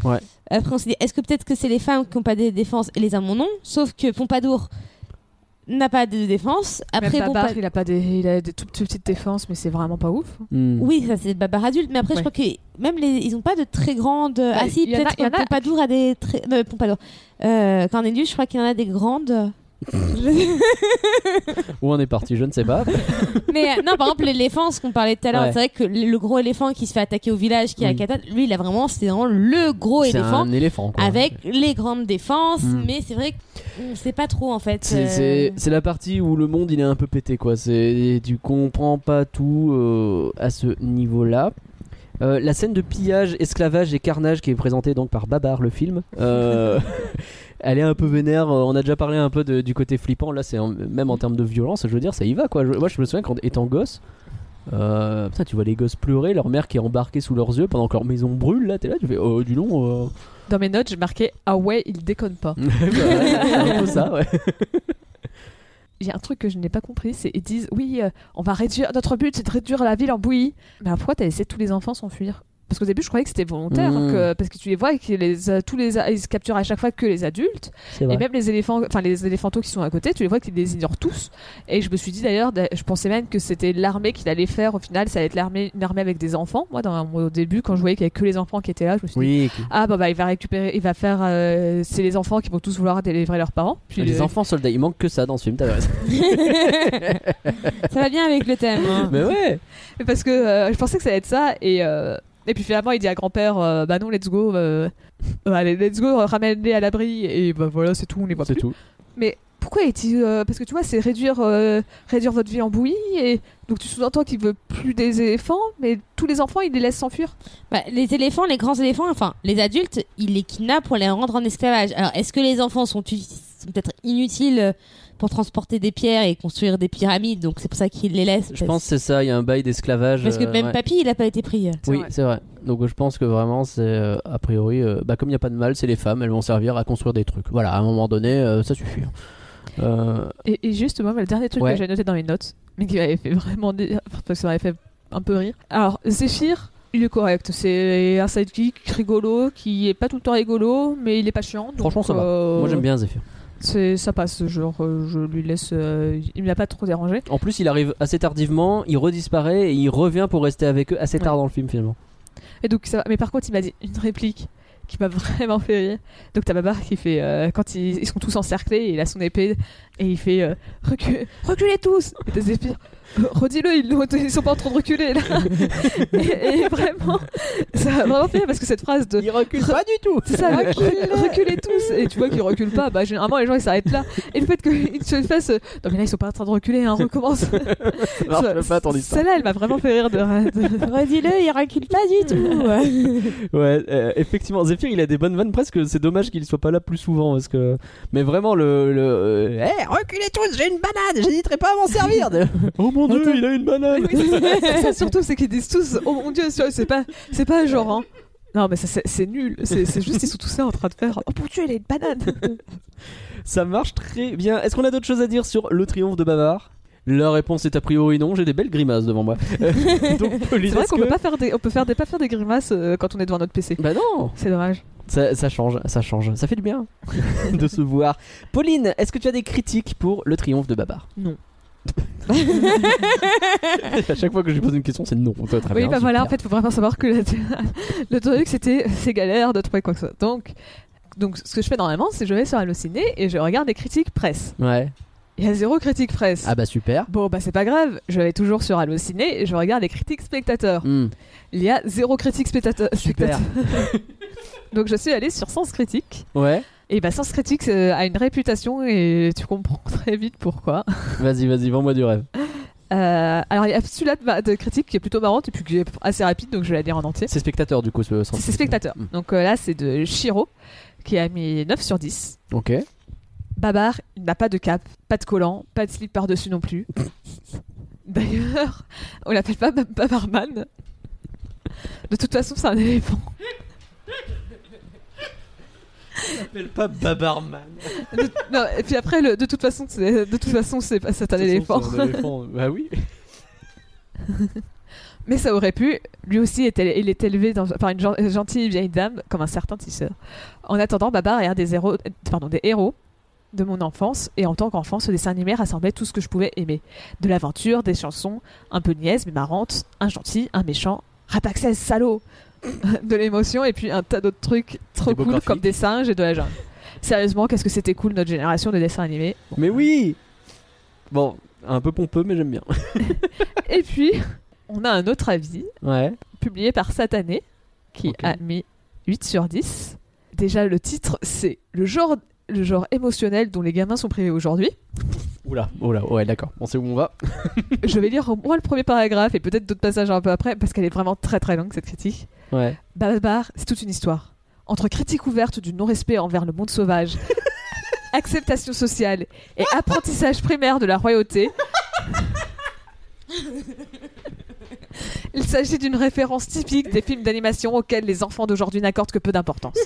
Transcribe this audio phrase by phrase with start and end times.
[0.03, 0.19] Ouais.
[0.49, 2.49] Après on s'est dit est-ce que peut-être que c'est les femmes qui n'ont pas de
[2.49, 3.49] défense et les hommes en ont?
[3.63, 4.69] Sauf que Pompadour
[5.67, 6.83] n'a pas de défense.
[6.93, 9.55] Après Même Babar, Pompa- il a pas des, il a des toutes petites défenses, mais
[9.55, 10.27] c'est vraiment pas ouf.
[10.51, 10.79] Hmm.
[10.81, 12.23] Oui, ça c'est Babar adulte, mais après Ouais.
[12.23, 14.39] je crois que même les, ils ont pas de très grandes.
[14.39, 16.41] ah si, peut-être en a- Pompadour a des très.
[16.51, 16.97] euh, Pompadour.
[17.43, 19.51] Euh, Cornelius, je crois qu'il y en a des grandes.
[21.81, 22.83] Où on est parti, je ne sais pas.
[23.53, 25.51] mais euh, non, par exemple l'éléphant, ce qu'on parlait tout à l'heure, Ouais.
[25.51, 27.89] c'est vrai que le, le gros éléphant qui se fait attaquer au village, qui a
[27.89, 27.95] Oui.
[27.95, 30.41] Katan, lui il a vraiment, c'est vraiment le gros C'est éléphant.
[30.43, 31.03] un éléphant, quoi.
[31.03, 32.83] avec les grandes défenses, Mm.
[32.87, 33.33] mais c'est vrai
[33.77, 34.83] qu'on sait pas trop en fait.
[34.85, 37.55] C'est- euh, C'est c'est la partie où le monde il est un peu pété quoi.
[37.55, 41.51] C'est tu comprends pas tout euh, à ce niveau-là.
[42.21, 45.69] Euh, la scène de pillage, esclavage et carnage qui est présentée donc par Babar le
[45.69, 46.01] film.
[46.19, 46.79] euh,
[47.59, 48.49] elle est un peu vénère.
[48.49, 50.31] euh, On a déjà parlé un peu de- du côté flippant.
[50.31, 51.83] Là, c'est en- même en termes de violence.
[51.87, 52.63] Je veux dire, ça y va quoi.
[52.65, 54.01] Je- moi, je me souviens quand étant gosse.
[54.73, 57.67] Euh, putain, tu vois les gosses pleurer, leur mère qui est embarquée sous leurs yeux
[57.67, 58.65] pendant que leur maison brûle.
[58.67, 60.09] Là, t'es là, tu fais oh, du long.
[60.49, 62.55] Dans mes notes, j'ai marqué Ah ouais, il déconne pas.
[62.91, 64.25] c'est un peu ça, ouais.
[66.05, 68.09] Il y a un truc que je n'ai pas compris, c'est ils disent oui, euh,
[68.35, 70.53] on va réduire, notre but c'est de réduire la ville en bouillie.
[70.81, 72.43] Mais pourquoi t'as laissé tous les enfants s'enfuir?
[72.67, 74.11] Parce qu'au début je croyais que c'était volontaire, Mm.
[74.11, 76.55] que- parce que tu les vois et que les, tous les, a- ils se capturent
[76.57, 79.81] à chaque fois que les adultes, et même les éléphants, enfin les éléphantaux qui sont
[79.81, 81.29] à côté, tu les vois qu'ils les ignorent tous.
[81.67, 84.45] Et je me suis dit d'ailleurs, d'a- je pensais même que c'était l'armée qu'il allait
[84.47, 86.67] faire au final, ça allait être l'armée, une armée avec des enfants.
[86.71, 88.85] Moi dans, au début quand je voyais qu'il y avait que les enfants qui étaient
[88.85, 91.81] là, je me suis dit ah bah, bah il va récupérer, il va faire, euh,
[91.83, 93.77] c'est les enfants qui vont tous vouloir délivrer leurs parents.
[93.87, 95.89] Puis les euh, enfants soldats, il manque que ça dans ce film, t'as raison.
[97.91, 98.81] Ça va bien avec le thème.
[98.87, 99.09] hein.
[99.11, 99.59] Mais ouais,
[100.05, 102.91] parce que euh, je pensais que ça allait être ça et euh, et puis finalement
[102.91, 104.89] il dit à grand-père euh, bah non let's go euh,
[105.47, 108.35] euh, allez let's go euh, ramène-les à l'abri et bah voilà c'est tout on les
[108.35, 108.61] voit c'est plus.
[108.61, 108.73] tout.
[109.17, 112.69] Mais pourquoi est-il euh, parce que tu vois c'est réduire euh, réduire votre vie en
[112.69, 116.71] bouillie et donc tu sous-entends qu'il veut plus des éléphants mais tous les enfants il
[116.71, 117.35] les laisse s'enfuir.
[117.71, 121.35] Bah, les éléphants, les grands éléphants, enfin les adultes, ils les kidnappent pour les rendre
[121.35, 121.91] en esclavage.
[121.95, 124.71] Alors est-ce que les enfants sont, sont peut-être inutiles euh,
[125.17, 128.51] pour transporter des pierres et construire des pyramides Donc c'est pour ça qu'ils les laissent.
[128.53, 130.23] Je parce- pense que c'est ça, il y a un bail d'esclavage.
[130.23, 130.71] parce que euh, même ouais.
[130.71, 131.69] papy, il a pas été pris.
[131.87, 132.39] Oui, c'est vrai.
[132.65, 135.35] Donc euh, je pense que vraiment, c'est euh, a priori, euh, bah, comme il n'y
[135.35, 137.47] a pas de mal, c'est les femmes, elles vont servir à construire des trucs.
[137.49, 139.01] Voilà, à un moment donné, euh, ça suffit.
[139.81, 141.71] Euh, Et, et juste moi le dernier truc Ouais.
[141.73, 144.59] que j'ai noté dans mes notes mais qui m'avait fait vraiment parce que ça m'avait
[144.59, 144.75] fait
[145.11, 145.53] un peu rire.
[145.69, 150.31] Alors Zéphyr il est correct, c'est un sidekick rigolo qui est pas tout le temps
[150.31, 151.67] rigolo, mais il est pas chiant.
[151.71, 152.21] donc, Franchement, ça va.
[152.21, 153.19] euh, Moi j'aime bien Zephyr.
[153.59, 157.21] C'est ça passe, genre euh, je lui laisse, euh, il m'a pas trop dérangé.
[157.29, 160.97] En plus, il arrive assez tardivement, il redisparaît et il revient pour rester avec eux
[160.99, 161.39] assez tard Ouais.
[161.39, 161.95] dans le film finalement.
[162.63, 163.03] Et donc ça.
[163.07, 164.47] Mais par contre, il m'a dit une réplique
[164.87, 165.97] qui m'a vraiment fait rire.
[166.33, 169.19] Donc t'as Babar qui fait euh, quand ils, ils sont tous encerclés, il a son
[169.21, 169.55] épée
[169.99, 170.53] et il fait euh,
[170.83, 172.13] Recule- reculez tous.
[172.27, 172.75] Et t'as Zéphyr,
[173.31, 175.21] redis-le, ils, ils sont pas en train de reculer là.
[176.13, 177.19] et, et vraiment,
[177.73, 180.19] ça m'a vraiment fait rire parce que cette phrase de Il recule pas du tout
[180.25, 181.91] C'est ça, recule- reculez tous.
[181.95, 182.89] Et tu vois qu'ils reculent pas.
[182.89, 184.03] Bah, généralement, les gens ils s'arrêtent là.
[184.33, 185.49] Et le fait qu'ils se fassent.
[185.49, 187.39] euh, Non, mais là, ils sont pas en train de reculer, hein, recommence.
[187.39, 189.19] Ça marche pas ton histoire.
[189.21, 190.17] Celle-là, elle m'a vraiment fait rire de.
[190.17, 193.57] de- Redis-le, il recule pas du tout.
[193.57, 195.79] Ouais, euh, effectivement, Zephyr il a des bonnes vannes presque.
[195.87, 197.77] C'est dommage qu'il soit pas là plus souvent parce que.
[198.13, 198.93] Mais vraiment, le.
[198.93, 202.29] le euh, Eh, reculez tous, j'ai une banane, j'hésiterai pas à m'en servir.
[202.77, 204.07] oh mon dieu, il a une banane.
[204.11, 204.29] Oui,
[204.61, 207.91] c'est ça surtout, c'est qu'ils disent tous Oh mon dieu, c'est pas, c'est pas genre.
[207.91, 208.03] Hein.
[208.53, 209.57] Non, mais ça, c'est c'est nul.
[209.63, 211.71] C'est c'est juste, ils sont tous là en train de faire Oh mon dieu, il
[211.71, 212.19] a une banane.
[213.43, 214.61] Ça marche très bien.
[214.61, 216.71] Est-ce qu'on a d'autres choses à dire sur le triomphe de Bavard
[217.05, 218.33] La réponse est a priori non.
[218.33, 219.35] J'ai des belles grimaces devant moi.
[220.19, 221.93] Donc, Pauline, C'est vrai est-ce qu'on que- peut pas faire des, on peut faire des,
[221.95, 223.75] pas faire des grimaces euh, quand on est devant notre PC.
[223.79, 224.83] Bah non C'est dommage.
[225.07, 226.33] ça, ça change, ça change.
[226.35, 226.87] Ça fait du bien
[227.53, 228.17] de se voir.
[228.51, 231.35] Pauline, est-ce que tu as des critiques pour le triomphe de Babar Non.
[234.09, 235.33] À chaque fois que je lui pose une question, c'est non.
[235.75, 237.23] Oui, bah voilà, en fait, faut vraiment savoir que le,
[238.09, 240.15] le truc, c'était c'est galère de trouver quoi que ce soit.
[240.19, 240.53] Donc,
[241.17, 243.67] donc, ce que je fais normalement, c'est que je vais sur Allociné et je regarde
[243.67, 244.53] les critiques presse.
[244.59, 244.89] Ouais.
[245.37, 246.45] Il y a zéro critique presse.
[246.47, 247.05] Ah bah super.
[247.09, 250.21] Bon, bah c'est pas grave, je vais toujours sur Allociné et je regarde les critiques
[250.21, 250.85] spectateurs.
[250.85, 251.09] Hmm.
[251.51, 252.89] Il y a zéro critique spectateur.
[252.93, 253.39] Super.
[254.73, 256.25] donc, je suis allée sur Sens Critique.
[256.35, 256.63] Ouais.
[256.89, 260.83] Et bah, Sens Critique euh, a une réputation et tu comprends très vite pourquoi.
[261.19, 262.23] Vas-y, vas-y, vends-moi du rêve.
[262.93, 265.77] Euh, alors il y a celui-là de, critique qui est plutôt marrante et puis qui
[265.77, 267.27] est assez rapide, donc je vais la lire en entier.
[267.27, 268.41] C'est spectateur du coup ce centre.
[268.41, 268.93] C'est spectateur.
[268.95, 269.05] Mm.
[269.11, 270.49] Donc euh, là, c'est de Shiro
[271.03, 272.39] qui a mis 9 sur 10.
[272.53, 272.73] Ok.
[273.57, 276.85] Babar, il n'a pas de cap, pas de collant, pas de slip par-dessus non plus.
[278.05, 278.83] D'ailleurs,
[279.25, 280.65] on l'appelle pas Bab- Babarman.
[282.11, 283.19] De toute façon, c'est un éléphant.
[286.15, 287.61] S'appelle pas Babarman.
[288.17, 291.13] De- non, et puis après, le- de toute façon, c'est de toute façon, c'est pas-
[291.13, 291.81] c'est un éléphant.
[292.53, 292.89] Bah oui.
[295.27, 295.99] Mais ça aurait pu.
[296.27, 299.75] Lui aussi, il est élevé dans- par une gen- gentille vieille dame, comme un certain
[299.75, 300.11] tisseur.
[300.63, 301.95] En attendant, Babar est un des héros,
[302.29, 302.93] pardon, des héros
[303.53, 304.29] de mon enfance.
[304.37, 306.81] Et en tant qu'enfant, ce dessin animé rassemblait tout ce que je pouvais aimer.
[307.21, 312.21] De l'aventure, des chansons, un peu niaises mais marrantes, un gentil, un méchant, Rapaxès, salaud
[313.03, 316.15] De l'émotion et puis un tas d'autres trucs trop Des cool comme des singes et
[316.15, 316.49] de la jungle.
[317.01, 319.35] Sérieusement, qu'est-ce que c'était cool notre génération de dessins animés.
[319.57, 320.15] Mais oui.
[321.11, 321.37] Bon,
[321.67, 322.61] un peu pompeux, mais j'aime bien.
[323.69, 324.11] Et puis,
[324.69, 326.13] on a un autre avis Ouais.
[326.39, 327.43] publié par Satané,
[327.93, 328.65] qui a mis
[329.07, 329.97] 8 sur 10.
[330.33, 334.69] Déjà, le titre, c'est le genre, le genre émotionnel dont les gamins sont privés aujourd'hui.
[335.45, 336.51] Oula, oula, ouais, d'accord.
[336.59, 337.13] On sait où on va.
[337.83, 340.55] Je vais lire au moins le premier paragraphe et peut-être d'autres passages un peu après,
[340.55, 342.27] parce qu'elle est vraiment très très longue, cette critique.
[342.51, 342.77] Ouais.
[342.95, 344.33] Babar, c'est toute une histoire.
[344.65, 347.17] Entre critique ouverte du non-respect envers le monde sauvage,
[348.13, 349.25] acceptation sociale
[349.57, 351.51] et apprentissage primaire de la royauté,
[355.33, 359.31] il s'agit d'une référence typique des films d'animation auxquels les enfants d'aujourd'hui n'accordent que peu
[359.31, 359.77] d'importance.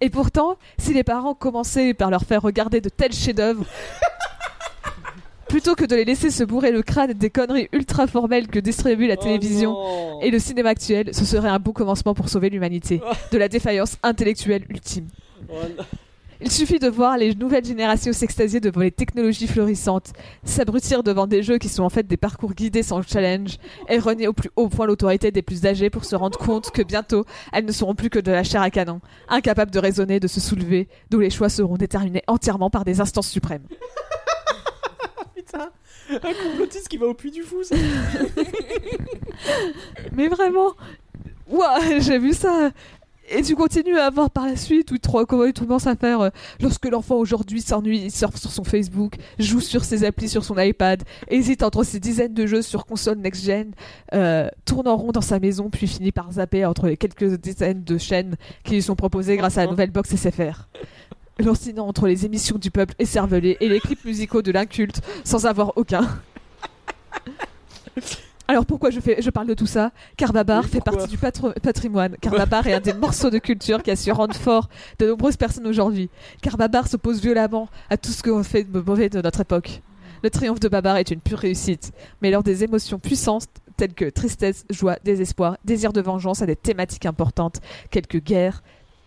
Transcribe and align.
Et 0.00 0.10
pourtant, 0.10 0.56
si 0.78 0.94
les 0.94 1.04
parents 1.04 1.34
commençaient 1.34 1.94
par 1.94 2.10
leur 2.10 2.22
faire 2.22 2.42
regarder 2.42 2.80
de 2.80 2.88
tels 2.88 3.12
chefs-d'œuvre, 3.12 3.64
plutôt 5.48 5.74
que 5.74 5.84
de 5.84 5.96
les 5.96 6.04
laisser 6.04 6.30
se 6.30 6.44
bourrer 6.44 6.70
le 6.70 6.82
crâne 6.82 7.12
des 7.12 7.30
conneries 7.30 7.68
ultra 7.72 8.06
formelles 8.06 8.48
que 8.48 8.58
distribue 8.58 9.06
Oh 9.06 9.08
la 9.08 9.16
télévision 9.16 10.20
et 10.20 10.30
le 10.30 10.38
cinéma 10.38 10.70
actuel, 10.70 11.10
ce 11.12 11.24
serait 11.24 11.48
un 11.48 11.58
bon 11.58 11.72
commencement 11.72 12.14
pour 12.14 12.28
sauver 12.28 12.50
l'humanité. 12.50 13.00
De 13.32 13.38
la 13.38 13.48
défaillance 13.48 13.96
intellectuelle 14.02 14.64
ultime. 14.68 15.08
Il 16.40 16.52
suffit 16.52 16.78
de 16.78 16.88
voir 16.88 17.18
les 17.18 17.34
nouvelles 17.34 17.64
générations 17.64 18.12
s'extasier 18.12 18.60
devant 18.60 18.80
les 18.80 18.92
technologies 18.92 19.48
florissantes, 19.48 20.12
s'abrutir 20.44 21.02
devant 21.02 21.26
des 21.26 21.42
jeux 21.42 21.58
qui 21.58 21.68
sont 21.68 21.82
en 21.82 21.88
fait 21.88 22.06
des 22.06 22.16
parcours 22.16 22.54
guidés 22.54 22.84
sans 22.84 23.02
challenge, 23.02 23.58
et 23.88 23.98
renier 23.98 24.28
au 24.28 24.32
plus 24.32 24.50
haut 24.54 24.68
point 24.68 24.86
l'autorité 24.86 25.32
des 25.32 25.42
plus 25.42 25.66
âgés 25.66 25.90
pour 25.90 26.04
se 26.04 26.14
rendre 26.14 26.38
compte 26.38 26.70
que 26.70 26.82
bientôt, 26.82 27.24
elles 27.52 27.64
ne 27.64 27.72
seront 27.72 27.96
plus 27.96 28.08
que 28.08 28.20
de 28.20 28.30
la 28.30 28.44
chair 28.44 28.62
à 28.62 28.70
canon, 28.70 29.00
incapables 29.28 29.72
de 29.72 29.80
raisonner, 29.80 30.20
de 30.20 30.28
se 30.28 30.40
soulever, 30.40 30.86
d'où 31.10 31.18
les 31.18 31.30
choix 31.30 31.48
seront 31.48 31.76
déterminés 31.76 32.22
entièrement 32.28 32.70
par 32.70 32.84
des 32.84 33.00
instances 33.00 33.28
suprêmes. 33.28 33.66
Putain, 35.34 35.70
un 36.10 36.50
complotiste 36.50 36.86
qui 36.88 36.98
va 36.98 37.06
au 37.06 37.14
puits 37.14 37.32
du 37.32 37.42
fou, 37.42 37.64
ça. 37.64 37.74
Mais 40.12 40.28
vraiment, 40.28 40.74
ouah, 41.48 41.98
j'ai 41.98 42.18
vu 42.18 42.32
ça. 42.32 42.70
Et 43.30 43.42
tu 43.42 43.54
continues 43.56 43.98
à 43.98 44.06
avoir 44.06 44.30
par 44.30 44.46
la 44.46 44.56
suite 44.56 44.90
où 44.90 44.96
comment 45.26 45.46
tu 45.52 45.60
commences 45.60 45.86
à 45.86 45.96
faire 45.96 46.20
euh, 46.20 46.30
lorsque 46.60 46.86
l'enfant 46.86 47.16
aujourd'hui 47.16 47.60
s'ennuie, 47.60 47.98
il 47.98 48.10
surfe 48.10 48.36
sur 48.36 48.50
son 48.50 48.64
Facebook, 48.64 49.16
joue 49.38 49.60
sur 49.60 49.84
ses 49.84 50.04
applis 50.04 50.30
sur 50.30 50.44
son 50.44 50.58
iPad, 50.58 51.02
hésite 51.28 51.62
entre 51.62 51.84
ses 51.84 52.00
dizaines 52.00 52.32
de 52.32 52.46
jeux 52.46 52.62
sur 52.62 52.86
console 52.86 53.18
next-gen, 53.18 53.72
euh, 54.14 54.48
tourne 54.64 54.88
en 54.88 54.96
rond 54.96 55.12
dans 55.12 55.20
sa 55.20 55.40
maison, 55.40 55.68
puis 55.68 55.86
finit 55.86 56.12
par 56.12 56.32
zapper 56.32 56.64
entre 56.64 56.86
les 56.86 56.96
quelques 56.96 57.34
dizaines 57.36 57.84
de 57.84 57.98
chaînes 57.98 58.36
qui 58.64 58.74
lui 58.74 58.82
sont 58.82 58.96
proposées 58.96 59.36
grâce 59.36 59.58
à 59.58 59.64
la 59.64 59.70
nouvelle 59.70 59.90
box 59.90 60.16
SFR. 60.16 60.68
Lancinant 61.38 61.86
entre 61.86 62.06
les 62.06 62.24
émissions 62.24 62.56
du 62.56 62.70
peuple 62.70 62.94
écervelé 62.98 63.58
et 63.60 63.68
les 63.68 63.80
clips 63.80 64.04
musicaux 64.04 64.42
de 64.42 64.52
l'inculte 64.52 65.02
sans 65.24 65.44
avoir 65.44 65.72
aucun. 65.76 66.08
Alors 68.50 68.64
pourquoi 68.64 68.88
je, 68.88 68.98
fais, 68.98 69.20
je 69.20 69.28
parle 69.28 69.46
de 69.46 69.52
tout 69.52 69.66
ça? 69.66 69.92
Car 70.16 70.32
Babar 70.32 70.64
fait 70.64 70.80
partie 70.80 71.06
du 71.06 71.18
patrimoine. 71.18 72.16
Car 72.18 72.32
Babar 72.32 72.66
est 72.66 72.72
un 72.72 72.80
des 72.80 72.94
morceaux 72.94 73.28
de 73.28 73.38
culture 73.38 73.82
qui 73.82 73.90
a 73.90 73.96
su 73.96 74.10
rendre 74.10 74.34
fort 74.34 74.70
de 74.98 75.06
nombreuses 75.06 75.36
personnes 75.36 75.66
aujourd'hui. 75.66 76.08
Car 76.40 76.56
Babar 76.56 76.88
s'oppose 76.88 77.20
violemment 77.20 77.68
à 77.90 77.98
tout 77.98 78.10
ce 78.10 78.22
qu'on 78.22 78.42
fait 78.42 78.64
de 78.64 78.80
mauvais 78.80 79.10
de 79.10 79.20
notre 79.20 79.42
époque. 79.42 79.82
Le 80.22 80.30
triomphe 80.30 80.60
de 80.60 80.68
Babar 80.68 80.96
est 80.96 81.10
une 81.10 81.20
pure 81.20 81.38
réussite, 81.38 81.92
mais 82.22 82.30
lors 82.30 82.42
des 82.42 82.64
émotions 82.64 82.98
puissantes 82.98 83.48
telles 83.76 83.94
que 83.94 84.06
tristesse, 84.06 84.64
joie, 84.70 84.96
désespoir, 85.04 85.58
désir 85.64 85.92
de 85.92 86.00
vengeance 86.00 86.42
à 86.42 86.46
des 86.46 86.56
thématiques 86.56 87.06
importantes, 87.06 87.60
telles 87.90 88.06
que 88.06 88.18
guerre, 88.18 88.62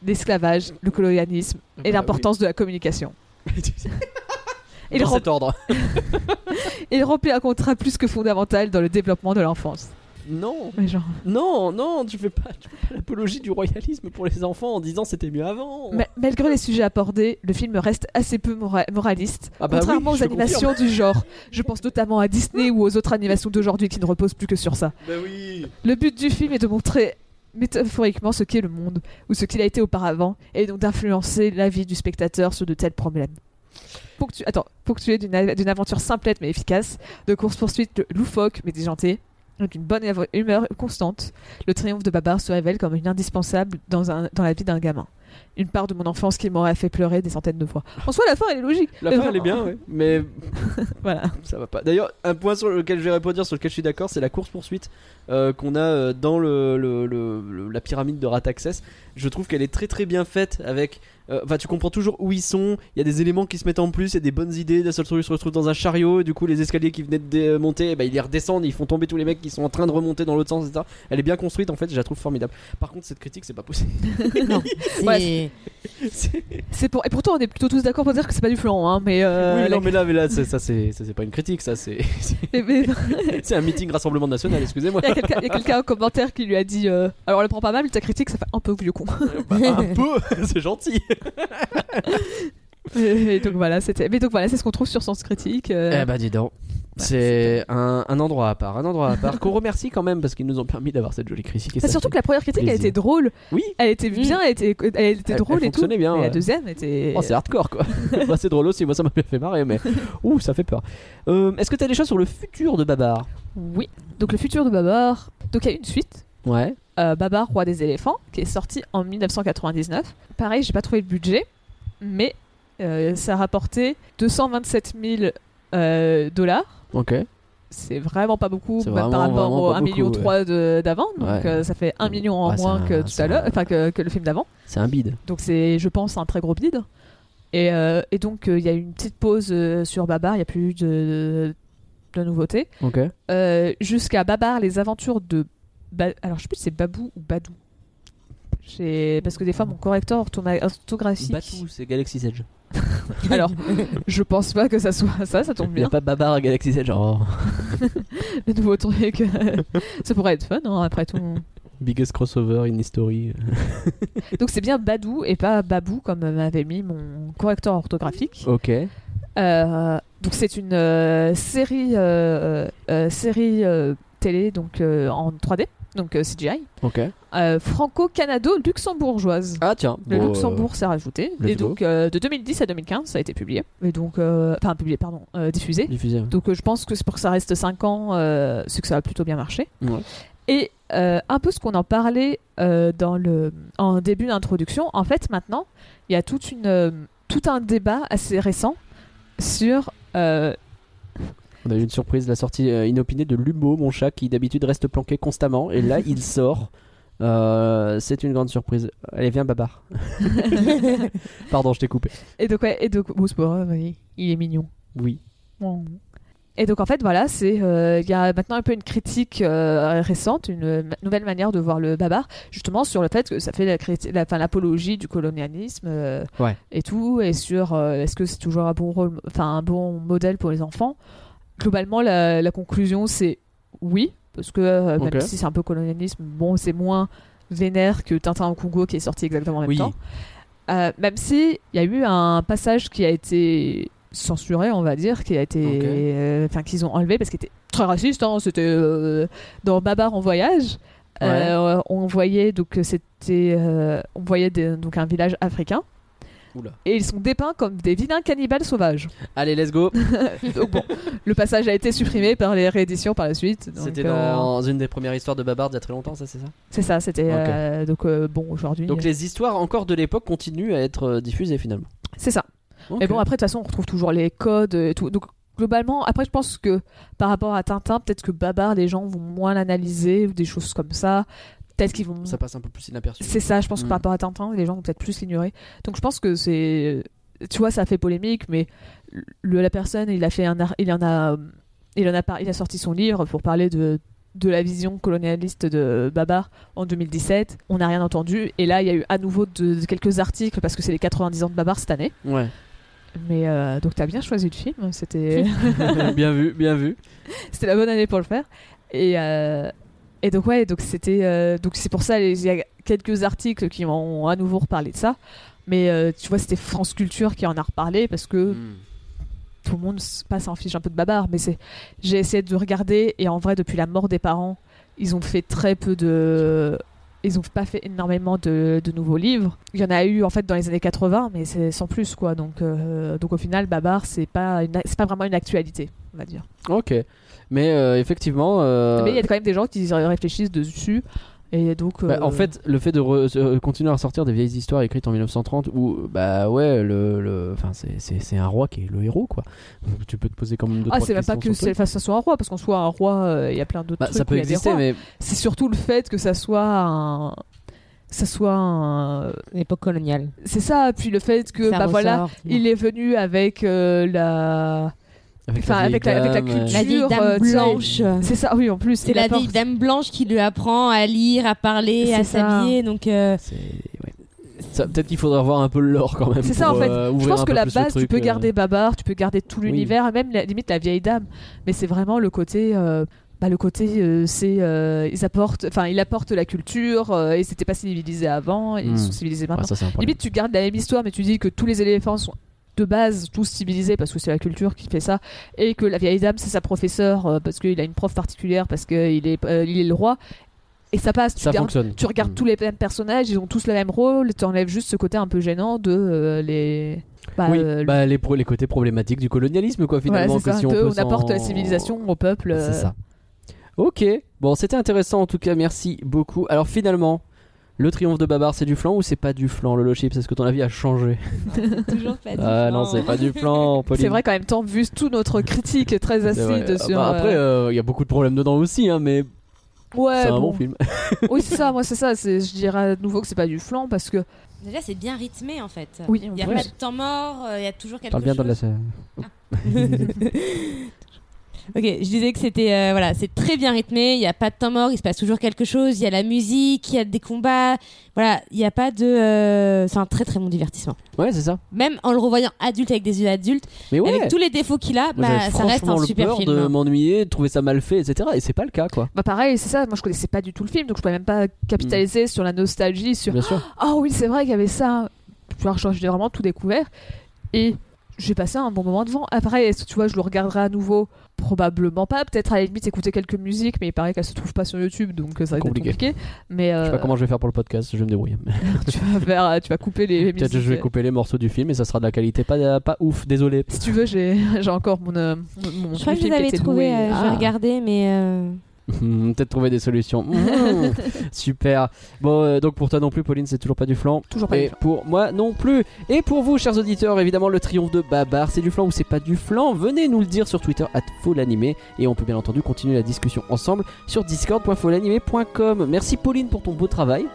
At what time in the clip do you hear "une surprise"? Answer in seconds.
201.83-202.28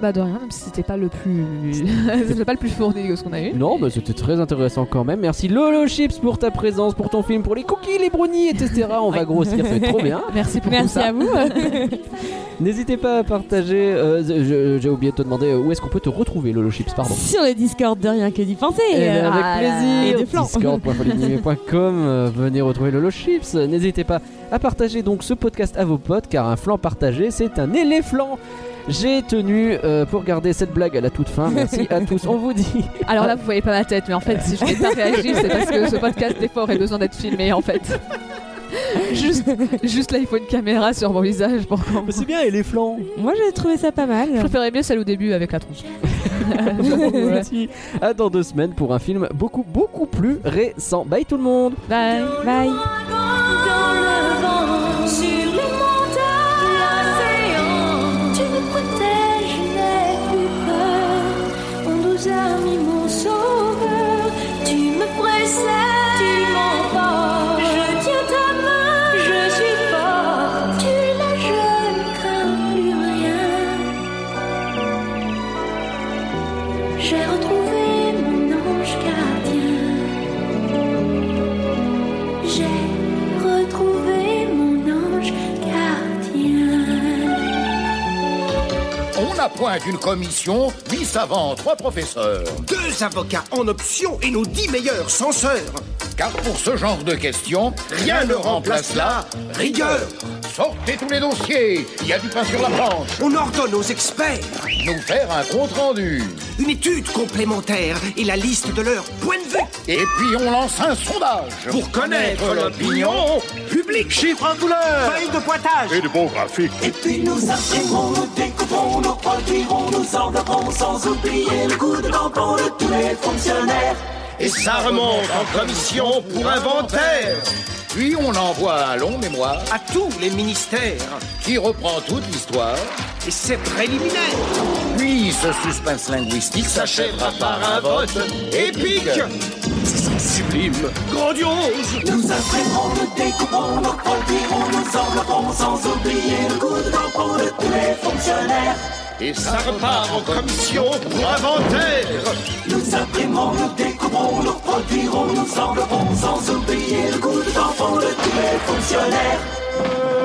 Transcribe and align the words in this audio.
Bah 0.00 0.12
de 0.12 0.20
rien, 0.20 0.38
même 0.40 0.50
si 0.50 0.60
c'était 0.62 0.82
pas 0.82 0.96
le 0.96 1.08
plus, 1.08 1.44
c'était 2.26 2.44
pas 2.44 2.52
le 2.52 2.58
plus 2.58 2.70
fourni 2.70 3.06
que 3.06 3.16
ce 3.16 3.22
qu'on 3.22 3.32
a 3.34 3.40
eu. 3.40 3.52
Non, 3.52 3.78
bah 3.78 3.88
c'était 3.90 4.14
très 4.14 4.40
intéressant 4.40 4.86
quand 4.86 5.04
même. 5.04 5.20
Merci 5.20 5.46
Lolo 5.48 5.86
Chips 5.88 6.18
pour 6.18 6.38
ta 6.38 6.50
présence, 6.50 6.94
pour 6.94 7.10
ton 7.10 7.22
film, 7.22 7.42
pour 7.42 7.54
les 7.54 7.64
cookies, 7.64 7.98
les 8.00 8.08
brownies, 8.08 8.48
etc. 8.48 8.86
On 9.02 9.10
va 9.10 9.24
grossir, 9.24 9.58
ça 9.58 9.62
va 9.70 9.76
être 9.76 9.88
trop 9.88 10.00
bien. 10.02 10.22
Merci 10.34 10.60
pour 10.60 10.70
tout 10.70 10.76
Merci 10.78 10.94
ça. 10.94 11.08
à 11.08 11.12
vous. 11.12 11.28
N'hésitez 12.60 12.96
pas 12.96 13.18
à 13.18 13.24
partager. 13.24 13.92
euh, 13.94 14.78
J'ai 14.80 14.88
oublié 14.88 15.12
de 15.12 15.16
te 15.16 15.22
demander 15.22 15.50
euh, 15.52 15.58
où 15.58 15.72
est-ce 15.72 15.80
qu'on 15.80 15.88
peut 15.88 16.00
te 16.00 16.08
retrouver, 16.10 16.52
Lolo 16.52 16.70
Chips, 16.70 16.92
pardon? 16.94 17.14
Sur 17.14 17.42
le 17.42 17.54
Discord 17.54 17.98
de 17.98 18.08
rien 18.08 18.30
que 18.30 18.42
d'y 18.42 18.54
penser. 18.54 18.82
Euh, 18.94 19.30
avec 19.30 19.42
ah 19.44 19.58
plaisir. 19.58 20.18
de 20.18 20.24
euh, 21.74 22.30
venez 22.34 22.60
retrouver 22.60 22.90
Lolo 22.90 23.10
Chips. 23.10 23.54
N'hésitez 23.54 24.04
pas 24.04 24.20
à 24.52 24.58
partager 24.58 25.02
donc 25.02 25.22
ce 25.22 25.34
podcast 25.34 25.76
à 25.78 25.84
vos 25.84 25.98
potes, 25.98 26.26
car 26.28 26.48
un 26.48 26.56
flan 26.56 26.78
partagé, 26.78 27.30
c'est 27.30 27.58
un 27.58 27.72
éléphant. 27.72 28.38
J'ai 28.90 29.22
tenu 29.22 29.76
euh, 29.84 30.04
pour 30.04 30.24
garder 30.24 30.52
cette 30.52 30.72
blague 30.72 30.96
à 30.96 31.00
la 31.00 31.10
toute 31.10 31.28
fin. 31.28 31.50
Merci 31.50 31.86
à 31.90 32.00
tous. 32.00 32.26
On 32.26 32.36
vous 32.36 32.52
dit. 32.52 32.84
Alors 33.06 33.26
là, 33.26 33.36
vous 33.36 33.44
voyez 33.44 33.62
pas 33.62 33.70
ma 33.70 33.84
tête, 33.84 34.04
mais 34.08 34.14
en 34.14 34.20
fait, 34.20 34.40
si 34.42 34.56
je 34.56 34.64
n'ai 34.64 34.74
pas 34.74 34.90
réagi, 34.90 35.32
c'est 35.34 35.48
parce 35.48 35.70
que 35.70 35.88
ce 35.88 35.96
podcast 35.96 36.36
des 36.40 36.48
fois 36.48 36.64
aurait 36.64 36.78
besoin 36.78 36.98
d'être 36.98 37.14
filmé, 37.14 37.52
en 37.52 37.60
fait. 37.60 37.80
juste, 39.12 39.44
juste 39.82 40.12
là, 40.12 40.18
il 40.18 40.26
faut 40.26 40.36
une 40.36 40.46
caméra 40.46 40.92
sur 40.92 41.12
mon 41.12 41.20
visage 41.20 41.66
pour. 41.66 41.80
C'est 42.10 42.26
bien 42.26 42.40
éléphant. 42.40 42.98
Moi, 43.16 43.32
j'ai 43.36 43.52
trouvé 43.52 43.76
ça 43.76 43.92
pas 43.92 44.06
mal. 44.06 44.28
Je 44.34 44.40
préférais 44.40 44.70
mieux 44.70 44.82
celle 44.82 44.98
au 44.98 45.04
début 45.04 45.32
avec 45.32 45.52
la 45.52 45.60
tronche. 45.60 45.82
Merci. 47.14 47.68
À 48.00 48.12
dans 48.14 48.30
deux 48.30 48.42
semaines 48.42 48.72
pour 48.72 48.92
un 48.92 48.98
film 48.98 49.28
beaucoup 49.34 49.64
beaucoup 49.66 50.06
plus 50.06 50.38
récent. 50.44 51.04
Bye 51.04 51.24
tout 51.24 51.36
le 51.36 51.42
monde. 51.42 51.74
Bye. 51.88 52.22
Bye. 52.44 52.70
On 89.40 89.44
appointe 89.44 89.86
une 89.86 89.96
commission, 89.96 90.70
8 90.90 91.04
savants, 91.04 91.54
3 91.54 91.76
professeurs. 91.76 92.44
Deux 92.66 93.02
avocats 93.02 93.44
en 93.52 93.66
option 93.68 94.18
et 94.20 94.30
nos 94.30 94.44
dix 94.44 94.68
meilleurs 94.68 95.08
censeurs. 95.08 95.72
Car 96.16 96.30
pour 96.30 96.56
ce 96.58 96.76
genre 96.76 96.98
de 96.98 97.14
questions, 97.14 97.72
Rien 98.04 98.24
ne 98.24 98.34
remplace 98.34 98.94
la 98.94 99.24
rigueur. 99.54 100.00
sortez 100.54 100.96
tous 100.98 101.08
les 101.08 101.20
dossiers. 101.20 101.86
Il 102.02 102.08
y 102.08 102.12
a 102.12 102.18
du 102.18 102.28
pain 102.28 102.44
sur 102.44 102.60
la 102.60 102.68
planche. 102.68 103.08
On 103.22 103.34
ordonne 103.34 103.74
aux 103.74 103.82
experts 103.82 104.38
Nous 104.86 104.98
faire 105.00 105.28
un 105.30 105.44
compte 105.44 105.72
rendu. 105.72 106.22
une 106.58 106.70
étude 106.70 107.10
complémentaire 107.12 107.96
et 108.16 108.24
la 108.24 108.36
liste 108.36 108.72
de 108.74 108.82
leurs 108.82 109.04
points 109.22 109.38
de 109.38 109.50
vue 109.50 109.64
Et 109.88 109.96
puis 110.18 110.36
on 110.38 110.50
lance 110.50 110.78
un 110.80 110.94
sondage. 110.94 111.52
pour 111.70 111.90
connaître 111.90 112.54
l'opinion 112.54 113.40
publique. 113.70 114.10
Chiffres 114.10 114.50
en 114.52 114.56
couleur, 114.60 115.12
feuilles 115.14 115.30
de 115.30 115.38
pointage. 115.38 115.92
Et 115.94 116.00
de 116.02 116.08
beaux 116.08 116.26
graphiques. 116.26 116.72
Et 116.82 116.90
puis 116.90 117.18
nous 117.20 117.50
imprimerons, 117.50 118.10
nous 118.10 118.28
découperons, 118.36 119.00
nous 119.00 119.14
produirons, 119.16 119.90
nous 119.90 120.16
envelopperons 120.16 120.70
sans 120.70 121.06
oublier 121.06 121.66
le 121.68 121.76
coup 121.76 121.96
de 121.96 122.08
tampon 122.10 122.56
de 122.56 122.68
tous 122.78 122.88
les 122.88 123.14
fonctionnaires. 123.20 123.96
Et 124.40 124.48
ça 124.48 124.78
remonte 124.78 125.28
en 125.38 125.58
commission 125.58 126.22
pour 126.32 126.48
inventaire 126.48 127.36
Puis 127.90 128.16
on 128.16 128.34
envoie 128.34 128.86
un 128.86 128.96
long 128.96 129.18
mémoire 129.18 129.58
à 129.70 129.78
tous 129.92 130.08
les 130.18 130.30
ministères. 130.30 130.96
qui 131.42 131.58
reprend 131.58 132.00
toute 132.08 132.26
l'histoire. 132.28 132.76
Et 133.26 133.30
c'est 133.30 133.58
préliminaire. 133.58 134.36
Puis 134.96 135.30
ce 135.32 135.52
suspense 135.62 136.08
linguistique 136.08 136.64
s'achèvera 136.66 137.32
par 137.38 137.60
un 137.76 137.80
vote 137.80 138.16
épique. 138.52 139.10
Sublime, 140.18 140.74
grandiose. 141.12 142.00
Nous 142.06 142.32
imprimerons, 142.32 142.88
nous 142.94 143.24
découperons, 143.24 143.76
nous 143.76 143.92
produirons, 143.92 144.68
nous 144.72 144.98
envelopperons 144.98 145.52
sans 145.52 145.86
oublier 145.86 146.48
le 146.48 146.54
coup 146.56 146.76
de 146.76 146.90
tampon 146.90 147.36
de 147.36 147.48
tous 147.58 147.72
les 147.72 147.94
fonctionnaires. 148.02 148.76
Et 149.22 149.34
ça 149.34 149.58
repart 149.58 150.10
en 150.14 150.22
commission 150.22 150.84
pour 151.10 151.28
inventaire. 151.28 152.34
Nous 152.68 152.94
imprimerons, 152.94 153.52
nous 153.52 153.72
découperons, 153.76 154.42
nous 154.42 154.54
produirons, 154.54 155.26
nous 155.26 155.58
envelopperons 155.58 156.14
sans 156.14 156.50
oublier 156.50 157.10
le 157.12 157.18
coup 157.18 157.38
de 157.42 157.50
tampon 157.50 157.96
de 157.96 158.00
tous 158.00 158.34
les 158.34 158.58
fonctionnaires. 158.64 160.19